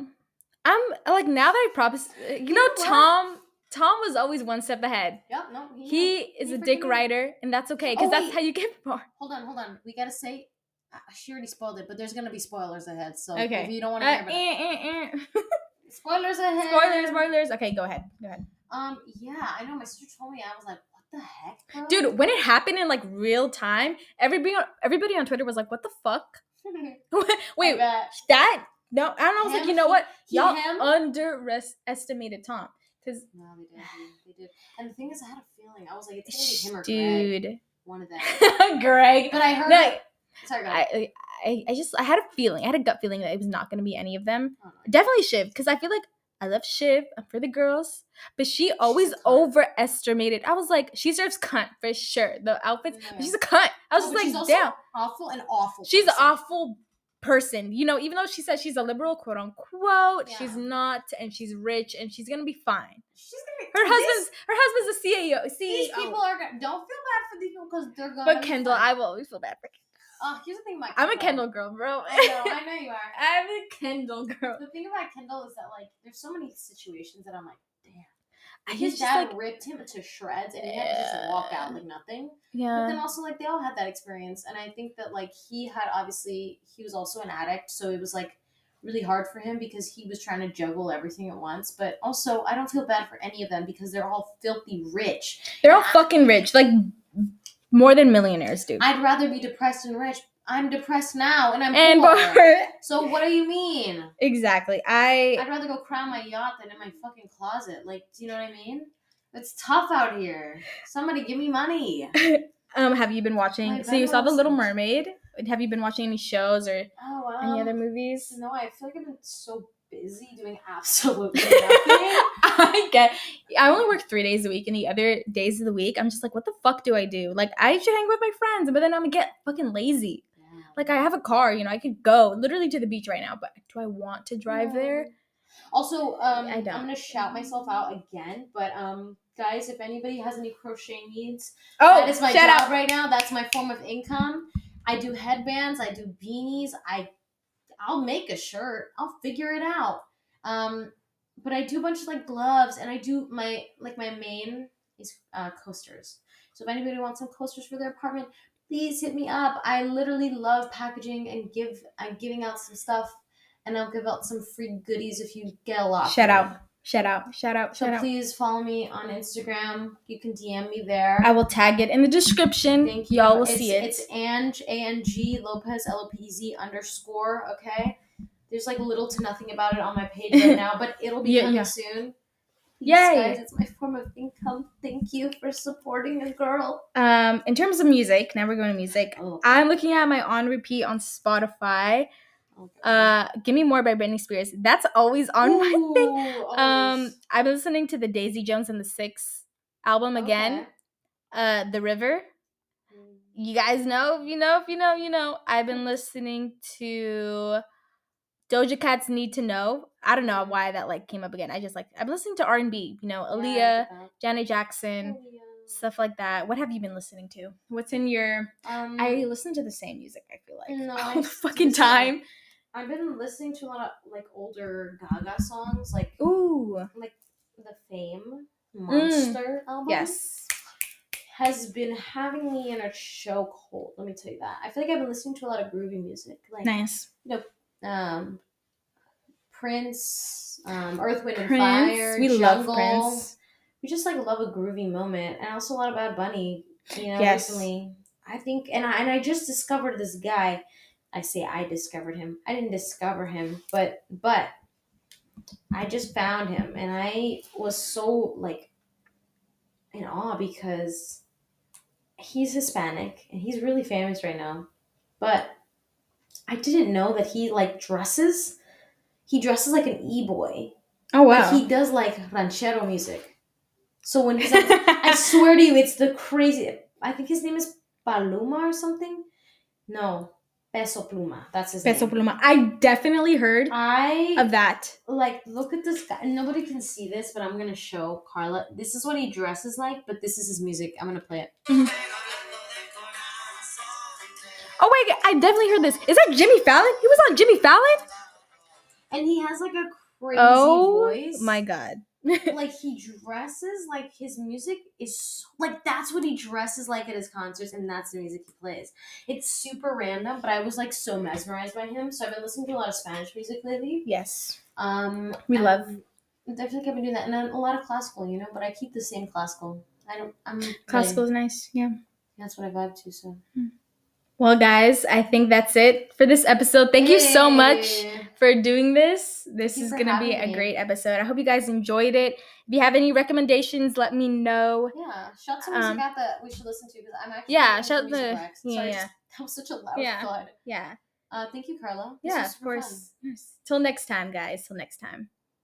I'm 0.65 0.81
like 1.07 1.27
now 1.27 1.51
that 1.51 1.69
I 1.71 1.73
promise. 1.73 2.09
You 2.29 2.53
know, 2.53 2.61
know? 2.77 2.83
Tom. 2.85 3.37
Tom 3.71 3.99
was 4.05 4.15
always 4.15 4.43
one 4.43 4.61
step 4.61 4.83
ahead. 4.83 5.21
Yep, 5.31 5.43
no, 5.51 5.67
he, 5.75 5.89
He 5.89 6.15
knows. 6.19 6.27
is 6.41 6.49
He 6.49 6.55
a 6.55 6.57
dick 6.59 6.83
freaking 6.83 6.89
writer, 6.89 7.33
and 7.41 7.51
that's 7.51 7.71
okay 7.71 7.93
because 7.93 8.09
Oh, 8.09 8.11
that's 8.11 8.25
wait. 8.25 8.33
how 8.35 8.39
you 8.39 8.53
get 8.53 8.69
far. 8.83 9.01
Hold 9.17 9.31
on, 9.31 9.45
hold 9.45 9.57
on. 9.57 9.79
We 9.83 9.95
gotta 9.95 10.11
say, 10.11 10.47
uh, 10.93 10.97
she 11.15 11.31
already 11.31 11.47
spoiled 11.47 11.79
it, 11.79 11.85
but 11.87 11.97
there's 11.97 12.13
gonna 12.13 12.29
be 12.29 12.37
spoilers 12.37 12.85
ahead. 12.85 13.17
So 13.17 13.33
Okay. 13.33 13.63
if 13.63 13.71
you 13.71 13.81
don't 13.81 13.93
want 13.93 14.03
Uh, 14.03 14.07
to 14.07 14.13
hear 14.13 14.21
about 14.21 14.35
it, 14.35 14.37
eh, 14.37 15.11
eh, 15.15 15.19
eh. 15.35 15.41
spoilers 15.89 16.37
ahead. 16.37 16.69
spoilers, 16.69 17.07
spoilers. 17.09 17.51
Okay, 17.51 17.73
go 17.73 17.83
ahead. 17.85 18.03
Go 18.21 18.27
ahead. 18.27 18.45
Um, 18.71 18.99
yeah, 19.19 19.33
I 19.59 19.63
know. 19.65 19.75
My 19.75 19.85
sister 19.85 20.05
told 20.19 20.33
me. 20.33 20.43
I 20.45 20.55
was 20.55 20.65
like, 20.67 20.77
what 20.91 21.03
the 21.11 21.19
heck, 21.25 21.57
bro? 21.73 21.87
Dude, 21.87 22.17
when 22.19 22.29
it 22.29 22.43
happened 22.43 22.77
in 22.77 22.87
like 22.87 23.01
real 23.09 23.49
time, 23.49 23.95
everybody 24.19 24.53
everybody 24.83 25.17
on 25.17 25.25
Twitter 25.25 25.45
was 25.45 25.55
like, 25.55 25.71
"What 25.71 25.81
the 25.81 25.89
fuck?" 26.03 26.43
Wait, 27.57 27.77
that 28.29 28.65
no, 28.93 29.09
and 29.09 29.19
I 29.19 29.41
was 29.43 29.51
like, 29.53 29.67
you 29.67 29.73
know 29.75 29.87
what? 29.87 30.05
he, 30.27 30.37
Y'all 30.37 30.55
him? 30.55 30.79
underestimated 30.81 32.43
Tom 32.45 32.67
because 33.03 33.23
No, 33.33 33.45
they 33.57 33.63
did. 33.77 33.85
They, 34.25 34.43
did. 34.43 34.49
And 34.79 34.89
the 34.89 34.93
thing 34.93 35.11
is, 35.11 35.21
I 35.21 35.29
had 35.29 35.37
a 35.39 35.45
feeling. 35.57 35.87
I 35.91 35.95
was 35.95 36.07
like, 36.09 36.23
it's 36.25 36.63
gonna 36.63 36.73
be 36.73 36.75
him 36.75 36.79
or 36.79 36.83
Greg. 36.83 37.41
dude, 37.43 37.59
One 37.85 38.01
of 38.01 38.07
them. 38.09 38.79
Greg. 38.79 39.29
But 39.31 39.41
I 39.41 39.53
heard. 39.53 39.69
No, 39.69 39.81
it. 39.89 40.01
Sorry. 40.45 40.65
I, 40.67 41.09
I 41.45 41.63
I 41.69 41.75
just 41.75 41.93
I 41.97 42.03
had 42.03 42.19
a 42.19 42.23
feeling, 42.35 42.63
I 42.63 42.67
had 42.67 42.75
a 42.75 42.79
gut 42.79 42.99
feeling 43.01 43.19
that 43.21 43.33
it 43.33 43.37
was 43.37 43.47
not 43.47 43.69
going 43.69 43.77
to 43.79 43.83
be 43.83 43.95
any 43.95 44.15
of 44.15 44.25
them. 44.25 44.57
Oh, 44.65 44.69
no. 44.69 44.91
Definitely 44.91 45.23
Shiv, 45.23 45.47
because 45.47 45.67
I 45.67 45.75
feel 45.75 45.89
like 45.89 46.03
I 46.41 46.47
love 46.47 46.65
Shiv. 46.65 47.03
I'm 47.17 47.25
for 47.29 47.39
the 47.39 47.47
girls, 47.47 48.03
but 48.37 48.47
she 48.47 48.71
always 48.79 49.13
overestimated. 49.25 50.43
I 50.45 50.53
was 50.53 50.69
like, 50.69 50.91
she 50.93 51.13
serves 51.13 51.37
cunt 51.37 51.69
for 51.81 51.93
sure. 51.93 52.35
The 52.43 52.65
outfits, 52.67 52.97
but 52.97 53.17
Yeah. 53.19 53.21
she's 53.25 53.33
a 53.33 53.39
cunt. 53.39 53.69
I 53.91 53.95
was 53.97 54.05
Oh, 54.05 54.13
just 54.13 54.35
like, 54.35 54.47
damn, 54.47 54.71
awful 54.95 55.29
and 55.29 55.41
awful. 55.49 55.85
she's 55.85 56.03
an 56.03 56.09
person. 56.09 56.23
awful 56.25 56.77
person. 57.23 57.71
You 57.71 57.85
know, 57.85 57.97
even 57.99 58.15
though 58.15 58.27
she 58.27 58.41
says 58.41 58.61
she's 58.61 58.77
a 58.77 58.83
liberal, 58.83 59.15
quote 59.15 59.37
unquote, 59.37 60.29
she's 60.37 60.55
not, 60.55 61.03
and 61.19 61.33
she's 61.33 61.55
rich, 61.55 61.95
and 61.99 62.11
she's 62.13 62.29
gonna 62.29 62.43
be 62.43 62.53
fine. 62.53 63.01
She's 63.15 63.39
gonna 63.41 63.57
be. 63.59 63.79
Her 63.79 63.85
husband's 63.87 64.29
her 64.47 64.53
husband's 64.55 64.97
a 64.97 65.07
CEO. 65.07 65.57
These 65.59 65.89
people 65.89 66.21
are 66.21 66.37
gonna. 66.37 66.59
Don't 66.59 66.85
feel 66.85 67.01
bad 67.09 67.23
for 67.31 67.39
these 67.39 67.49
people 67.51 67.67
because 67.71 67.87
they're 67.95 68.13
gonna. 68.13 68.33
but 68.33 68.43
Kendall. 68.43 68.73
I 68.73 68.93
will 68.93 69.05
always 69.05 69.27
feel 69.27 69.39
bad 69.39 69.57
for. 69.59 69.69
Oh, 70.25 70.39
here's 70.45 70.57
the 70.59 70.63
thing 70.63 70.77
about 70.77 70.91
I'm 70.95 71.09
a 71.09 71.17
Kendall 71.17 71.47
girl, 71.47 71.75
bro. 71.75 72.03
I 72.09 72.27
know, 72.27 72.43
I 72.45 72.65
know 72.65 72.73
you 72.81 72.89
are. 72.89 73.11
I'm 73.19 73.47
a 73.47 73.67
Kendall 73.77 74.25
girl. 74.25 74.57
The 74.59 74.67
thing 74.67 74.85
about 74.87 75.11
Kendall 75.13 75.43
is 75.47 75.55
that 75.55 75.67
like 75.77 75.89
there's 76.03 76.21
so 76.21 76.31
many 76.31 76.53
situations 76.55 77.25
that 77.25 77.35
I'm 77.35 77.45
like, 77.45 77.59
damn. 77.83 78.12
I 78.67 78.73
His 78.73 78.93
just 78.93 79.01
dad 79.01 79.27
like, 79.29 79.37
ripped 79.37 79.65
him 79.65 79.79
to 79.85 80.01
shreds 80.01 80.55
and 80.55 80.63
he 80.63 80.77
had 80.77 80.95
to 80.95 81.01
just 81.01 81.29
walk 81.29 81.51
out 81.51 81.73
like 81.73 81.85
nothing. 81.85 82.29
Yeah. 82.53 82.79
But 82.79 82.87
then 82.87 82.99
also 82.99 83.21
like 83.21 83.37
they 83.37 83.45
all 83.45 83.61
had 83.61 83.75
that 83.75 83.87
experience 83.87 84.45
and 84.47 84.57
I 84.57 84.69
think 84.69 84.95
that 84.95 85.13
like 85.13 85.31
he 85.49 85.67
had 85.67 85.85
obviously 85.93 86.59
he 86.75 86.83
was 86.83 86.93
also 86.93 87.21
an 87.21 87.29
addict, 87.29 87.71
so 87.71 87.89
it 87.89 87.99
was 87.99 88.13
like 88.13 88.37
really 88.81 89.01
hard 89.01 89.27
for 89.31 89.39
him 89.39 89.59
because 89.59 89.93
he 89.93 90.07
was 90.07 90.23
trying 90.23 90.39
to 90.41 90.47
juggle 90.47 90.91
everything 90.91 91.29
at 91.29 91.37
once. 91.37 91.71
But 91.71 91.99
also 92.01 92.43
I 92.43 92.55
don't 92.55 92.69
feel 92.69 92.85
bad 92.85 93.09
for 93.09 93.21
any 93.21 93.43
of 93.43 93.49
them 93.49 93.65
because 93.65 93.91
they're 93.91 94.07
all 94.07 94.37
filthy 94.41 94.83
rich. 94.93 95.39
They're 95.61 95.75
all 95.75 95.83
fucking 95.83 96.25
rich, 96.27 96.53
like 96.53 96.67
more 97.71 97.95
than 97.95 98.11
millionaires, 98.11 98.65
do. 98.65 98.77
I'd 98.79 99.01
rather 99.01 99.29
be 99.29 99.39
depressed 99.39 99.85
and 99.85 99.99
rich. 99.99 100.19
I'm 100.47 100.69
depressed 100.69 101.15
now 101.15 101.53
and 101.53 101.63
I'm 101.63 101.73
and 101.75 102.01
poor. 102.01 102.15
Bar- 102.15 102.67
So 102.81 103.07
what 103.07 103.23
do 103.23 103.29
you 103.31 103.47
mean? 103.47 104.03
exactly. 104.19 104.81
I 104.85 105.37
I'd 105.39 105.47
rather 105.47 105.67
go 105.67 105.77
cry 105.77 106.01
on 106.03 106.09
my 106.09 106.23
yacht 106.23 106.53
than 106.61 106.71
in 106.71 106.77
my 106.79 106.91
fucking 107.01 107.29
closet. 107.37 107.85
Like, 107.85 108.03
do 108.17 108.23
you 108.25 108.27
know 108.29 108.35
what 108.35 108.43
I 108.43 108.51
mean? 108.51 108.81
It's 109.33 109.53
tough 109.65 109.89
out 109.91 110.19
here. 110.19 110.59
Somebody 110.85 111.23
give 111.23 111.37
me 111.37 111.49
money. 111.49 112.09
um 112.75 112.93
have 112.95 113.11
you 113.11 113.21
been 113.21 113.35
watching? 113.35 113.83
So 113.83 113.95
you 113.95 114.05
saw 114.07 114.21
the 114.21 114.31
Little 114.31 114.51
Mermaid. 114.51 115.07
Have 115.47 115.61
you 115.61 115.69
been 115.69 115.81
watching 115.81 116.05
any 116.07 116.17
shows 116.17 116.67
or 116.67 116.83
Oh, 117.01 117.21
wow. 117.25 117.39
any 117.51 117.61
other 117.61 117.73
movies? 117.73 118.31
No, 118.37 118.51
I 118.51 118.69
feel 118.77 118.89
like 118.89 118.97
I've 118.97 119.05
been 119.05 119.17
so 119.21 119.69
busy 119.89 120.29
doing 120.37 120.59
absolutely 120.69 121.41
nothing. 121.41 122.19
I 122.43 122.89
get. 122.91 123.11
I 123.57 123.69
only 123.69 123.85
work 123.87 124.07
three 124.07 124.21
days 124.23 124.45
a 124.45 124.49
week, 124.49 124.67
and 124.67 124.75
the 124.75 124.87
other 124.87 125.23
days 125.31 125.59
of 125.59 125.65
the 125.65 125.73
week, 125.73 125.97
I'm 125.99 126.09
just 126.09 126.21
like, 126.21 126.35
what 126.35 126.45
the 126.45 126.53
fuck 126.61 126.83
do 126.83 126.95
I 126.95 127.05
do? 127.05 127.33
Like, 127.35 127.51
I 127.57 127.77
should 127.79 127.93
hang 127.95 128.07
with 128.07 128.19
my 128.21 128.31
friends, 128.37 128.69
but 128.71 128.79
then 128.81 128.93
I'm 128.93 129.01
gonna 129.01 129.09
get 129.11 129.31
fucking 129.45 129.73
lazy. 129.73 130.23
Like, 130.77 130.89
I 130.89 130.95
have 130.95 131.13
a 131.13 131.19
car, 131.19 131.53
you 131.53 131.63
know, 131.63 131.69
I 131.69 131.77
could 131.77 132.01
go 132.03 132.35
literally 132.37 132.69
to 132.69 132.79
the 132.79 132.87
beach 132.87 133.07
right 133.07 133.21
now, 133.21 133.37
but 133.39 133.51
do 133.73 133.79
I 133.79 133.85
want 133.85 134.25
to 134.27 134.37
drive 134.37 134.73
there? 134.73 135.07
Also, 135.71 136.13
um, 136.19 136.47
I 136.47 136.55
I'm 136.55 136.63
gonna 136.63 136.95
shout 136.95 137.33
myself 137.33 137.67
out 137.69 137.93
again, 137.93 138.47
but 138.53 138.71
um, 138.75 139.17
guys, 139.37 139.69
if 139.69 139.79
anybody 139.79 140.19
has 140.19 140.37
any 140.37 140.53
crochet 140.59 140.99
needs, 141.09 141.53
Oh, 141.79 141.99
that 141.99 142.09
is 142.09 142.21
my 142.21 142.31
shout 142.33 142.49
job 142.49 142.61
out. 142.67 142.71
right 142.71 142.89
now. 142.89 143.07
That's 143.07 143.31
my 143.31 143.47
form 143.53 143.69
of 143.71 143.81
income. 143.83 144.49
I 144.87 144.97
do 144.99 145.13
headbands. 145.13 145.79
I 145.79 145.91
do 145.91 146.13
beanies. 146.23 146.71
I, 146.87 147.09
I'll 147.79 148.01
make 148.01 148.29
a 148.29 148.35
shirt. 148.37 148.89
I'll 148.97 149.15
figure 149.21 149.51
it 149.53 149.61
out. 149.63 150.01
Um, 150.43 150.91
but 151.43 151.53
I 151.53 151.63
do 151.63 151.79
a 151.79 151.81
bunch 151.81 152.01
of 152.01 152.07
like 152.07 152.27
gloves, 152.27 152.77
and 152.77 152.89
I 152.89 152.97
do 152.97 153.27
my 153.31 153.63
like 153.79 153.97
my 153.97 154.09
main 154.11 154.69
these 154.97 155.17
uh, 155.33 155.49
coasters. 155.63 156.19
So 156.53 156.63
if 156.63 156.69
anybody 156.69 156.99
wants 156.99 157.19
some 157.19 157.29
coasters 157.29 157.65
for 157.65 157.77
their 157.79 157.89
apartment, 157.89 158.27
please 158.67 159.01
hit 159.01 159.13
me 159.15 159.27
up. 159.27 159.61
I 159.63 159.83
literally 159.83 160.31
love 160.31 160.71
packaging 160.71 161.29
and 161.29 161.51
give 161.53 161.83
I'm 161.99 162.15
giving 162.15 162.43
out 162.43 162.59
some 162.59 162.75
stuff, 162.75 163.13
and 163.65 163.77
I'll 163.77 163.91
give 163.91 164.07
out 164.07 164.25
some 164.25 164.43
free 164.55 164.79
goodies 164.85 165.19
if 165.19 165.35
you 165.35 165.51
get 165.65 165.79
a 165.81 165.85
lot. 165.87 166.09
Shout 166.11 166.29
out. 166.29 166.57
Shout 166.85 167.05
out. 167.05 167.33
Shout 167.33 167.55
out. 167.55 167.77
So 167.77 167.85
Shout 167.85 167.93
out. 167.95 167.99
please 168.01 168.33
follow 168.33 168.61
me 168.61 168.89
on 168.89 169.07
Instagram. 169.07 169.91
You 170.07 170.19
can 170.19 170.33
DM 170.33 170.69
me 170.69 170.83
there. 170.85 171.21
I 171.23 171.31
will 171.31 171.45
tag 171.45 171.79
it 171.79 171.89
in 171.89 172.01
the 172.01 172.09
description. 172.09 172.85
Thank 172.85 173.09
you. 173.09 173.17
Y'all 173.21 173.37
will 173.37 173.43
it's, 173.43 173.55
see 173.55 173.71
it. 173.71 173.85
It's 173.85 174.01
Ange 174.11 174.61
A 174.67 174.85
N 174.85 175.01
G 175.05 175.39
Lopez 175.41 175.87
L 175.87 176.01
O 176.05 176.09
P 176.09 176.25
E 176.25 176.29
Z 176.29 176.55
underscore. 176.59 177.43
Okay. 177.53 177.97
There's 178.51 178.67
like 178.67 178.79
little 178.79 179.07
to 179.07 179.21
nothing 179.23 179.51
about 179.51 179.73
it 179.73 179.79
on 179.79 179.95
my 179.95 180.05
page 180.05 180.33
right 180.33 180.55
now, 180.57 180.73
but 180.77 180.95
it'll 181.01 181.23
be 181.23 181.31
Yeah, 181.31 181.41
coming 181.43 181.55
yeah. 181.55 181.63
soon. 181.63 182.13
Yay. 182.85 183.15
guys, 183.15 183.39
it's 183.39 183.57
my 183.57 183.65
form 183.65 183.95
of 183.95 184.11
income. 184.15 184.65
Thank 184.81 185.13
you 185.13 185.31
for 185.39 185.51
supporting 185.51 186.21
a 186.23 186.31
girl. 186.31 186.83
Um, 186.95 187.43
in 187.47 187.55
terms 187.55 187.79
of 187.79 187.87
music, 187.87 188.33
now 188.35 188.47
we're 188.47 188.55
going 188.55 188.71
to 188.71 188.75
music. 188.75 189.15
Oh, 189.19 189.39
I'm 189.43 189.67
looking 189.67 189.93
at 189.93 190.05
my 190.07 190.21
on 190.21 190.47
repeat 190.47 190.83
on 190.83 190.99
Spotify. 190.99 192.07
Uh, 192.83 193.27
"Give 193.43 193.55
Me 193.55 193.63
More" 193.63 193.81
by 193.81 193.95
Britney 193.95 194.19
Spears. 194.19 194.51
That's 194.57 194.85
always 194.95 195.29
on 195.29 195.59
my 195.59 195.93
thing. 195.93 196.45
Um, 196.57 197.13
I've 197.31 197.45
been 197.45 197.55
listening 197.55 197.87
to 197.87 197.97
the 197.97 198.07
Daisy 198.07 198.43
Jones 198.43 198.69
and 198.69 198.79
the 198.79 198.85
Six 198.85 199.43
album 199.85 200.17
again. 200.17 200.67
Uh, 201.31 201.65
"The 201.71 201.81
River." 201.81 202.21
You 203.35 203.55
guys 203.55 203.83
know, 203.85 204.21
you 204.21 204.37
know, 204.37 204.59
if 204.61 204.67
you 204.67 204.77
know, 204.77 204.93
you 204.93 205.09
know. 205.09 205.37
I've 205.47 205.65
been 205.65 205.83
listening 205.85 206.53
to 206.77 207.61
Doja 208.51 208.79
Cat's 208.79 209.09
"Need 209.09 209.33
to 209.33 209.41
Know." 209.41 209.87
I 210.05 210.15
don't 210.15 210.25
know 210.25 210.43
why 210.47 210.71
that 210.71 210.87
like 210.87 211.07
came 211.07 211.23
up 211.23 211.33
again. 211.33 211.49
I 211.51 211.59
just 211.59 211.75
like 211.75 211.87
I'm 211.99 212.07
listening 212.07 212.35
to 212.37 212.45
R 212.45 212.57
and 212.57 212.71
B. 212.71 212.97
You 213.01 213.07
know, 213.09 213.23
Aaliyah, 213.23 213.87
Janet 214.21 214.47
Jackson, 214.47 215.17
stuff 215.65 215.97
like 215.97 216.17
that. 216.17 216.47
What 216.47 216.57
have 216.57 216.71
you 216.71 216.79
been 216.81 216.93
listening 216.95 217.29
to? 217.29 217.49
What's 217.69 217.93
in 217.93 218.07
your? 218.07 218.49
Um, 218.65 218.97
I 218.99 219.23
listen 219.25 219.53
to 219.55 219.63
the 219.63 219.71
same 219.71 219.99
music. 219.99 220.23
I 220.31 220.37
feel 220.45 220.57
like 220.57 220.69
No, 220.69 220.97
all 221.01 221.21
the 221.21 221.27
fucking 221.27 221.73
time. 221.73 222.21
I've 222.75 222.87
been 222.87 223.17
listening 223.19 223.55
to 223.57 223.65
a 223.65 223.67
lot 223.67 223.81
of 223.81 223.91
like 224.11 224.25
older 224.33 224.99
Gaga 224.99 225.41
songs, 225.41 225.93
like 225.93 226.11
Ooh, 226.21 226.79
like 226.95 227.13
the 227.57 227.75
Fame 227.89 228.47
Monster 228.73 229.63
album. 229.67 229.85
yes. 229.89 230.47
has 231.37 231.67
been 231.67 231.95
having 231.95 232.51
me 232.51 232.71
in 232.71 232.81
a 232.81 232.89
chokehold. 232.89 233.91
Let 233.97 234.07
me 234.07 234.13
tell 234.13 234.31
you 234.33 234.39
that. 234.39 234.57
I 234.63 234.71
feel 234.71 234.83
like 234.83 234.91
I've 234.91 234.99
been 234.99 235.07
listening 235.07 235.35
to 235.35 235.45
a 235.45 235.49
lot 235.49 235.59
of 235.59 235.71
groovy 235.71 236.03
music, 236.03 236.39
like 236.51 236.65
Nice. 236.65 237.09
um, 237.83 238.39
Prince, 239.63 240.59
um, 240.65 240.99
Earth, 240.99 241.23
Wind, 241.23 241.37
and 241.37 241.47
Fire. 241.47 242.17
we 242.19 242.27
Jungle. 242.37 242.65
love 242.75 242.75
Prince. 242.75 243.37
We 243.81 243.87
just 243.87 244.05
like 244.05 244.17
love 244.17 244.41
a 244.41 244.51
groovy 244.51 244.91
moment, 244.91 245.37
and 245.39 245.53
also 245.53 245.73
a 245.73 245.77
lot 245.77 245.87
of 245.89 245.95
Bad 245.95 246.17
Bunny. 246.17 246.65
You 246.97 247.07
know, 247.13 247.19
Yes. 247.21 247.49
recently. 247.49 247.95
I 248.27 248.39
think, 248.39 248.67
and 248.73 248.85
I 248.85 248.91
and 248.99 249.09
I 249.09 249.19
just 249.19 249.47
discovered 249.47 249.97
this 249.97 250.15
guy. 250.15 250.63
I 251.13 251.21
say 251.21 251.45
I 251.45 251.63
discovered 251.63 252.17
him. 252.17 252.39
I 252.45 252.53
didn't 252.53 252.71
discover 252.71 253.25
him, 253.25 253.63
but 253.71 254.03
but 254.09 254.49
I 255.73 255.85
just 255.85 256.13
found 256.13 256.49
him, 256.49 256.73
and 256.75 256.91
I 256.91 257.43
was 257.57 257.77
so 257.77 258.33
like 258.35 258.69
in 259.93 260.03
awe 260.03 260.35
because 260.37 261.21
he's 262.17 262.53
Hispanic 262.53 263.27
and 263.31 263.39
he's 263.41 263.61
really 263.63 263.83
famous 263.85 264.25
right 264.25 264.37
now. 264.37 264.67
But 265.19 265.47
I 266.49 266.57
didn't 266.57 266.91
know 266.91 267.13
that 267.13 267.27
he 267.27 267.49
like 267.49 267.79
dresses. 267.79 268.59
He 269.33 269.41
dresses 269.41 269.73
like 269.73 269.87
an 269.87 269.99
e 270.05 270.27
boy. 270.27 270.73
Oh 271.11 271.25
But 271.25 271.51
wow. 271.51 271.57
he 271.57 271.65
does 271.67 271.89
like 271.89 272.15
ranchero 272.31 272.85
music. 272.85 273.37
So 274.03 274.21
when 274.23 274.37
he's 274.37 274.51
like, 274.51 274.69
I 274.69 275.15
swear 275.29 275.55
to 275.55 275.63
you, 275.63 275.75
it's 275.75 275.95
the 275.95 276.13
crazy. 276.13 276.77
I 277.01 277.13
think 277.13 277.29
his 277.29 277.41
name 277.43 277.55
is 277.55 277.73
Paloma 278.05 278.57
or 278.69 278.73
something. 278.73 279.23
No, 279.87 280.29
Peso 280.71 281.01
Pluma. 281.09 281.45
That's 281.51 281.71
his 281.71 281.81
Peso 281.81 282.05
name. 282.05 282.13
Pluma. 282.27 282.37
I 282.43 282.75
definitely 282.79 283.35
heard 283.37 283.69
I 283.71 284.35
of 284.37 284.51
that. 284.51 284.95
like 285.07 285.41
look 285.47 285.73
at 285.73 285.83
this 285.83 286.05
guy. 286.05 286.19
Nobody 286.25 286.61
can 286.61 286.79
see 286.79 287.09
this, 287.09 287.31
but 287.33 287.41
I'm 287.41 287.57
gonna 287.57 287.73
show 287.75 288.23
Karla. 288.31 288.67
This 288.75 288.93
is 288.93 289.03
what 289.03 289.17
he 289.17 289.31
dresses 289.31 289.79
like, 289.79 290.05
but 290.05 290.21
this 290.21 290.37
is 290.37 290.47
his 290.47 290.61
music. 290.61 290.93
I'm 291.01 291.07
gonna 291.07 291.21
play 291.21 291.39
it. 291.47 291.51
Mm-hmm. 291.69 291.89
Oh 294.81 294.89
wait, 294.93 295.15
I 295.25 295.33
definitely 295.39 295.69
heard 295.69 295.81
this. 295.83 295.95
Is 296.07 296.17
that 296.17 296.35
Jimmy 296.35 296.59
Fallon? 296.59 296.93
He 297.01 297.07
was 297.07 297.19
on 297.29 297.35
Jimmy 297.37 297.57
Fallon. 297.57 297.97
And 299.13 299.25
he 299.27 299.41
has 299.41 299.59
like 299.61 299.73
a 299.73 299.85
crazy 300.19 300.37
voice. 300.37 300.37
Oh 300.39 301.01
voice. 301.09 301.41
my 301.41 301.61
god. 301.61 301.97
like 302.53 302.71
he 302.81 302.97
dresses 303.25 303.85
like 303.89 304.09
his 304.17 304.39
music 304.39 304.77
is 304.97 305.19
so, 305.19 305.45
like 305.59 305.83
that's 305.83 306.13
what 306.13 306.23
he 306.23 306.37
dresses 306.37 306.87
like 306.87 307.09
at 307.09 307.15
his 307.15 307.27
concerts 307.27 307.73
and 307.73 307.89
that's 307.89 308.11
the 308.11 308.19
music 308.19 308.43
he 308.47 308.53
plays 308.61 308.93
it's 309.27 309.51
super 309.51 309.93
random 309.93 310.39
but 310.39 310.49
i 310.49 310.61
was 310.61 310.77
like 310.77 310.93
so 310.93 311.21
mesmerized 311.21 311.75
by 311.75 311.85
him 311.85 312.13
so 312.13 312.25
i've 312.25 312.33
been 312.33 312.41
listening 312.41 312.65
to 312.65 312.71
a 312.71 312.75
lot 312.79 312.87
of 312.87 312.95
spanish 312.95 313.35
music 313.35 313.57
lately 313.65 314.03
yes. 314.05 314.61
um 314.77 315.35
We 315.49 315.57
love- 315.57 315.97
I 316.49 316.55
feel 316.67 316.79
like 316.79 316.87
i've 316.87 316.95
been 316.95 317.03
doing 317.03 317.13
that 317.13 317.25
and 317.25 317.33
then 317.33 317.49
a 317.49 317.59
lot 317.59 317.77
of 317.77 317.85
classical 317.85 318.25
you 318.25 318.37
know 318.37 318.47
but 318.53 318.63
i 318.63 318.71
keep 318.71 318.93
the 318.93 319.01
same 319.01 319.27
classical 319.27 319.83
i 320.09 320.17
don't 320.17 320.33
i'm 320.45 320.61
Classical 320.87 321.25
is 321.25 321.29
nice. 321.29 321.69
Yeah. 321.73 321.89
that's 322.37 322.57
what 322.57 322.67
i 322.67 322.71
vibe 322.71 322.95
to 323.03 323.11
so 323.11 323.35
Well, 324.37 324.57
guys, 324.57 325.05
I 325.05 325.21
think 325.23 325.49
that's 325.49 325.75
it 325.75 326.11
for 326.17 326.25
this 326.25 326.43
episode. 326.45 326.89
Thank 326.91 327.07
you 327.07 327.19
so 327.19 327.49
much 327.49 327.85
Hey. 328.01 328.22
For 328.43 328.61
doing 328.61 328.93
this. 328.93 329.47
This 329.55 329.77
is 329.77 329.91
going 329.91 330.07
to 330.07 330.19
be 330.19 330.33
a 330.33 330.47
me. 330.47 330.53
great 330.53 330.75
episode. 330.75 331.19
I 331.19 331.23
hope 331.23 331.37
you 331.37 331.45
guys 331.45 331.69
enjoyed 331.69 332.13
it. 332.15 332.33
If 332.67 332.71
you 332.75 332.81
have 332.81 332.95
any 332.95 333.11
recommendations, 333.13 333.95
let 333.95 334.13
me 334.13 334.27
know. 334.27 334.89
yeah 334.95 335.29
shout 335.45 335.63
some 335.63 335.73
music 335.75 335.91
Um, 335.91 335.99
out 335.99 336.15
that 336.17 336.43
we 336.43 336.51
should 336.51 336.65
listen 336.65 336.87
to 336.89 336.99
because 336.99 337.15
i'm 337.23 337.31
actually 337.31 337.53
Yeah, 337.55 337.81
shout 337.81 338.09
the- 338.09 338.33
racks. 338.35 338.61
yeah, 338.63 338.75
Sorry, 338.75 338.89
yeah. 338.91 339.07
that 339.37 339.43
was 339.43 339.55
such 339.55 339.69
a 339.71 339.75
loud 339.75 339.95
Yeah. 339.97 340.21
thud 340.23 340.47
Yeah. 340.65 340.95
uh 341.31 341.45
thank 341.51 341.67
you 341.69 341.79
karla 341.79 342.17
This 342.23 342.33
Yeah, 342.33 342.45
of 342.45 342.51
fun. 342.55 342.63
course. 342.63 343.11
Yes. 343.23 343.53
Till 343.65 343.79
next 343.79 344.05
time, 344.07 344.31
guys. 344.31 344.67
Till 344.67 344.77
next 344.77 344.97
time. 344.97 345.29